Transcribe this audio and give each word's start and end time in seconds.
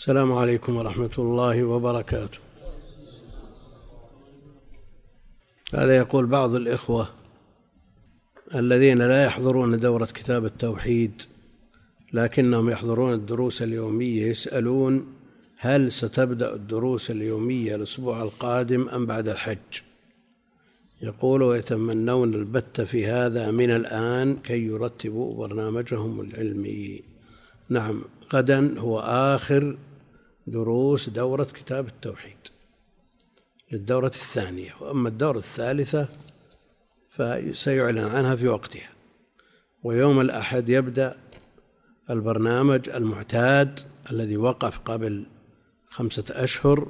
السلام 0.00 0.32
عليكم 0.32 0.76
ورحمة 0.76 1.10
الله 1.18 1.64
وبركاته. 1.64 2.38
هذا 5.74 5.96
يقول 5.96 6.26
بعض 6.26 6.54
الإخوة 6.54 7.08
الذين 8.54 8.98
لا 8.98 9.24
يحضرون 9.24 9.80
دورة 9.80 10.04
كتاب 10.04 10.44
التوحيد 10.44 11.22
لكنهم 12.12 12.70
يحضرون 12.70 13.12
الدروس 13.14 13.62
اليومية 13.62 14.26
يسألون 14.26 15.06
هل 15.58 15.92
ستبدأ 15.92 16.54
الدروس 16.54 17.10
اليومية 17.10 17.74
الأسبوع 17.74 18.22
القادم 18.22 18.88
أم 18.88 19.06
بعد 19.06 19.28
الحج؟ 19.28 19.80
يقول 21.02 21.42
ويتمنون 21.42 22.34
البت 22.34 22.80
في 22.80 23.06
هذا 23.06 23.50
من 23.50 23.70
الآن 23.70 24.36
كي 24.36 24.66
يرتبوا 24.66 25.34
برنامجهم 25.36 26.20
العلمي. 26.20 27.02
نعم 27.68 28.04
غدا 28.34 28.78
هو 28.78 29.00
آخر 29.00 29.76
دروس 30.50 31.08
دورة 31.08 31.44
كتاب 31.44 31.86
التوحيد 31.86 32.36
للدورة 33.72 34.06
الثانية 34.06 34.74
وأما 34.80 35.08
الدورة 35.08 35.38
الثالثة 35.38 36.08
فسيعلن 37.10 37.98
عنها 37.98 38.36
في 38.36 38.48
وقتها. 38.48 38.90
ويوم 39.82 40.20
الأحد 40.20 40.68
يبدأ 40.68 41.18
البرنامج 42.10 42.88
المعتاد 42.88 43.80
الذي 44.10 44.36
وقف 44.36 44.78
قبل 44.78 45.26
خمسة 45.88 46.24
أشهر 46.30 46.88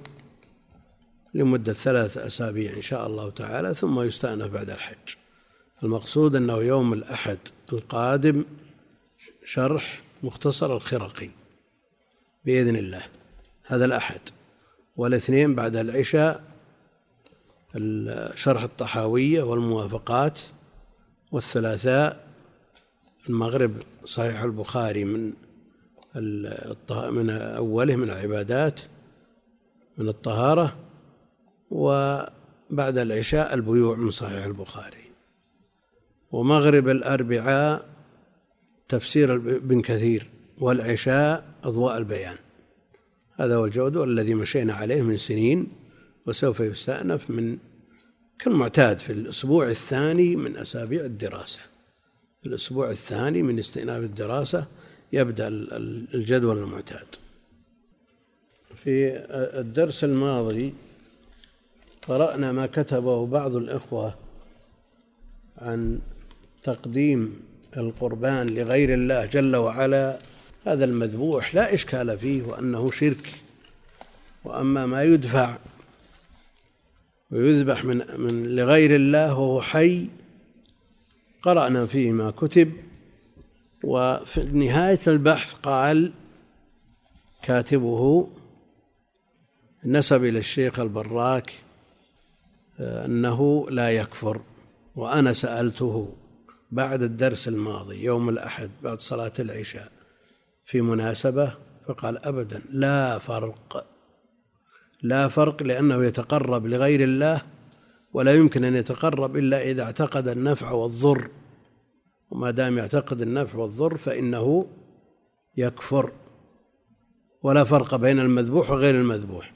لمدة 1.34 1.72
ثلاثة 1.72 2.26
أسابيع 2.26 2.76
إن 2.76 2.82
شاء 2.82 3.06
الله 3.06 3.30
تعالى 3.30 3.74
ثم 3.74 4.00
يستأنف 4.00 4.52
بعد 4.52 4.70
الحج. 4.70 5.14
المقصود 5.82 6.36
أنه 6.36 6.56
يوم 6.56 6.92
الأحد 6.92 7.38
القادم 7.72 8.44
شرح 9.44 10.02
مختصر 10.22 10.76
الخرقي 10.76 11.30
بإذن 12.44 12.76
الله. 12.76 13.19
هذا 13.70 13.84
الأحد. 13.84 14.20
والاثنين 14.96 15.54
بعد 15.54 15.76
العشاء 15.76 16.42
شرح 18.34 18.62
الطحاوية 18.62 19.42
والموافقات 19.42 20.40
والثلاثاء 21.32 22.26
المغرب 23.28 23.72
صحيح 24.04 24.42
البخاري 24.42 25.04
من 25.04 25.32
من 27.10 27.30
أوله 27.30 27.96
من 27.96 28.10
العبادات 28.10 28.80
من 29.98 30.08
الطهارة 30.08 30.76
وبعد 31.70 32.98
العشاء 32.98 33.54
البيوع 33.54 33.96
من 33.96 34.10
صحيح 34.10 34.44
البخاري. 34.44 35.04
ومغرب 36.32 36.88
الأربعاء 36.88 37.88
تفسير 38.88 39.34
ابن 39.34 39.82
كثير 39.82 40.30
والعشاء 40.58 41.44
أضواء 41.64 41.98
البيان. 41.98 42.36
هذا 43.40 43.56
هو 43.56 43.64
الجودة 43.64 44.04
الذي 44.04 44.34
مشينا 44.34 44.74
عليه 44.74 45.02
من 45.02 45.16
سنين 45.16 45.68
وسوف 46.26 46.60
يستأنف 46.60 47.30
من 47.30 47.58
كالمعتاد 48.38 48.98
في 48.98 49.12
الأسبوع 49.12 49.70
الثاني 49.70 50.36
من 50.36 50.56
أسابيع 50.56 51.04
الدراسة. 51.04 51.60
في 52.42 52.48
الأسبوع 52.48 52.90
الثاني 52.90 53.42
من 53.42 53.58
استئناف 53.58 54.02
الدراسة 54.02 54.66
يبدأ 55.12 55.48
الجدول 56.14 56.58
المعتاد. 56.58 57.06
في 58.84 59.16
الدرس 59.60 60.04
الماضي 60.04 60.74
قرأنا 62.08 62.52
ما 62.52 62.66
كتبه 62.66 63.26
بعض 63.26 63.56
الإخوة 63.56 64.14
عن 65.58 65.98
تقديم 66.62 67.40
القربان 67.76 68.46
لغير 68.46 68.94
الله 68.94 69.24
جل 69.24 69.56
وعلا 69.56 70.18
هذا 70.66 70.84
المذبوح 70.84 71.54
لا 71.54 71.74
إشكال 71.74 72.18
فيه 72.18 72.42
وأنه 72.42 72.90
شرك. 72.90 73.32
وأما 74.44 74.86
ما 74.86 75.02
يدفع 75.02 75.58
ويذبح 77.30 77.84
من 77.84 78.20
من 78.20 78.56
لغير 78.56 78.96
الله 78.96 79.32
وهو 79.32 79.62
حي 79.62 80.08
قرأنا 81.42 81.86
فيه 81.86 82.12
ما 82.12 82.30
كتب. 82.30 82.72
وفي 83.84 84.44
نهاية 84.44 85.00
البحث 85.06 85.52
قال 85.52 86.12
كاتبه 87.42 88.30
نسب 89.84 90.24
إلى 90.24 90.38
الشيخ 90.38 90.80
البراك 90.80 91.52
آه، 92.80 93.06
أنه 93.06 93.70
لا 93.70 93.90
يكفر. 93.90 94.40
وأنا 94.96 95.32
سألته 95.32 96.14
بعد 96.70 97.02
الدرس 97.02 97.48
الماضي 97.48 98.04
يوم 98.04 98.28
الأحد 98.28 98.70
بعد 98.82 99.00
صلاة 99.00 99.32
العشاء 99.38 99.99
في 100.70 100.80
مناسبة 100.80 101.54
فقال 101.88 102.24
أبدا 102.24 102.62
لا 102.72 103.18
فرق 103.18 103.86
لا 105.02 105.28
فرق 105.28 105.62
لأنه 105.62 106.04
يتقرب 106.04 106.66
لغير 106.66 107.04
الله 107.04 107.42
ولا 108.12 108.32
يمكن 108.34 108.64
أن 108.64 108.76
يتقرب 108.76 109.36
إلا 109.36 109.62
إذا 109.62 109.82
اعتقد 109.82 110.28
النفع 110.28 110.70
والضر 110.70 111.30
وما 112.30 112.50
دام 112.50 112.78
يعتقد 112.78 113.22
النفع 113.22 113.58
والضر 113.58 113.96
فإنه 113.96 114.66
يكفر 115.56 116.12
ولا 117.42 117.64
فرق 117.64 117.94
بين 117.94 118.18
المذبوح 118.18 118.70
وغير 118.70 118.94
المذبوح. 118.94 119.52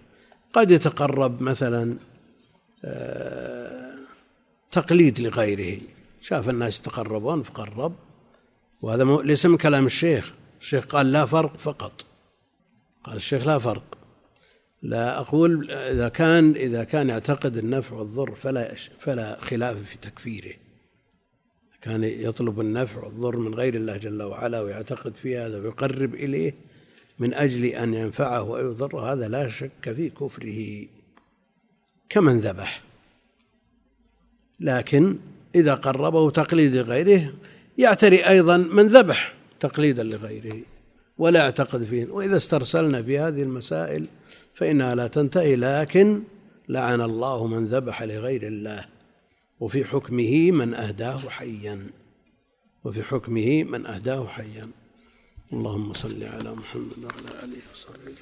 قد 0.53 0.71
يتقرب 0.71 1.43
مثلا 1.43 1.97
آه، 2.85 3.95
تقليد 4.73 5.21
لغيره. 5.21 5.81
شاف 6.21 6.49
الناس 6.49 6.79
يتقربون 6.79 7.43
فقرب. 7.43 7.95
وهذا 8.83 9.05
ليس 9.23 9.47
من 9.47 9.57
كلام 9.57 9.87
الشيخ. 9.87 10.33
الشيخ 10.65 10.85
قال 10.85 11.13
لا 11.13 11.27
فرق 11.27 11.57
فقط. 11.57 12.05
قال 13.05 13.17
الشيخ 13.17 13.47
لا 13.47 13.59
فرق. 13.59 13.99
لا 14.83 15.19
أقول 15.19 15.71
إذا 15.71 16.09
كان 16.09 16.51
إذا 16.57 16.85
كان 16.85 17.09
يعتقد 17.09 17.57
النفع 17.57 17.97
والضر 17.97 18.35
فلا 18.35 18.75
فلا 18.99 19.41
خلاف 19.41 19.83
في 19.83 19.99
تكفيره. 19.99 20.55
كان 21.83 22.05
يطلب 22.05 22.61
النفع 22.61 23.05
والضر 23.05 23.37
من 23.37 23.55
غير 23.55 23.75
الله 23.75 23.97
جل 23.97 24.23
وعلا 24.23 24.61
ويعتقد 24.61 25.15
في 25.15 25.39
هذا 25.39 25.59
ويقرب 25.59 26.15
إليه 26.15 26.55
من 27.19 27.35
أجل 27.35 27.65
أن 27.65 27.95
ينفعه 27.95 28.43
ويضره 28.43 29.13
هذا 29.13 29.29
لا 29.29 29.49
شك 29.49 29.93
في 29.97 30.11
كفره. 30.11 30.87
كمن 32.09 32.41
ذبح. 32.41 32.83
لكن 34.61 35.19
إذا 35.55 35.75
قربه 35.75 36.31
تقليد 36.31 36.77
لغيره 36.77 37.35
يعتري 37.79 38.29
أيضا 38.29 38.57
من 38.57 38.87
ذبح. 38.87 39.34
تقليدا 39.61 40.03
لغيره 40.03 40.63
ولا 41.19 41.41
يعتقد 41.41 41.85
فيه. 41.85 42.07
وإذا 42.07 42.37
استرسلنا 42.37 43.03
في 43.03 43.19
هذه 43.19 43.43
المسائل 43.43 44.07
فإنها 44.55 44.95
لا 44.95 45.07
تنتهي 45.07 45.57
لكن 45.57 46.23
لعن 46.69 47.01
الله 47.01 47.47
من 47.47 47.67
ذبح 47.67 48.03
لغير 48.03 48.47
الله 48.47 48.85
وفي 49.61 49.85
حكمه 49.85 50.51
من 50.51 50.75
أهداه 50.75 51.19
حيا. 51.19 51.87
وفي 52.85 53.03
حكمه 53.03 53.65
من 53.65 53.87
أهداه 53.87 54.27
حيا. 54.27 54.71
اللهم 55.53 55.93
صل 55.93 56.25
على 56.25 56.55
محمد 56.55 57.05
وعلى 57.05 57.45
آله 57.45 57.59
وصحبه. 57.73 58.13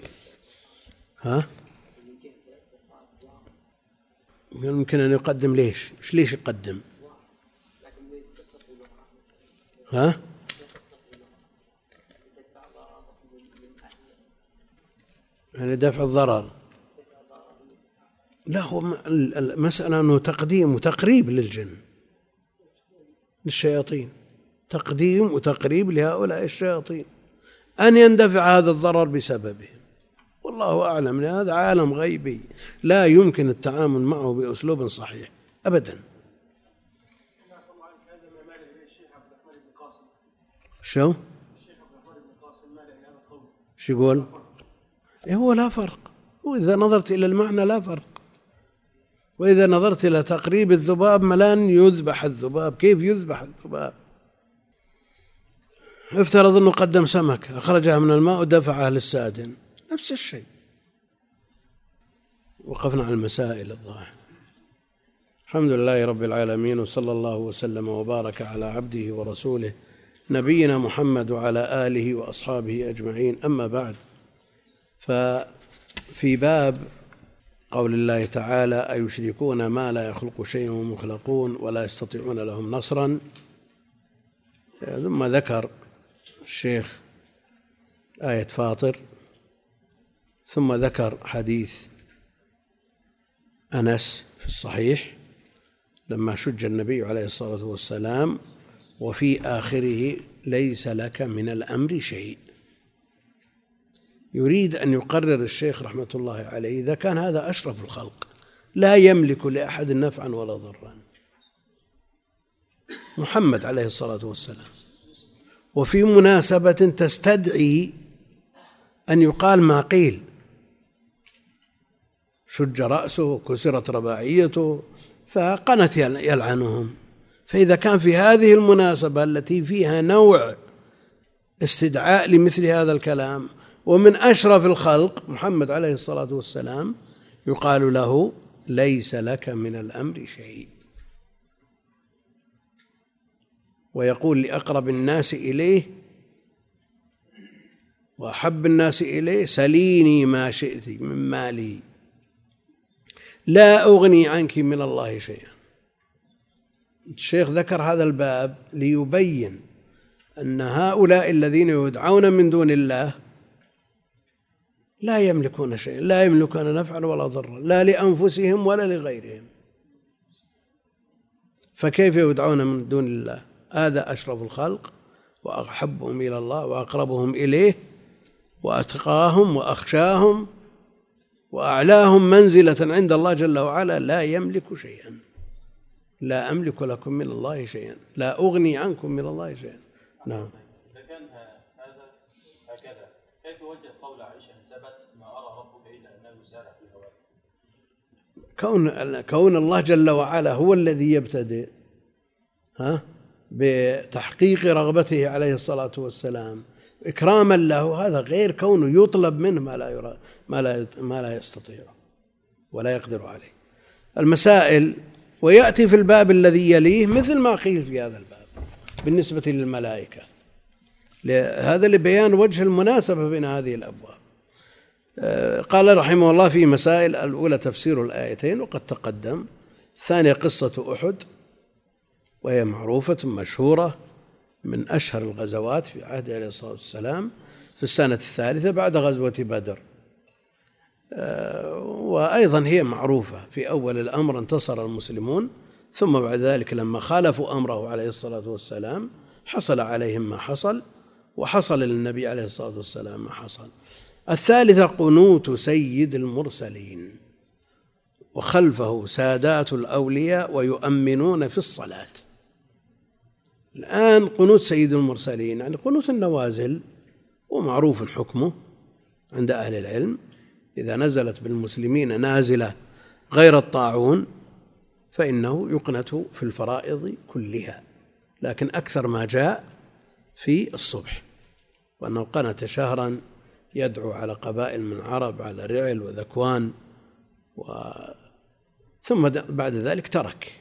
ها؟ 1.20 1.46
يمكن 4.62 5.00
أن 5.00 5.10
يقدم 5.10 5.56
ليش؟ 5.56 5.92
ليش 6.12 6.32
يقدم؟ 6.32 6.80
ها؟ 9.90 10.20
يعني 15.54 15.76
دفع 15.76 16.04
الضرر. 16.04 16.50
لا 18.46 18.60
هو 18.60 18.96
المسألة 19.06 20.00
أنه 20.00 20.18
تقديم 20.18 20.74
وتقريب 20.74 21.30
للجن 21.30 21.76
للشياطين. 23.44 24.10
تقديم 24.68 25.32
وتقريب 25.32 25.90
لهؤلاء 25.90 26.44
الشياطين. 26.44 27.04
أن 27.80 27.96
يندفع 27.96 28.58
هذا 28.58 28.70
الضرر 28.70 29.04
بسببهم. 29.04 29.80
والله 30.44 30.86
أعلم 30.86 31.24
هذا 31.24 31.52
عالم 31.52 31.92
غيبي. 31.92 32.40
لا 32.82 33.06
يمكن 33.06 33.48
التعامل 33.48 34.00
معه 34.00 34.32
بأسلوب 34.32 34.88
صحيح 34.88 35.30
أبدا. 35.66 36.00
شو؟ 40.82 41.14
شو 43.76 43.92
يقول؟ 43.92 44.41
إيه 45.26 45.34
هو 45.34 45.52
لا 45.52 45.68
فرق. 45.68 45.98
وإذا 46.44 46.76
نظرت 46.76 47.10
إلى 47.10 47.26
المعنى 47.26 47.64
لا 47.64 47.80
فرق. 47.80 48.02
وإذا 49.38 49.66
نظرت 49.66 50.04
إلى 50.04 50.22
تقريب 50.22 50.72
الذباب 50.72 51.22
ملان 51.22 51.58
يذبح 51.58 52.24
الذباب. 52.24 52.76
كيف 52.76 53.02
يذبح 53.02 53.42
الذباب؟ 53.42 53.94
افترض 56.12 56.56
أنه 56.56 56.70
قدم 56.70 57.06
سمك 57.06 57.50
أخرجها 57.50 57.98
من 57.98 58.10
الماء 58.10 58.40
ودفعها 58.40 58.90
للسادن. 58.90 59.52
نفس 59.92 60.12
الشيء. 60.12 60.44
وقفنا 62.64 63.04
على 63.04 63.14
المسائل 63.14 63.70
الظاهرة. 63.70 64.22
الحمد 65.46 65.70
لله 65.70 66.04
رب 66.04 66.22
العالمين 66.22 66.78
وصلى 66.78 67.12
الله 67.12 67.36
وسلم 67.36 67.88
وبارك 67.88 68.42
على 68.42 68.64
عبده 68.64 69.14
ورسوله 69.14 69.72
نبينا 70.30 70.78
محمد 70.78 71.30
وعلى 71.30 71.86
آله 71.86 72.14
وأصحابه 72.14 72.90
أجمعين. 72.90 73.38
أما 73.44 73.66
بعد 73.66 73.96
ففي 75.02 76.36
باب 76.36 76.78
قول 77.70 77.94
الله 77.94 78.24
تعالى 78.24 78.76
أيشركون 78.76 79.66
ما 79.66 79.92
لا 79.92 80.08
يخلق 80.08 80.42
شيئا 80.42 80.70
وهم 80.70 80.92
يخلقون 80.92 81.56
ولا 81.56 81.84
يستطيعون 81.84 82.38
لهم 82.38 82.70
نصرا. 82.70 83.20
ثم 84.80 85.24
ذكر 85.24 85.70
الشيخ 86.44 87.00
آية 88.22 88.44
فاطر. 88.44 88.98
ثم 90.46 90.72
ذكر 90.72 91.18
حديث 91.24 91.86
أنس 93.74 94.24
في 94.38 94.46
الصحيح 94.46 95.16
لما 96.08 96.34
شج 96.34 96.64
النبي 96.64 97.02
عليه 97.02 97.24
الصلاة 97.24 97.64
والسلام 97.64 98.38
وفي 99.00 99.40
آخره 99.40 100.16
ليس 100.46 100.88
لك 100.88 101.22
من 101.22 101.48
الأمر 101.48 101.98
شيء. 101.98 102.38
يريد 104.34 104.76
أن 104.76 104.92
يقرر 104.92 105.34
الشيخ 105.42 105.82
رحمة 105.82 106.08
الله 106.14 106.36
عليه 106.36 106.80
إذا 106.80 106.94
كان 106.94 107.18
هذا 107.18 107.50
أشرف 107.50 107.84
الخلق 107.84 108.28
لا 108.74 108.96
يملك 108.96 109.46
لأحد 109.46 109.92
نفعا 109.92 110.28
ولا 110.28 110.56
ضرا. 110.56 110.96
محمد 113.18 113.64
عليه 113.64 113.86
الصلاة 113.86 114.26
والسلام 114.26 114.72
وفي 115.74 116.02
مناسبة 116.02 116.72
تستدعي 116.72 117.92
أن 119.10 119.22
يقال 119.22 119.62
ما 119.62 119.80
قيل. 119.80 120.20
شج 122.48 122.80
رأسه 122.82 123.38
كسرت 123.38 123.90
رباعيته 123.90 124.82
فقنت 125.28 125.96
يلعنهم. 125.96 126.94
فإذا 127.46 127.76
كان 127.76 127.98
في 127.98 128.16
هذه 128.16 128.54
المناسبة 128.54 129.24
التي 129.24 129.64
فيها 129.64 130.00
نوع 130.00 130.56
استدعاء 131.62 132.30
لمثل 132.30 132.66
هذا 132.66 132.92
الكلام 132.92 133.48
ومن 133.86 134.16
أشرف 134.16 134.66
الخلق 134.66 135.30
محمد 135.30 135.70
عليه 135.70 135.92
الصلاة 135.92 136.34
والسلام 136.34 136.94
يقال 137.46 137.92
له 137.92 138.32
ليس 138.68 139.14
لك 139.14 139.48
من 139.48 139.76
الأمر 139.76 140.26
شيء. 140.36 140.68
ويقول 143.94 144.42
لأقرب 144.42 144.88
الناس 144.88 145.34
إليه 145.34 145.82
وأحب 148.18 148.66
الناس 148.66 149.02
إليه 149.02 149.46
سليني 149.46 150.26
ما 150.26 150.50
شئت 150.50 150.88
من 150.88 151.30
مالي. 151.30 151.78
لا 153.46 153.84
أغني 153.84 154.28
عنك 154.28 154.58
من 154.58 154.82
الله 154.82 155.18
شيئا. 155.18 155.52
الشيخ 157.08 157.50
ذكر 157.50 157.82
هذا 157.82 158.04
الباب 158.04 158.56
ليبين 158.72 159.60
أن 160.38 160.60
هؤلاء 160.60 161.30
الذين 161.30 161.68
يدعون 161.68 162.32
من 162.32 162.50
دون 162.50 162.70
الله 162.70 163.14
لا 165.02 165.18
يملكون 165.18 165.76
شيئا 165.76 166.00
لا 166.00 166.24
يملكون 166.24 166.74
نفعا 166.74 166.98
ولا 166.98 167.26
ضرا 167.26 167.58
لا 167.60 167.84
لأنفسهم 167.84 168.66
ولا 168.66 168.82
لغيرهم. 168.96 169.44
فكيف 171.74 172.16
يدعون 172.16 172.66
من 172.66 172.88
دون 172.88 173.06
الله؟ 173.06 173.42
هذا 173.72 174.12
أشرف 174.12 174.42
الخلق 174.42 174.92
وأحبهم 175.44 176.20
إلى 176.20 176.38
الله 176.38 176.66
وأقربهم 176.66 177.34
إليه 177.34 177.74
وأتقاهم 178.62 179.56
وأخشاهم 179.56 180.46
وأعلاهم 181.52 182.30
منزلة 182.30 182.76
عند 182.80 183.12
الله 183.12 183.32
جل 183.32 183.58
وعلا 183.58 183.98
لا 183.98 184.22
يملك 184.22 184.74
شيئا. 184.74 185.18
لا 186.20 186.50
أملك 186.50 186.82
لكم 186.82 187.12
من 187.12 187.26
الله 187.26 187.64
شيئا 187.64 187.96
لا 188.16 188.38
أغني 188.38 188.76
عنكم 188.76 189.10
من 189.10 189.26
الله 189.26 189.54
شيئا. 189.54 189.80
نعم 190.26 190.48
إذا 190.92 191.02
كان 191.08 191.22
هذا 191.22 192.04
هكذا 192.68 193.06
كيف 193.52 193.62
وجه 193.62 193.92
قول 194.02 194.22
عائشة 194.22 194.52
ثبت 194.64 194.96
ما 195.20 195.26
أرى 195.26 195.58
ربك 195.58 195.86
إلا 195.86 196.08
أنه 196.08 196.42
يسارع 196.42 196.72
في 196.78 196.84
الهواء 196.84 197.12
كون 198.60 199.20
كون 199.20 199.56
الله 199.56 199.80
جل 199.80 200.10
وعلا 200.10 200.52
هو 200.52 200.74
الذي 200.74 201.12
يبتدئ 201.12 201.68
ها؟ 202.76 203.02
بتحقيق 203.50 204.66
رغبته 204.66 205.28
عليه 205.28 205.54
الصلاة 205.54 205.92
والسلام 205.98 206.62
إكراما 207.06 207.56
له 207.56 208.06
هذا 208.06 208.20
غير 208.20 208.50
كونه 208.50 209.02
يطلب 209.02 209.38
منه 209.38 209.60
ما 209.60 209.76
لا 209.76 209.90
يرى 209.90 210.18
ما 210.48 210.62
لا 210.62 210.86
ما 210.98 211.22
لا 211.22 211.36
يستطيع 211.36 211.84
ولا 212.72 212.94
يقدر 212.94 213.26
عليه. 213.26 213.52
المسائل 214.18 214.94
ويأتي 215.42 215.88
في 215.88 215.96
الباب 215.96 216.30
الذي 216.30 216.70
يليه 216.70 217.06
مثل 217.06 217.38
ما 217.38 217.54
قيل 217.54 217.82
في 217.82 218.00
هذا 218.00 218.18
الباب 218.18 218.46
بالنسبة 219.04 219.42
للملائكة. 219.46 220.31
هذا 221.30 221.88
لبيان 221.88 222.34
وجه 222.34 222.62
المناسبة 222.62 223.28
بين 223.28 223.44
هذه 223.44 223.74
الأبواب. 223.74 224.14
آه، 225.18 225.60
قال 225.60 225.98
رحمه 225.98 226.30
الله 226.30 226.48
في 226.48 226.66
مسائل 226.66 227.16
الأولى 227.16 227.58
تفسير 227.58 228.04
الآيتين 228.04 228.60
وقد 228.60 228.80
تقدم. 228.80 229.44
الثانية 229.96 230.32
قصة 230.32 230.92
أحد 230.92 231.14
وهي 232.42 232.64
معروفة 232.64 233.16
مشهورة 233.24 233.94
من 234.64 234.88
أشهر 234.88 235.22
الغزوات 235.22 235.86
في 235.86 236.04
عهد 236.04 236.30
عليه 236.30 236.46
الصلاة 236.46 236.70
والسلام. 236.70 237.30
في 237.76 237.82
السنة 237.82 238.14
الثالثة 238.14 238.70
بعد 238.70 238.96
غزوة 238.96 239.34
بدر. 239.38 239.78
آه، 241.12 241.78
وأيضا 241.84 242.66
هي 242.66 242.82
معروفة 242.82 243.46
في 243.50 243.68
أول 243.68 243.98
الأمر 243.98 244.38
انتصر 244.38 244.84
المسلمون 244.84 245.50
ثم 245.92 246.20
بعد 246.20 246.40
ذلك 246.40 246.74
لما 246.74 247.00
خالفوا 247.00 247.52
أمره 247.52 247.88
عليه 247.88 248.08
الصلاة 248.08 248.48
والسلام 248.48 249.10
حصل 249.44 249.80
عليهم 249.80 250.30
ما 250.30 250.38
حصل. 250.38 250.82
وحصل 251.36 251.80
للنبي 251.80 252.26
عليه 252.26 252.44
الصلاة 252.44 252.76
والسلام 252.76 253.24
ما 253.24 253.32
حصل. 253.32 253.68
الثالثة 254.30 254.86
قنوت 254.86 255.50
سيد 255.50 256.14
المرسلين 256.14 257.16
وخلفه 258.34 259.06
سادات 259.06 259.72
الأولياء 259.72 260.52
ويؤمنون 260.56 261.48
في 261.48 261.58
الصلاة. 261.58 262.06
الآن 263.76 264.26
قنوت 264.26 264.60
سيد 264.62 264.92
المرسلين 264.92 265.60
يعني 265.60 265.76
قنوت 265.76 266.10
النوازل 266.10 266.80
ومعروف 267.50 268.08
حكمه 268.08 268.52
عند 269.32 269.50
أهل 269.50 269.74
العلم. 269.74 270.18
إذا 270.78 270.96
نزلت 270.96 271.40
بالمسلمين 271.40 272.20
نازلة 272.20 272.74
غير 273.32 273.58
الطاعون 273.58 274.26
فإنه 275.10 275.70
يقنت 275.70 276.08
في 276.08 276.42
الفرائض 276.42 277.14
كلها. 277.28 277.82
لكن 278.42 278.66
أكثر 278.74 279.06
ما 279.06 279.24
جاء 279.24 279.71
في 280.44 280.74
الصبح. 280.74 281.22
وأنه 282.00 282.24
قنت 282.24 282.64
شهرا 282.64 283.20
يدعو 283.74 284.10
على 284.10 284.32
قبائل 284.32 284.80
من 284.80 284.96
العرب 284.96 285.42
على 285.42 285.66
رعل 285.66 286.02
وذكوان 286.02 286.72
و 287.56 287.72
ثم 289.02 289.28
بعد 289.28 289.74
ذلك 289.74 290.08
ترك. 290.08 290.52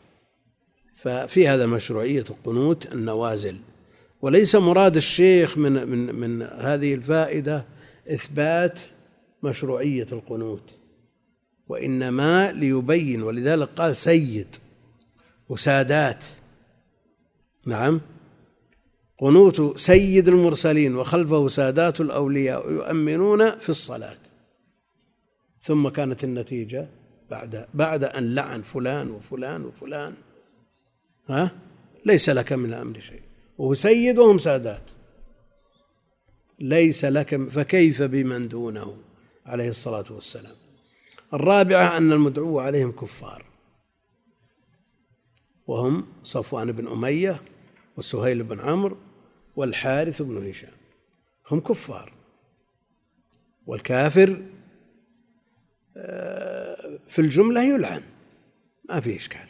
ففي 0.96 1.48
هذا 1.48 1.66
مشروعية 1.66 2.24
القنوت 2.30 2.94
النوازل. 2.94 3.60
وليس 4.22 4.56
مراد 4.56 4.96
الشيخ 4.96 5.58
من 5.58 5.88
من 5.88 6.16
من 6.16 6.42
هذه 6.42 6.94
الفائدة 6.94 7.66
إثبات 8.08 8.80
مشروعية 9.44 10.08
القنوت. 10.12 10.80
وإنما 11.68 12.52
ليبين 12.52 13.24
ولذلك 13.24 13.68
قال 13.68 13.98
سيد 13.98 14.56
وسادات. 15.50 16.26
نعم. 17.66 18.02
قنوت 19.22 19.78
سيد 19.78 20.28
المرسلين 20.28 20.96
وخلفه 20.96 21.48
سادات 21.48 22.02
الأولياء 22.02 22.72
يؤمنون 22.72 23.60
في 23.60 23.70
الصلاة. 23.70 24.18
ثم 25.62 25.90
كانت 25.90 26.24
النتيجة 26.24 26.88
بعد 27.32 27.68
بعد 27.74 28.04
أن 28.04 28.36
لعن 28.36 28.62
فلان 28.62 29.12
وفلان 29.12 29.66
وفلان. 29.66 30.14
ها؟ 31.30 31.52
ليس 32.06 32.30
لك 32.30 32.54
من 32.54 32.70
الأمر 32.70 33.00
شيء. 33.00 33.22
وهو 33.58 33.74
سيد 33.74 34.20
وهم 34.20 34.40
سادات. 34.40 34.90
ليس 36.60 37.06
لك 37.06 37.50
فكيف 37.50 38.02
بمن 38.02 38.48
دونه؟ 38.48 38.98
عليه 39.46 39.70
الصلاة 39.70 40.06
والسلام. 40.12 40.56
الرابعة 41.34 41.98
أن 41.98 42.12
المدعو 42.12 42.60
عليهم 42.60 42.92
كفار. 42.92 43.46
وهم 45.68 46.08
صفوان 46.24 46.72
بن 46.72 46.88
أمية 46.88 47.42
وسهيل 47.98 48.44
بن 48.44 48.60
عمرو 48.60 48.98
والحارث 49.56 50.22
بن 50.22 50.50
هشام. 50.50 50.74
هم 51.52 51.60
كفار. 51.60 52.14
والكافر 53.66 54.42
آه، 55.98 57.00
في 57.08 57.20
الجملة 57.20 57.64
يلعن. 57.64 58.04
ما 58.90 59.00
في 59.00 59.16
إشكال. 59.16 59.48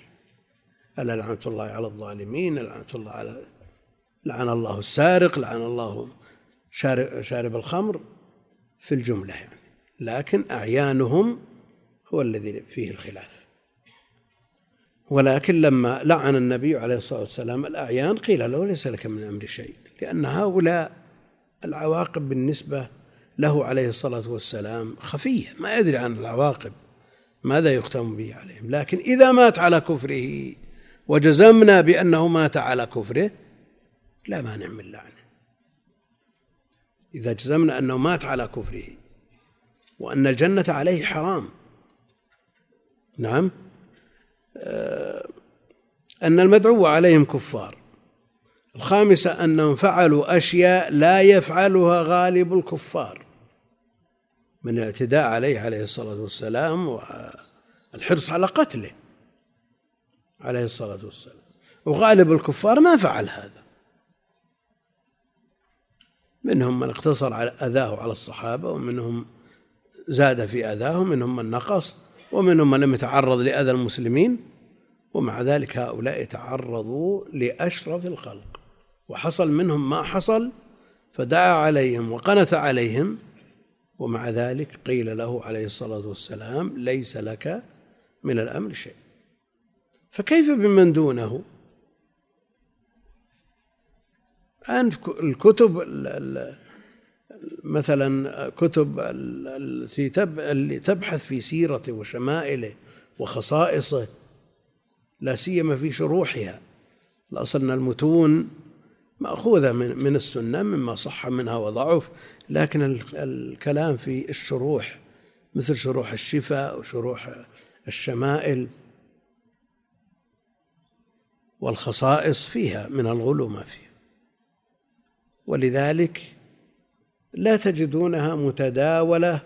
ألا 1.00 1.16
لعنة 1.16 1.40
الله 1.46 1.64
على 1.64 1.88
الظالمين 1.88 2.60
لعنة 2.60 2.86
الله 2.96 3.12
على 3.12 3.44
لعن 4.26 4.50
الله 4.50 4.80
السارق 4.80 5.40
لعن 5.40 5.62
الله 5.62 6.10
شارب, 6.72 7.22
شارب 7.22 7.56
الخمر. 7.56 8.02
في 8.80 8.96
الجملة 8.96 9.34
يعني. 9.34 9.56
لكن 10.00 10.46
أعيانهم 10.52 11.40
هو 12.14 12.22
الذي 12.22 12.62
فيه 12.62 12.92
الخلاف. 12.92 13.41
ولكن 15.12 15.62
لما 15.62 16.02
لعن 16.04 16.36
النبي 16.36 16.78
عليه 16.78 16.96
الصلاة 16.96 17.20
والسلام 17.20 17.66
الأعيان 17.66 18.18
قيل 18.18 18.52
له 18.52 18.66
ليس 18.66 18.88
لك 18.88 19.06
من 19.06 19.18
الأمر 19.18 19.46
شيء 19.46 19.76
لأن 20.02 20.26
هؤلاء 20.26 20.92
العواقب 21.66 22.30
بالنسبة 22.30 22.90
له 23.38 23.66
عليه 23.66 23.90
الصلاة 23.90 24.30
والسلام 24.30 24.96
خفية 25.00 25.48
ما 25.60 25.78
يدري 25.78 25.98
عن 25.98 26.14
العواقب 26.14 26.72
ماذا 27.44 27.74
يختم 27.74 28.16
به 28.16 28.36
عليهم 28.36 28.70
لكن 28.70 28.98
إذا 28.98 29.32
مات 29.32 29.60
على 29.60 29.82
كفره 29.82 30.56
وجزمنا 31.08 31.82
بأنه 31.82 32.28
مات 32.28 32.58
على 32.58 32.86
كفره 32.86 33.32
لا 34.28 34.42
مانع 34.42 34.68
من 34.68 34.92
لعنه. 34.92 35.22
إذا 37.16 37.34
جزمنا 37.34 37.80
أنه 37.80 37.98
مات 37.98 38.26
على 38.26 38.48
كفره 38.48 38.88
وأن 40.00 40.28
الجنة 40.28 40.66
عليه 40.68 41.06
حرام 41.06 41.50
نعم؟ 43.18 43.52
أن 46.24 46.40
المدعو 46.40 46.86
عليهم 46.86 47.26
كفار. 47.26 47.78
الخامسة 48.76 49.44
أنهم 49.44 49.76
فعلوا 49.76 50.38
أشياء 50.38 50.92
لا 50.92 51.22
يفعلها 51.22 52.02
غالب 52.02 52.54
الكفار. 52.54 53.26
من 54.64 54.78
الاعتداء 54.78 55.28
عليه 55.28 55.60
عليه 55.60 55.84
الصلاة 55.84 56.22
والسلام 56.22 56.88
والحرص 57.94 58.30
على 58.30 58.46
قتله 58.46 58.92
عليه 60.42 60.64
الصلاة 60.64 61.06
والسلام. 61.06 61.42
وغالب 61.86 62.32
الكفار 62.32 62.80
ما 62.80 62.98
فعل 62.98 63.30
هذا. 63.30 63.62
منهم 66.44 66.80
من 66.80 66.90
اقتصر 66.90 67.34
على 67.34 67.50
أذاه 67.50 68.02
على 68.02 68.12
الصحابة 68.12 68.70
ومنهم 68.70 69.26
زاد 70.08 70.46
في 70.46 70.66
أذاهم 70.66 71.10
منهم 71.10 71.36
من 71.36 71.50
نقص. 71.50 71.96
ومنهم 72.32 72.72
من 72.72 72.80
لم 72.80 72.94
يتعرض 72.94 73.40
لأذى 73.40 73.72
المسلمين 73.72 74.38
ومع 75.14 75.42
ذلك 75.42 75.78
هؤلاء 75.78 76.24
تعرضوا 76.24 77.26
لأشرف 77.34 78.06
الخلق. 78.06 78.60
وحصل 79.10 79.52
منهم 79.52 79.90
ما 79.90 80.04
حصل 80.04 80.52
فدعا 81.12 81.54
عليهم 81.54 82.12
وقنت 82.12 82.54
عليهم 82.54 83.18
ومع 84.00 84.30
ذلك 84.30 84.80
قيل 84.86 85.18
له 85.18 85.44
عليه 85.44 85.66
الصلاة 85.66 86.08
والسلام 86.08 86.74
ليس 86.78 87.18
لك 87.18 87.64
من 88.24 88.40
الأمر 88.40 88.74
شيء. 88.74 88.96
فكيف 90.12 90.52
بمن 90.52 90.94
دونه؟ 90.94 91.44
الآن 94.70 94.92
الكتب 95.24 95.82
مثلا 97.64 98.50
كتب 98.50 99.00
التي 99.00 100.10
تبحث 100.80 101.26
في 101.26 101.42
سيرته 101.42 101.92
وشمائله 101.92 102.74
وخصائصه 103.20 104.08
لا 105.22 105.36
سيما 105.36 105.76
في 105.76 105.92
شروحها. 105.92 106.62
الأصل 107.34 107.62
أن 107.62 107.72
المتون 107.72 108.50
مأخوذة 109.20 109.72
من 109.72 109.98
من 109.98 110.16
السنة 110.16 110.64
مما 110.64 110.96
صح 110.96 111.28
منها 111.28 111.58
وضعف 111.58 112.10
لكن 112.50 113.02
الكلام 113.14 113.98
في 113.98 114.30
الشروح 114.30 115.00
مثل 115.56 115.76
شروح 115.76 116.12
الشفاء 116.12 116.80
وشروح 116.80 117.46
الشمائل 117.88 118.68
والخصائص 121.60 122.46
فيها 122.46 122.90
من 122.90 123.08
الغلو 123.08 123.48
ما 123.48 123.64
فيه. 123.64 123.92
ولذلك 125.48 126.36
لا 127.34 127.56
تجدونها 127.56 128.36
متداولة 128.36 129.42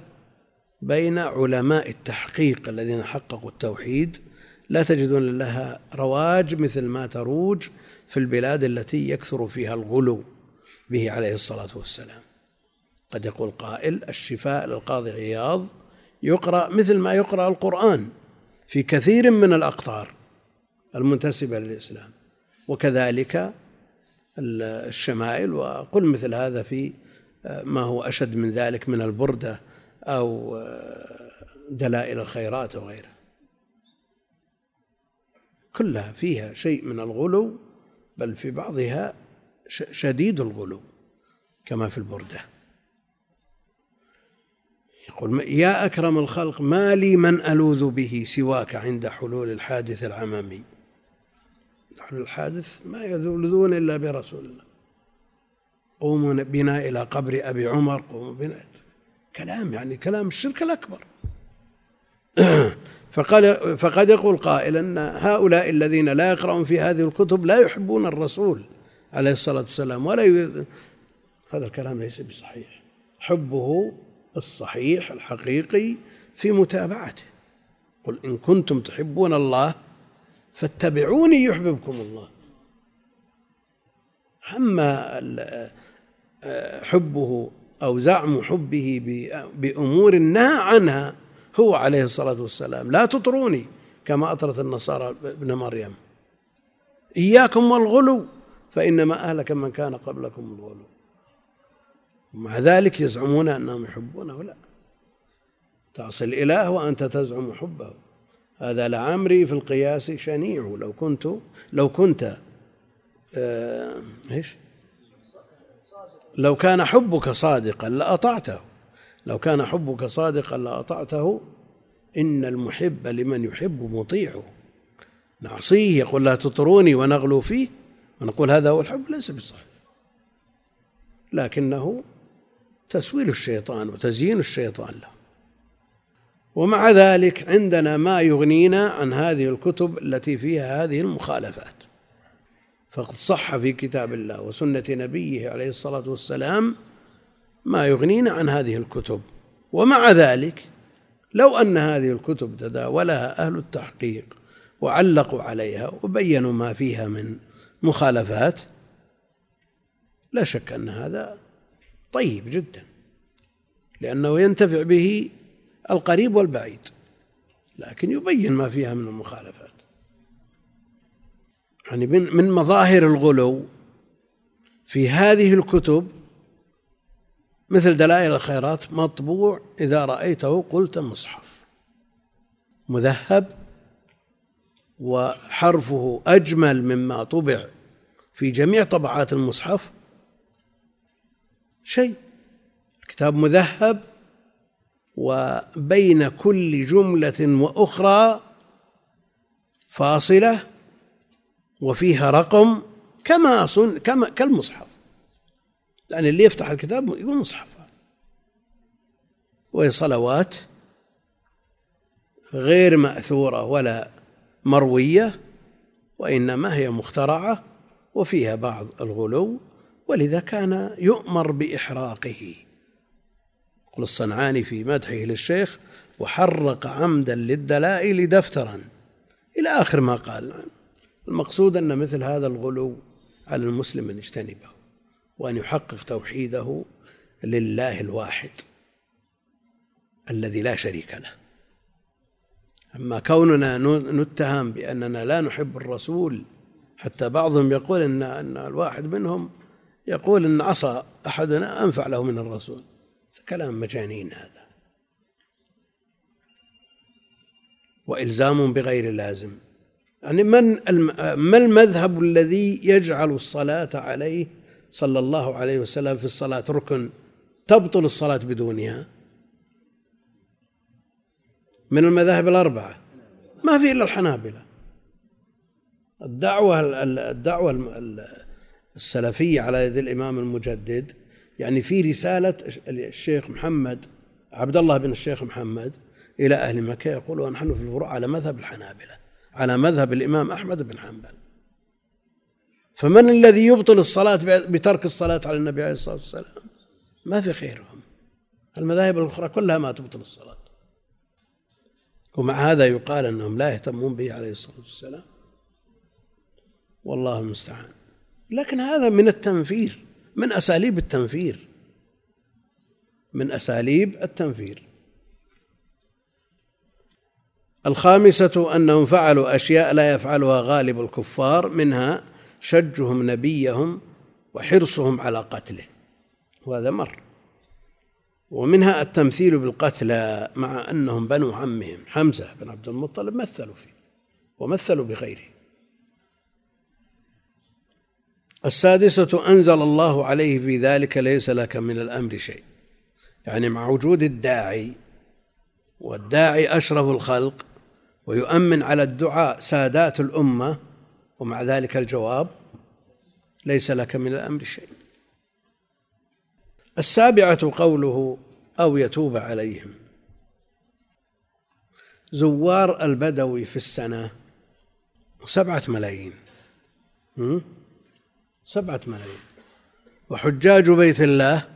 بين 0.81 1.17
علماء 1.17 1.89
التحقيق 1.89 2.69
الذين 2.69 3.03
حققوا 3.03 3.49
التوحيد. 3.49 4.17
لا 4.69 4.83
تجدون 4.83 5.37
لها 5.37 5.79
رواج 5.95 6.61
مثل 6.61 6.81
ما 6.81 7.07
تروج 7.07 7.67
في 8.07 8.17
البلاد 8.17 8.63
التي 8.63 9.09
يكثر 9.09 9.47
فيها 9.47 9.73
الغلو 9.73 10.23
به 10.89 11.11
عليه 11.11 11.33
الصلاة 11.33 11.77
والسلام. 11.77 12.21
قد 13.11 13.25
يقول 13.25 13.51
قائل 13.51 14.03
الشفاء 14.09 14.67
للقاضي 14.67 15.11
عياض 15.11 15.67
يقرأ 16.23 16.69
مثل 16.69 16.97
ما 16.97 17.13
يقرأ 17.13 17.47
القرآن 17.47 18.09
في 18.67 18.83
كثير 18.83 19.31
من 19.31 19.53
الأقطار 19.53 20.13
المنتسبة 20.95 21.59
للإسلام. 21.59 22.09
وكذلك 22.67 23.53
الشمائل 24.39 25.53
وقل 25.53 26.05
مثل 26.05 26.33
هذا 26.33 26.63
في 26.63 26.93
ما 27.63 27.81
هو 27.81 28.03
أشد 28.03 28.35
من 28.35 28.51
ذلك 28.51 28.89
من 28.89 29.01
البردة 29.01 29.61
أو 30.03 30.59
دلائل 31.69 32.19
الخيرات 32.19 32.75
وغيرها 32.75 33.15
كلها 35.73 36.11
فيها 36.11 36.53
شيء 36.53 36.85
من 36.85 36.99
الغلو 36.99 37.57
بل 38.17 38.35
في 38.35 38.51
بعضها 38.51 39.13
شديد 39.91 40.41
الغلو 40.41 40.81
كما 41.65 41.89
في 41.89 41.97
البردة. 41.97 42.41
يقول 45.09 45.49
يا 45.49 45.85
أكرم 45.85 46.17
الخلق 46.17 46.61
ما 46.61 46.95
لي 46.95 47.15
من 47.15 47.41
ألوذ 47.41 47.89
به 47.89 48.23
سواك 48.27 48.75
عند 48.75 49.07
حلول 49.07 49.51
الحادث 49.51 50.03
العممي. 50.03 50.63
حلول 51.99 52.21
الحادث 52.21 52.79
ما 52.85 53.03
يلوذون 53.03 53.73
إلا 53.73 53.97
برسول 53.97 54.45
الله 54.45 54.64
قوموا 56.05 56.33
بنا 56.33 56.87
إلى 56.87 56.99
قبر 56.99 57.39
أبي 57.43 57.67
عمر 57.67 58.03
قوموا 58.11 58.33
بنا. 58.33 58.63
كلام 59.35 59.73
يعني 59.73 59.97
كلام 59.97 60.27
الشرك 60.27 60.63
الأكبر. 60.63 61.05
فقال 63.15 63.77
فقد 63.77 64.09
يقول 64.09 64.37
قائل 64.37 64.77
أن 64.77 64.97
هؤلاء 64.97 65.69
الذين 65.69 66.09
لا 66.09 66.31
يقرؤون 66.31 66.63
في 66.63 66.79
هذه 66.79 67.01
الكتب 67.01 67.45
لا 67.45 67.59
يحبون 67.59 68.05
الرسول 68.05 68.61
عليه 69.13 69.31
الصلاة 69.31 69.61
والسلام 69.61 70.05
ولا 70.05 70.23
ي... 70.23 70.65
هذا 71.49 71.65
الكلام 71.65 71.99
ليس 71.99 72.21
بصحيح. 72.21 72.81
حبه 73.19 73.93
الصحيح 74.37 75.11
الحقيقي 75.11 75.95
في 76.35 76.51
متابعته. 76.51 77.23
قل 78.03 78.19
إن 78.25 78.37
كنتم 78.37 78.79
تحبون 78.79 79.33
الله 79.33 79.73
فاتبعوني 80.53 81.43
يحببكم 81.43 81.91
الله. 81.91 82.29
أما 84.55 85.19
حبه 86.81 87.51
أو 87.83 87.97
زعم 87.97 88.41
حبه 88.41 89.01
بأمور 89.55 90.17
نهى 90.17 90.57
عنها 90.57 91.15
هو 91.59 91.75
عليه 91.75 92.03
الصلاة 92.03 92.41
والسلام. 92.41 92.91
لا 92.91 93.05
تطروني 93.05 93.65
كما 94.05 94.31
أطرت 94.31 94.59
النصارى 94.59 95.15
ابن 95.23 95.53
مريم. 95.53 95.93
إياكم 97.17 97.71
والغلو 97.71 98.25
فإنما 98.71 99.29
أهلك 99.29 99.51
من 99.51 99.71
كان 99.71 99.95
قبلكم 99.95 100.57
الغلو. 100.59 100.85
ومع 102.33 102.59
ذلك 102.59 103.01
يزعمون 103.01 103.47
أنهم 103.47 103.83
يحبونه. 103.83 104.43
لا. 104.43 104.55
تعصي 105.93 106.25
الإله 106.25 106.69
وأنت 106.69 107.03
تزعم 107.03 107.53
حبه. 107.53 107.93
هذا 108.57 108.87
لعمري 108.87 109.45
في 109.45 109.53
القياس 109.53 110.11
شنيع. 110.11 110.75
لو 110.79 110.93
كنت 110.93 111.27
لو 111.73 111.89
كنت 111.89 112.37
آه 113.37 114.01
إيش؟ 114.31 114.55
لو 116.37 116.55
كان 116.55 116.85
حبك 116.85 117.29
صادقا 117.29 117.89
لأطعته. 117.89 118.59
لو 119.25 119.37
كان 119.37 119.65
حبك 119.65 120.05
صادقا 120.05 120.57
لأطعته 120.57 121.41
إن 122.17 122.45
المحب 122.45 123.07
لمن 123.07 123.43
يحب 123.43 123.93
مطيعه 123.93 124.43
نعصيه 125.41 125.99
يقول 125.99 126.25
لا 126.25 126.35
تطروني 126.35 126.95
ونغلو 126.95 127.41
فيه. 127.41 127.67
ونقول 128.21 128.51
هذا 128.51 128.69
هو 128.69 128.81
الحب 128.81 129.09
ليس 129.09 129.31
بصحيح. 129.31 129.65
لكنه 131.33 132.03
تسويل 132.89 133.29
الشيطان 133.29 133.89
وتزيين 133.89 134.39
الشيطان 134.39 134.93
له. 134.93 135.07
ومع 136.55 136.91
ذلك 136.91 137.49
عندنا 137.49 137.97
ما 137.97 138.21
يغنينا 138.21 138.89
عن 138.89 139.13
هذه 139.13 139.45
الكتب 139.45 139.97
التي 139.97 140.37
فيها 140.37 140.83
هذه 140.83 141.01
المخالفات. 141.01 141.74
فقد 142.95 143.15
صح 143.15 143.57
في 143.57 143.73
كتاب 143.73 144.13
الله 144.13 144.41
وسنة 144.41 144.83
نبيه 144.89 145.49
عليه 145.49 145.69
الصلاة 145.69 146.09
والسلام 146.09 146.75
ما 147.65 147.87
يغنينا 147.87 148.31
عن 148.31 148.49
هذه 148.49 148.77
الكتب. 148.77 149.21
ومع 149.73 150.11
ذلك 150.11 150.63
لو 151.33 151.57
أن 151.57 151.77
هذه 151.77 152.11
الكتب 152.11 152.57
تداولها 152.57 153.45
أهل 153.45 153.55
التحقيق 153.55 154.37
وعلقوا 154.81 155.41
عليها 155.41 155.91
وبينوا 156.03 156.53
ما 156.53 156.73
فيها 156.73 157.07
من 157.07 157.37
مخالفات 157.83 158.61
لا 160.33 160.43
شك 160.43 160.71
أن 160.73 160.89
هذا 160.89 161.37
طيب 162.13 162.49
جدا 162.49 162.83
لأنه 164.01 164.39
ينتفع 164.39 164.83
به 164.83 165.29
القريب 165.91 166.35
والبعيد 166.35 166.79
لكن 167.79 168.11
يبين 168.11 168.53
ما 168.53 168.69
فيها 168.69 168.93
من 168.93 169.07
المخالفات. 169.07 169.74
يعني 171.87 172.07
من 172.07 172.35
من 172.35 172.51
مظاهر 172.51 173.03
الغلو 173.03 173.65
في 174.85 175.09
هذه 175.09 175.53
الكتب 175.53 176.07
مثل 177.69 177.97
دلائل 177.97 178.31
الخيرات 178.31 178.93
مطبوع 178.93 179.61
إذا 179.79 180.05
رأيته 180.05 180.65
قلت 180.69 180.97
مصحف. 180.97 181.65
مذهب 182.89 183.57
وحرفه 184.99 186.21
أجمل 186.27 186.83
مما 186.83 187.23
طبع 187.23 187.65
في 188.33 188.51
جميع 188.51 188.83
طبعات 188.83 189.33
المصحف 189.33 189.91
شيء. 191.83 192.15
كتاب 193.07 193.35
مذهب 193.35 194.03
وبين 195.15 196.27
كل 196.27 196.85
جملة 196.85 197.61
وأخرى 197.61 198.41
فاصلة 199.87 200.74
وفيها 201.81 202.31
رقم 202.31 202.81
كما 203.23 203.65
صن 203.65 203.97
كما 203.97 204.29
كالمصحف. 204.29 204.87
يعني 206.09 206.29
اللي 206.29 206.43
يفتح 206.43 206.69
الكتاب 206.69 207.07
يقول 207.07 207.37
مصحف. 207.37 207.67
وهي 209.73 209.91
صلوات 209.91 210.55
غير 212.53 212.97
مأثورة 212.97 213.63
ولا 213.63 214.11
مروية 214.65 215.39
وإنما 216.19 216.75
هي 216.75 216.89
مخترعة 216.89 217.63
وفيها 218.13 218.55
بعض 218.55 219.01
الغلو 219.01 219.59
ولذا 220.07 220.39
كان 220.39 220.95
يؤمر 220.97 221.51
بإحراقه. 221.51 222.55
يقول 223.87 224.03
الصنعاني 224.03 224.63
في 224.63 224.83
مدحه 224.83 225.13
للشيخ 225.13 225.79
وحرق 226.19 226.87
عمدا 226.87 227.35
للدلائل 227.35 228.29
دفترا. 228.29 228.81
إلى 229.57 229.69
آخر 229.69 229.99
ما 230.01 230.15
قال. 230.15 230.63
المقصود 231.27 231.77
أن 231.77 231.97
مثل 231.97 232.23
هذا 232.23 232.47
الغلو 232.47 232.97
على 233.47 233.65
المسلم 233.65 234.09
أن 234.09 234.17
يجتنبه 234.17 234.69
وأن 235.37 235.57
يحقق 235.57 236.03
توحيده 236.03 236.85
لله 237.43 238.01
الواحد 238.01 238.49
الذي 240.29 240.61
لا 240.61 240.75
شريك 240.75 241.13
له. 241.13 241.31
أما 242.95 243.19
كوننا 243.19 243.77
نتهم 244.11 244.71
بأننا 244.71 245.25
لا 245.25 245.41
نحب 245.41 245.77
الرسول 245.77 246.45
حتى 246.97 247.29
بعضهم 247.29 247.71
يقول 247.71 248.01
إن 248.01 248.23
أن 248.23 248.57
الواحد 248.57 249.05
منهم 249.05 249.49
يقول 250.07 250.45
إن 250.45 250.61
عصا 250.61 251.07
أحدنا 251.27 251.83
أنفع 251.83 252.07
له 252.07 252.23
من 252.23 252.37
الرسول. 252.37 252.83
كلام 253.49 253.79
مجانين 253.79 254.33
هذا. 254.33 254.65
وإلزام 258.07 258.73
بغير 258.73 259.11
لازم. 259.11 259.57
يعني 260.25 260.43
من 260.43 260.79
ما 261.37 261.57
المذهب 261.57 262.23
الذي 262.23 262.79
يجعل 262.83 263.31
الصلاة 263.31 263.89
عليه 263.93 264.47
صلى 264.91 265.19
الله 265.19 265.55
عليه 265.55 265.79
وسلم 265.79 266.17
في 266.17 266.25
الصلاة؟ 266.25 266.63
ركن. 266.69 267.09
تبطل 267.67 268.05
الصلاة 268.05 268.37
بدونها. 268.37 269.07
من 271.91 272.05
المذاهب 272.05 272.47
الأربعة. 272.47 272.97
ما 273.63 273.77
في 273.77 273.91
إلا 273.91 274.03
الحنابلة. 274.03 274.65
الدعوة 276.21 277.03
الدعوة 277.03 277.71
السلفية 278.95 279.61
على 279.61 279.85
يد 279.85 279.97
الإمام 279.97 280.39
المجدد 280.39 281.11
يعني 281.59 281.81
في 281.81 282.01
رسالة 282.01 282.57
الشيخ 282.87 283.49
محمد 283.49 284.05
عبد 284.53 284.77
الله 284.77 284.97
بن 284.97 285.11
الشيخ 285.11 285.43
محمد 285.43 285.93
إلى 286.39 286.55
أهل 286.55 286.81
مكة 286.81 287.11
يقول 287.11 287.39
ونحن 287.39 287.73
في 287.73 287.81
الفروع 287.81 288.09
على 288.09 288.27
مذهب 288.27 288.59
الحنابلة. 288.59 289.24
على 289.55 289.77
مذهب 289.77 290.13
الإمام 290.13 290.51
أحمد 290.51 290.87
بن 290.87 290.97
حنبل. 290.97 291.33
فمن 292.95 293.29
الذي 293.29 293.65
يبطل 293.65 293.99
الصلاة 293.99 294.35
بترك 294.59 295.05
الصلاة 295.05 295.41
على 295.45 295.57
النبي 295.57 295.83
عليه 295.83 295.93
الصلاة 295.93 296.15
والسلام؟ 296.15 296.63
ما 297.25 297.41
في 297.41 297.53
خيرهم. 297.53 298.01
المذاهب 298.77 299.17
الأخرى 299.17 299.49
كلها 299.49 299.77
ما 299.77 299.91
تبطل 299.91 300.21
الصلاة. 300.21 300.57
ومع 302.37 302.71
هذا 302.71 302.85
يقال 302.87 303.25
أنهم 303.25 303.57
لا 303.57 303.73
يهتمون 303.73 304.15
به 304.15 304.33
عليه 304.33 304.51
الصلاة 304.51 304.79
والسلام. 304.79 305.23
والله 307.03 307.39
المستعان. 307.39 307.89
لكن 308.51 308.79
هذا 308.79 309.09
من 309.09 309.27
التنفير 309.27 310.05
من 310.35 310.51
أساليب 310.51 310.97
التنفير. 310.97 311.67
من 313.33 313.51
أساليب 313.51 314.23
التنفير. 314.23 314.83
الخامسة 317.85 318.75
أنهم 318.75 319.05
فعلوا 319.05 319.55
أشياء 319.55 319.93
لا 319.93 320.13
يفعلها 320.13 320.61
غالب 320.61 321.01
الكفار 321.01 321.69
منها 321.69 322.23
شجهم 322.59 323.31
نبيهم 323.31 324.01
وحرصهم 324.53 325.21
على 325.21 325.39
قتله. 325.39 325.83
وهذا 326.65 326.91
مر. 326.91 327.19
ومنها 328.51 329.01
التمثيل 329.01 329.57
بالقتلى 329.57 330.51
مع 330.55 330.91
أنهم 330.91 331.27
بنو 331.27 331.51
عمهم 331.51 331.97
حمزة 332.07 332.49
بن 332.61 332.69
عبد 332.69 332.89
المطلب 332.89 333.35
مثلوا 333.35 333.75
فيه 333.75 333.95
ومثلوا 334.59 335.05
بغيره. 335.05 335.41
السادسة 338.65 339.47
أنزل 339.47 339.81
الله 339.81 340.25
عليه 340.25 340.59
في 340.59 340.77
ذلك 340.77 341.17
ليس 341.17 341.49
لك 341.49 341.75
من 341.75 341.99
الأمر 341.99 342.37
شيء. 342.37 342.63
يعني 343.45 343.69
مع 343.69 343.87
وجود 343.87 344.23
الداعي 344.23 344.93
والداعي 345.99 346.77
أشرف 346.77 347.09
الخلق 347.09 347.65
ويؤمن 348.27 348.83
على 348.83 349.03
الدعاء 349.03 349.59
سادات 349.59 350.19
الأمة 350.19 350.79
ومع 351.39 351.61
ذلك 351.61 351.97
الجواب 351.97 352.47
ليس 353.65 353.91
لك 353.91 354.15
من 354.15 354.33
الأمر 354.33 354.63
شيء. 354.63 354.89
السابعة 356.97 357.71
قوله 357.75 358.37
أو 358.79 358.97
يتوب 358.97 359.37
عليهم. 359.37 359.93
زوار 362.31 363.03
البدوي 363.05 363.65
في 363.65 363.75
السنة 363.75 364.31
سبعة 365.45 365.83
ملايين. 365.87 366.33
سبعة 368.65 369.01
ملايين. 369.07 369.39
وحجاج 370.29 370.91
بيت 370.91 371.21
الله 371.21 371.67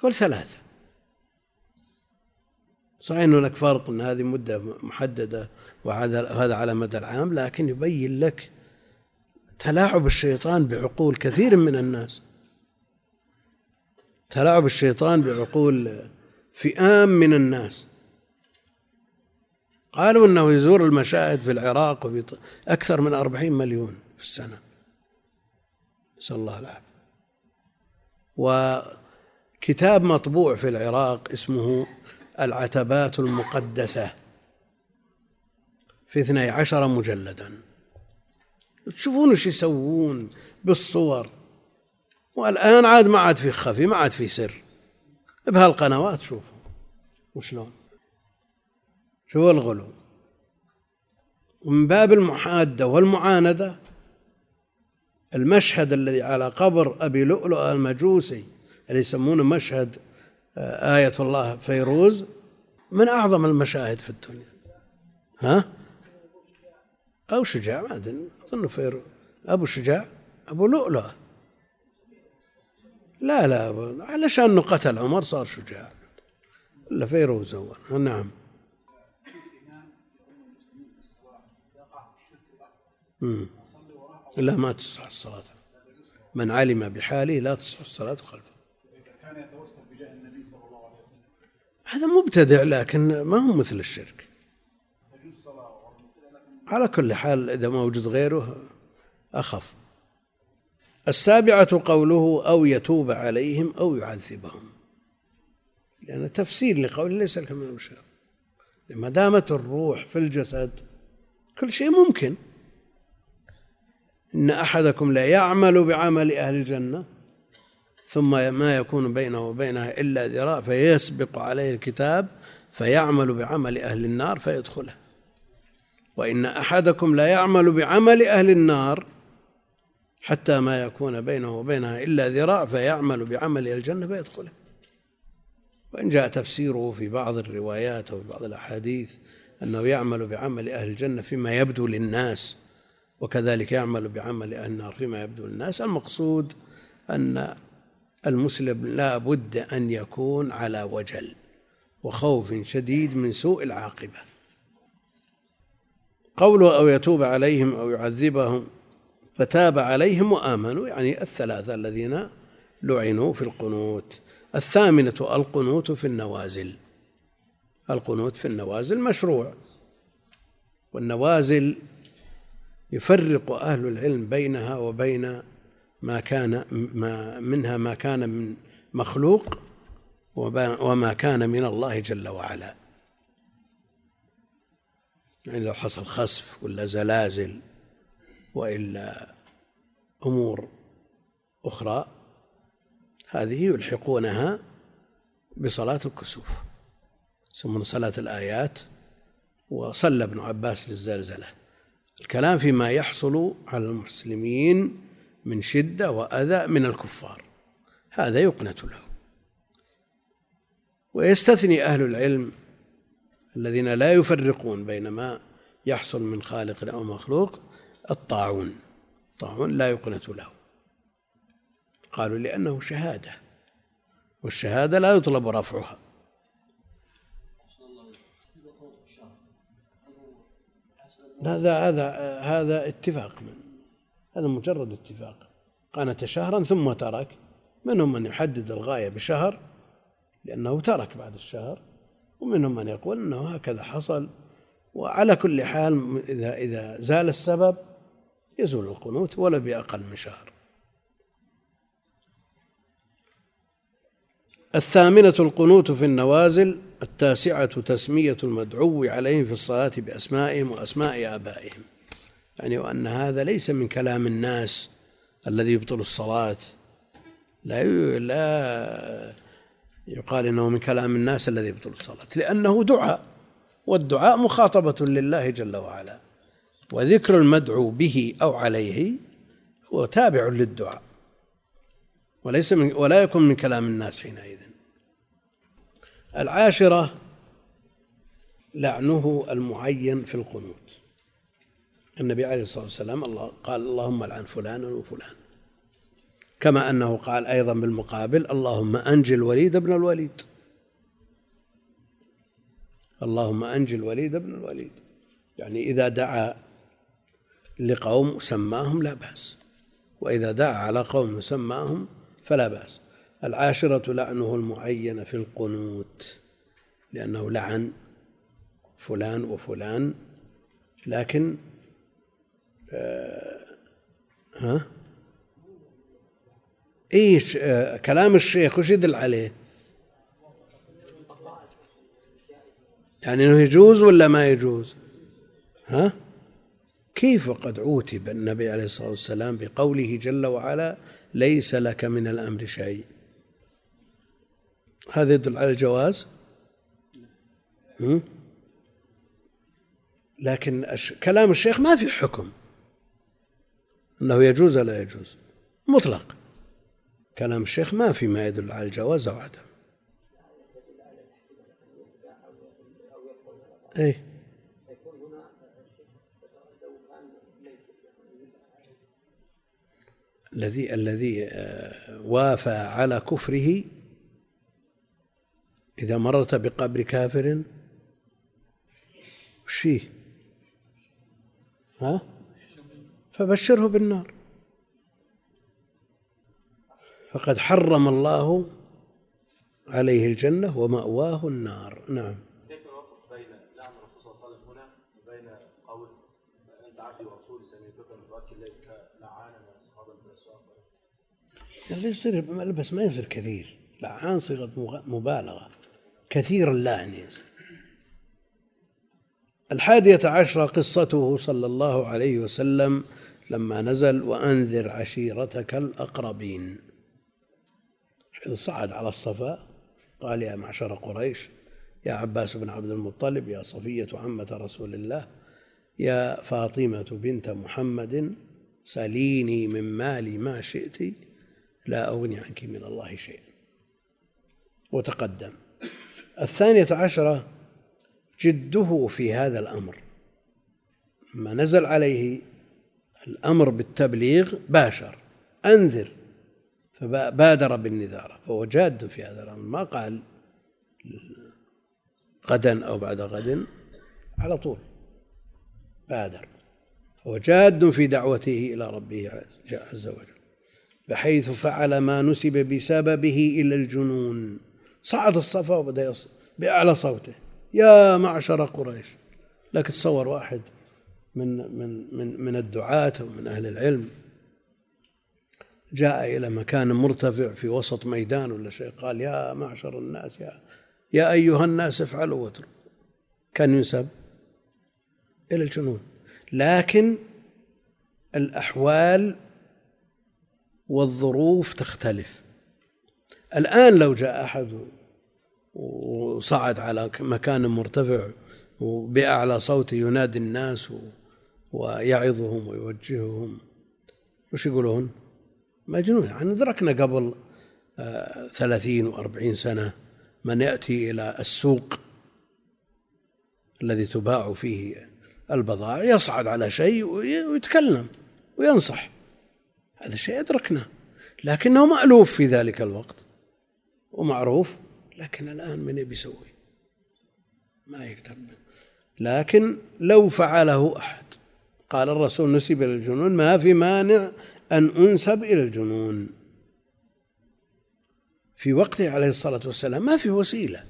كل 0.00 0.14
ثلاثة. 0.14 0.58
صحيح 3.00 3.22
أن 3.22 3.34
هناك 3.34 3.56
فرق 3.56 3.90
أن 3.90 4.00
هذه 4.00 4.22
مدة 4.22 4.62
محددة 4.82 5.50
وهذا 5.84 6.54
على 6.54 6.74
مدى 6.74 6.98
العام 6.98 7.34
لكن 7.34 7.68
يبين 7.68 8.20
لك 8.20 8.50
تلاعب 9.58 10.06
الشيطان 10.06 10.66
بعقول 10.66 11.16
كثير 11.16 11.56
من 11.56 11.76
الناس. 11.76 12.22
تلاعب 14.30 14.66
الشيطان 14.66 15.22
بعقول 15.22 16.08
فئام 16.52 17.08
من 17.08 17.34
الناس. 17.34 17.86
قالوا 19.92 20.26
إنه 20.26 20.52
يزور 20.52 20.84
المشاهد 20.84 21.40
في 21.40 21.50
العراق 21.50 22.06
وفي 22.06 22.24
أكثر 22.68 23.00
من 23.00 23.14
أربعين 23.14 23.52
مليون 23.52 23.98
في 24.16 24.22
السنة. 24.22 24.58
نسأل 26.18 26.36
الله 26.36 26.58
العافية. 26.58 26.90
وكتاب 28.36 30.04
مطبوع 30.04 30.56
في 30.56 30.68
العراق 30.68 31.28
اسمه 31.32 31.86
العتبات 32.40 33.18
المقدسة 33.18 34.14
في 36.08 36.20
اثني 36.20 36.50
عشر 36.50 36.86
مجلدا. 36.86 37.60
تشوفون 38.94 39.30
إيش 39.30 39.46
يسوون 39.46 40.28
بالصور. 40.64 41.30
والآن 42.36 42.84
عاد 42.84 43.06
ما 43.06 43.18
عاد 43.18 43.36
في 43.36 43.50
خفي 43.52 43.86
ما 43.86 43.96
عاد 43.96 44.10
في 44.10 44.28
سر. 44.28 44.62
بهالقنوات 45.46 46.20
شوفوا 46.20 46.58
وشلون. 47.34 47.72
شو 49.26 49.50
الغلو. 49.50 49.92
ومن 51.62 51.86
باب 51.86 52.12
المحادة 52.12 52.86
والمعاندة 52.86 53.76
المشهد 55.34 55.92
الذي 55.92 56.22
على 56.22 56.48
قبر 56.48 56.96
أبي 57.00 57.24
لؤلؤ 57.24 57.72
المجوسي 57.72 58.44
اللي 58.88 59.00
يسمونه 59.00 59.44
مشهد 59.44 59.96
آية 60.96 61.12
الله 61.20 61.56
فيروز 61.56 62.26
من 62.90 63.08
أعظم 63.08 63.44
المشاهد 63.44 63.98
في 63.98 64.10
الدنيا. 64.10 64.52
ها؟ 65.40 65.64
أو 67.32 67.44
شجاع 67.44 67.82
ما 67.82 67.96
أدري 67.96 68.28
أظن 68.44 68.66
فيروز. 68.68 69.02
أبو 69.46 69.66
شجاع 69.66 70.08
أبو 70.48 70.66
لؤلؤ 70.66 71.04
لا 73.20 73.46
لا 73.46 73.96
علشان 74.04 74.44
انه 74.44 74.60
قتل 74.60 74.98
عمر 74.98 75.22
صار 75.22 75.44
شجاع. 75.44 75.92
إلا 76.92 77.06
فيروز 77.06 77.54
أول. 77.54 77.76
نعم. 78.00 78.30
مم. 83.20 83.46
لا 84.36 84.56
ما 84.56 84.72
تصح 84.72 85.06
الصلاة. 85.06 85.44
من 86.34 86.50
علم 86.50 86.88
بحاله 86.88 87.38
لا 87.38 87.54
تصح 87.54 87.80
الصلاة 87.80 88.14
خلفه. 88.14 88.50
كان 89.22 89.42
يتوسل 89.42 89.82
بجاه 89.90 90.12
النبي 90.12 90.42
صلى 90.42 90.64
الله 90.64 90.86
عليه 90.86 90.98
وسلم 90.98 91.22
هذا 91.90 92.06
مبتدع 92.06 92.62
لكن 92.62 93.20
ما 93.20 93.38
هو 93.38 93.52
مثل 93.52 93.80
الشرك. 93.80 94.28
على 96.66 96.88
كل 96.88 97.14
حال 97.14 97.50
إذا 97.50 97.68
ما 97.68 97.82
وجد 97.82 98.06
غيره 98.06 98.56
أخف. 99.34 99.74
السابعة 101.08 101.82
قوله 101.84 102.42
أو 102.46 102.64
يتوب 102.64 103.10
عليهم 103.10 103.74
أو 103.78 103.96
يعذبهم. 103.96 104.70
لأن 106.02 106.32
تفسير 106.32 106.78
لقول 106.78 107.12
ليس 107.12 107.38
كما 107.38 107.64
يمشى 107.64 107.94
ما 108.90 109.08
دامت 109.08 109.52
الروح 109.52 110.06
في 110.06 110.18
الجسد 110.18 110.70
كل 111.58 111.72
شيء 111.72 111.90
ممكن. 111.90 112.34
إن 114.34 114.50
أحدكم 114.50 115.12
لا 115.12 115.26
يعمل 115.26 115.84
بعمل 115.84 116.32
أهل 116.32 116.54
الجنة. 116.54 117.04
ثم 118.12 118.54
ما 118.54 118.76
يكون 118.76 119.14
بينه 119.14 119.48
وبينها 119.48 120.00
إلا 120.00 120.26
ذراع 120.26 120.60
فيسبق 120.60 121.38
عليه 121.38 121.74
الكتاب 121.74 122.26
فيعمل 122.72 123.32
بعمل 123.34 123.78
أهل 123.78 124.04
النار 124.04 124.38
فيدخله. 124.38 124.94
وإن 126.16 126.46
أحدكم 126.46 127.16
لا 127.16 127.26
يعمل 127.26 127.72
بعمل 127.72 128.22
أهل 128.22 128.50
النار 128.50 129.06
حتى 130.22 130.60
ما 130.60 130.82
يكون 130.82 131.20
بينه 131.20 131.58
وبينها 131.58 132.02
إلا 132.02 132.28
ذراع 132.28 132.66
فيعمل 132.66 133.24
بعمل 133.24 133.68
الجنة 133.68 134.06
فيدخله. 134.06 134.50
وإن 135.92 136.08
جاء 136.08 136.28
تفسيره 136.28 136.94
في 136.98 137.08
بعض 137.08 137.36
الروايات 137.36 138.10
أو 138.10 138.20
في 138.20 138.28
بعض 138.28 138.42
الأحاديث 138.42 139.12
أنه 139.62 139.86
يعمل 139.86 140.26
بعمل 140.26 140.68
أهل 140.68 140.88
الجنة 140.88 141.22
فيما 141.22 141.58
يبدو 141.58 141.86
للناس 141.86 142.56
وكذلك 143.20 143.72
يعمل 143.72 144.08
بعمل 144.08 144.54
أهل 144.54 144.70
النار 144.70 144.92
فيما 144.92 145.22
يبدو 145.22 145.46
للناس. 145.46 145.80
المقصود 145.80 146.52
أن 147.10 147.54
المسلم 148.26 148.86
لا 148.86 149.18
بد 149.18 149.56
أن 149.56 149.90
يكون 149.90 150.52
على 150.52 150.82
وجل 150.82 151.34
وخوف 152.02 152.54
شديد 152.62 153.16
من 153.16 153.32
سوء 153.32 153.62
العاقبة. 153.62 154.18
قوله 156.36 156.76
أو 156.76 156.88
يتوب 156.88 157.22
عليهم 157.22 157.74
أو 157.74 157.90
يعذبهم 157.90 158.66
فتاب 159.36 159.78
عليهم 159.78 160.32
وآمنوا 160.32 160.88
يعني 160.88 161.22
الثلاثة 161.22 161.74
الذين 161.74 162.28
لعنوا 162.82 163.32
في 163.32 163.42
القنوت. 163.42 164.20
الثامنة 164.54 165.14
القنوت 165.20 165.92
في 165.92 166.06
النوازل. 166.06 166.74
القنوت 167.90 168.36
في 168.36 168.48
النوازل 168.48 169.00
مشروع. 169.00 169.54
والنوازل 170.92 171.76
يفرق 172.92 173.52
أهل 173.52 173.86
العلم 173.86 174.26
بينها 174.26 174.76
وبين 174.76 175.42
ما 176.02 176.20
كان 176.20 176.64
ما 176.70 177.40
منها 177.40 177.76
ما 177.76 177.94
كان 177.94 178.28
من 178.28 178.56
مخلوق 178.92 179.58
وما 180.34 181.12
كان 181.12 181.50
من 181.50 181.64
الله 181.64 181.98
جل 181.98 182.28
وعلا. 182.28 182.74
يعني 185.46 185.64
لو 185.64 185.72
حصل 185.72 186.04
خسف 186.04 186.62
ولا 186.62 186.86
زلازل 186.86 187.60
وإلا 188.54 189.34
أمور 190.26 190.68
أخرى 191.64 192.06
هذه 193.28 193.64
يلحقونها 193.64 194.58
بصلاة 195.56 196.00
الكسوف. 196.06 196.48
يسمون 197.54 197.82
صلاة 197.82 198.12
الآيات 198.18 198.78
وصلى 199.70 200.24
ابن 200.24 200.40
عباس 200.40 200.88
للزلزلة. 200.88 201.46
الكلام 202.20 202.58
فيما 202.58 202.90
يحصل 202.90 203.54
على 203.66 203.84
المسلمين 203.84 205.09
من 205.44 205.62
شدة 205.62 206.10
وأذى 206.10 206.66
من 206.66 206.86
الكفار. 206.86 207.44
هذا 208.10 208.40
يقنت 208.40 208.84
له. 208.84 209.00
ويستثني 211.14 211.84
أهل 211.84 212.02
العلم 212.02 212.52
الذين 213.56 213.94
لا 213.94 214.12
يفرقون 214.12 214.84
بين 214.84 215.08
ما 215.08 215.40
يحصل 215.86 216.22
من 216.22 216.42
خالق 216.42 216.94
أو 216.94 217.02
مخلوق 217.02 217.60
الطاعون. 218.10 218.76
الطاعون 219.32 219.78
لا 219.78 219.90
يقنت 219.90 220.28
له. 220.28 220.48
قالوا 222.12 222.38
لأنه 222.38 222.80
شهادة 222.80 223.34
والشهادة 224.42 224.98
لا 224.98 225.12
يطلب 225.12 225.48
رفعها. 225.48 225.98
هذا 231.46 231.78
هذا 231.78 232.38
هذا 232.40 232.88
اتفاق 232.88 233.42
من 233.42 233.59
هذا 234.36 234.46
مجرد 234.46 234.92
اتفاق. 234.92 235.48
قانت 235.92 236.24
شهرا 236.24 236.62
ثم 236.62 236.92
ترك. 236.92 237.28
منهم 237.84 238.12
من 238.12 238.26
يحدد 238.26 238.70
الغاية 238.70 239.08
بشهر 239.08 239.60
لأنه 240.44 240.80
ترك 240.80 241.16
بعد 241.16 241.34
الشهر 241.34 241.82
ومنهم 242.40 242.74
من 242.74 242.88
يقول 242.88 243.18
إنه 243.18 243.48
هكذا 243.48 243.82
حصل. 243.82 244.28
وعلى 244.94 245.36
كل 245.36 245.62
حال 245.62 246.22
إذا 246.28 246.54
إذا 246.54 247.00
زال 247.00 247.28
السبب 247.28 247.76
يزول 248.58 248.88
القنوت 248.88 249.38
ولا 249.38 249.58
بأقل 249.58 250.02
من 250.10 250.16
شهر. 250.16 250.52
الثامنة 254.74 255.34
القنوت 255.40 255.90
في 255.92 256.04
النوازل 256.04 256.78
التاسعة 257.02 257.80
تسمية 257.80 258.36
المدعو 258.44 259.04
عليهم 259.04 259.44
في 259.44 259.52
الصلاة 259.52 259.92
بأسمائهم 259.96 260.70
وأسماء 260.70 261.34
آبائهم. 261.34 261.82
يعني 262.60 262.78
وأن 262.78 263.06
هذا 263.06 263.44
ليس 263.44 263.70
من 263.70 263.88
كلام 263.88 264.26
الناس 264.26 264.90
الذي 265.48 265.72
يبطل 265.72 266.00
الصلاة. 266.00 266.56
لا 267.64 267.84
لا 268.18 269.32
يقال 270.08 270.46
إنه 270.46 270.68
من 270.68 270.78
كلام 270.78 271.16
الناس 271.16 271.48
الذي 271.48 271.68
يبطل 271.68 271.90
الصلاة. 271.90 272.28
لأنه 272.36 272.84
دعاء 272.84 273.22
والدعاء 273.86 274.36
مخاطبة 274.36 275.04
لله 275.06 275.50
جل 275.50 275.76
وعلا 275.76 276.18
وذكر 276.92 277.38
المدعو 277.38 277.90
به 277.90 278.34
أو 278.42 278.54
عليه 278.54 279.12
هو 279.94 280.04
تابع 280.04 280.48
للدعاء 280.48 281.02
وليس 282.44 282.72
من 282.72 282.92
ولا 282.92 283.22
يكون 283.22 283.42
من 283.42 283.56
كلام 283.56 283.86
الناس 283.86 284.20
حينئذ. 284.20 284.58
العاشرة 286.36 287.14
لعنه 288.74 289.46
المعين 289.50 290.24
في 290.24 290.34
القنوت. 290.34 290.89
النبي 292.20 292.44
عليه 292.44 292.62
الصلاة 292.62 292.84
والسلام 292.84 293.24
الله 293.24 293.52
قال 293.64 293.80
اللهم 293.80 294.24
لعن 294.24 294.44
فلانا 294.44 294.88
وفلان 294.88 295.34
كما 296.60 296.90
أنه 296.90 297.16
قال 297.16 297.46
أيضا 297.46 297.72
بالمقابل 297.72 298.46
اللهم 298.50 298.96
أنجي 298.96 299.34
الوليد 299.34 299.76
بن 299.76 299.92
الوليد. 299.92 300.42
اللهم 303.22 303.64
أنجي 303.64 303.96
الوليد 303.96 304.36
بن 304.36 304.54
الوليد. 304.54 304.90
يعني 305.58 305.90
إذا 305.90 306.08
دعا 306.08 306.54
لقوم 307.78 308.38
سماهم 308.38 309.02
لا 309.02 309.14
بأس 309.14 309.56
وإذا 310.20 310.52
دعا 310.52 310.74
على 310.74 311.00
قوم 311.00 311.40
سماهم 311.40 312.08
فلا 312.44 312.68
بأس. 312.68 313.00
العاشرة 313.44 314.12
لعنه 314.12 314.54
المعين 314.54 315.24
في 315.24 315.34
القنوت 315.34 316.40
لأنه 317.12 317.50
لعن 317.50 317.92
فلان 318.98 319.44
وفلان 319.44 320.14
لكن 321.06 321.56
ها 322.92 324.86
إيش 327.14 327.56
آه 327.56 327.96
كلام 327.96 328.34
الشيخ 328.34 328.78
وش 328.78 328.90
يدل 328.90 329.14
عليه؟ 329.14 329.52
يعني 333.22 333.44
إنه 333.44 333.60
يجوز 333.60 334.02
ولا 334.02 334.28
ما 334.28 334.48
يجوز؟ 334.48 334.96
ها؟ 335.86 336.12
كيف 337.14 337.48
وقد 337.48 337.80
عوتب 337.80 338.28
النبي 338.28 338.68
عليه 338.68 338.84
الصلاة 338.84 339.10
والسلام 339.10 339.56
بقوله 339.56 340.16
جل 340.16 340.46
وعلا 340.46 340.96
ليس 341.34 341.74
لك 341.74 342.04
من 342.04 342.26
الأمر 342.26 342.66
شيء 342.66 343.04
هذا 345.12 345.34
يدل 345.34 345.56
على 345.58 345.70
الجواز 345.70 346.26
لكن 350.38 350.96
كلام 351.22 351.50
الشيخ 351.50 351.80
ما 351.80 351.96
في 351.96 352.08
حكم 352.08 352.50
أنه 354.22 354.44
يجوز 354.44 354.76
ولا 354.76 355.02
يجوز؟ 355.02 355.36
مطلق. 355.88 356.36
كلام 357.38 357.62
الشيخ 357.62 357.94
ما 357.94 358.12
في 358.12 358.26
ما 358.26 358.46
يدل 358.46 358.72
على 358.72 358.86
الجواز 358.86 359.28
أو 359.28 359.36
عدم. 359.36 359.60
أي 363.98 364.16
الذي 370.52 370.94
الذي 370.94 371.44
آه، 371.44 372.20
وافى 372.22 372.70
على 372.70 373.20
كفره 373.20 373.84
إذا 375.98 376.18
مررت 376.18 376.54
بقبر 376.54 377.02
كافر. 377.02 377.62
وش 379.66 379.76
فيه؟ 379.76 380.00
ها؟ 382.00 382.39
فبشره 383.40 383.86
بالنار. 383.86 384.34
فقد 387.32 387.58
حرم 387.58 388.08
الله 388.08 388.70
عليه 389.88 390.26
الجنة 390.26 390.78
ومأواه 390.78 391.48
النار. 391.48 392.02
نعم. 392.08 392.36
كيف 392.68 392.86
نوفق 392.86 393.30
بين 393.30 393.46
لعن 393.76 393.92
الرسول 393.98 394.20
صلى 394.22 394.32
الله 394.34 394.46
عليه 394.46 394.56
وسلم 394.56 394.70
هنا 394.70 394.88
وبين 395.18 395.48
قول 395.88 396.08
أنت 396.88 397.00
عبدي 397.00 397.24
ورسولي 397.24 397.64
سميتك 397.64 398.06
المتوكل 398.10 398.60
ليس 398.60 398.82
لعانا 399.20 399.58
من 399.58 399.76
أصحاب 399.76 400.06
اللي 401.90 402.08
يصير 402.08 402.40
بس 402.72 402.92
ما 402.92 403.02
يصير 403.02 403.24
كثير. 403.24 403.78
لعان 404.02 404.38
صيغة 404.38 405.02
مبالغة. 405.06 405.70
كثير 406.30 406.72
اللعن 406.72 407.14
يصير. 407.14 407.44
الحادية 409.72 410.20
عشرة 410.24 410.66
قصته 410.66 411.36
صلى 411.36 411.66
الله 411.66 412.06
عليه 412.06 412.38
وسلم 412.38 413.04
لما 413.50 413.82
نزل 413.82 414.22
وأنذر 414.22 414.88
عشيرتك 414.88 415.74
الأقربين. 415.74 416.78
صعد 418.52 418.92
على 418.92 419.08
الصفا 419.08 419.66
قال 420.20 420.42
يا 420.42 420.56
معشر 420.56 420.94
قريش 420.94 421.48
يا 422.06 422.12
عباس 422.12 422.56
بن 422.56 422.68
عبد 422.68 422.90
المطلب 422.90 423.48
يا 423.48 423.62
صفية 423.62 424.06
عمة 424.14 424.48
رسول 424.50 424.94
الله 424.94 425.28
يا 425.98 426.42
فاطمة 426.42 427.06
بنت 427.10 427.50
محمد 427.50 428.34
سليني 428.84 429.66
من 429.66 429.82
مالي 429.84 430.38
ما 430.38 430.60
شئت 430.60 431.14
لا 431.86 432.08
أغني 432.08 432.38
عنك 432.38 432.64
من 432.64 432.84
الله 432.84 433.16
شيئا. 433.16 433.50
وتقدم. 434.92 435.52
الثانية 436.40 436.86
عشرة 436.90 437.48
جده 438.40 439.06
في 439.06 439.34
هذا 439.34 439.58
الأمر. 439.60 439.96
ما 441.34 441.54
نزل 441.54 441.86
عليه 441.86 442.40
الأمر 443.26 443.70
بالتبليغ 443.70 444.54
باشر. 444.68 445.18
أنذر. 445.64 446.12
فبادر 446.92 447.76
بالنذارة. 447.76 448.40
فهو 448.46 448.64
جاد 448.64 449.06
في 449.06 449.22
هذا 449.24 449.42
الأمر. 449.42 449.62
ما 449.62 449.82
قال 449.82 450.22
غدا 452.50 452.84
أو 452.84 452.98
بعد 452.98 453.20
غد. 453.20 453.66
على 454.38 454.56
طول. 454.56 454.78
بادر. 456.08 456.48
فهو 457.24 457.38
جاد 457.38 457.90
في 457.90 458.06
دعوته 458.06 458.70
إلى 458.74 458.90
ربه 458.90 459.30
عز 459.72 460.06
وجل. 460.06 460.40
بحيث 461.08 461.50
فعل 461.50 461.98
ما 461.98 462.22
نسب 462.22 462.56
بسببه 462.74 463.60
إلى 463.60 463.74
الجنون. 463.74 464.60
صعد 465.02 465.36
الصفا 465.36 465.76
وبدأ 465.76 466.12
بأعلى 466.58 466.94
صوته. 466.94 467.32
يا 467.74 468.16
معشر 468.16 468.64
قريش. 468.64 469.06
لكن 469.74 469.92
تصور 469.92 470.28
واحد. 470.28 470.60
من 471.34 471.78
من 471.78 472.14
من 472.16 472.40
من 472.40 472.56
الدعاة 472.56 473.12
ومن 473.20 473.46
أهل 473.46 473.66
العلم. 473.66 474.08
جاء 475.92 476.36
إلى 476.36 476.50
مكان 476.50 476.92
مرتفع 476.92 477.54
في 477.54 477.68
وسط 477.68 478.06
ميدان 478.06 478.52
ولا 478.52 478.70
شيء 478.70 478.90
قال 478.90 479.20
يا 479.20 479.52
معشر 479.54 479.98
الناس 479.98 480.40
يا 480.40 480.60
يا 481.12 481.32
أيها 481.32 481.64
الناس 481.64 482.02
افعلوا 482.02 482.44
واتركوا. 482.44 482.72
كان 483.54 483.74
ينسب 483.74 484.08
إلى 485.52 485.64
الجنون 485.64 486.00
لكن 486.52 487.16
الأحوال 488.34 489.36
والظروف 490.88 491.72
تختلف. 491.72 492.42
الآن 493.56 493.98
لو 493.98 494.14
جاء 494.14 494.44
أحد 494.44 494.78
وصعد 495.74 496.78
على 496.80 497.10
مكان 497.20 497.66
مرتفع 497.66 498.30
وبأعلى 498.80 499.60
صوته 499.60 499.94
ينادي 499.94 500.38
الناس 500.38 500.92
ويعظهم 501.72 502.68
ويوجههم. 502.68 503.58
وش 504.52 504.66
يقولون؟ 504.66 505.10
مجنون. 505.86 506.24
يعني 506.24 506.52
أدركنا 506.52 507.02
قبل 507.02 507.34
آه، 507.98 508.48
ثلاثين 508.48 509.06
وأربعين 509.06 509.54
سنة 509.54 509.92
من 510.44 510.60
يأتي 510.60 511.10
إلى 511.10 511.36
السوق 511.38 512.00
الذي 513.82 514.06
تباع 514.06 514.52
فيه 514.52 515.10
البضائع 515.50 516.04
يصعد 516.04 516.46
على 516.46 516.70
شيء 516.70 517.04
ويتكلم 517.04 518.06
وينصح. 518.56 519.10
هذا 519.96 520.14
الشيء 520.14 520.40
أدركنا 520.40 520.86
لكنه 521.44 521.86
مألوف 521.86 522.32
في 522.32 522.46
ذلك 522.46 522.82
الوقت 522.82 523.16
ومعروف 524.12 524.76
لكن 525.18 525.48
الآن 525.48 525.78
من 525.78 525.98
يبي 525.98 526.12
يسوي؟ 526.12 526.54
ما 527.86 528.06
يقدر. 528.06 528.34
لكن 529.20 529.78
لو 530.00 530.28
فعله 530.28 530.98
أحد 530.98 531.19
قال 531.90 532.08
الرسول 532.08 532.52
نسب 532.52 532.82
إلى 532.82 532.92
الجنون 532.94 533.32
ما 533.36 533.58
في 533.58 533.74
مانع 533.74 534.30
أن 534.72 534.88
أنسب 534.96 535.44
إلى 535.44 535.62
الجنون. 535.62 536.28
في 538.56 538.72
وقته 538.72 539.10
عليه 539.10 539.28
الصلاة 539.28 539.60
والسلام 539.66 540.06
ما 540.06 540.16
في 540.16 540.30
وسيلة 540.30 540.84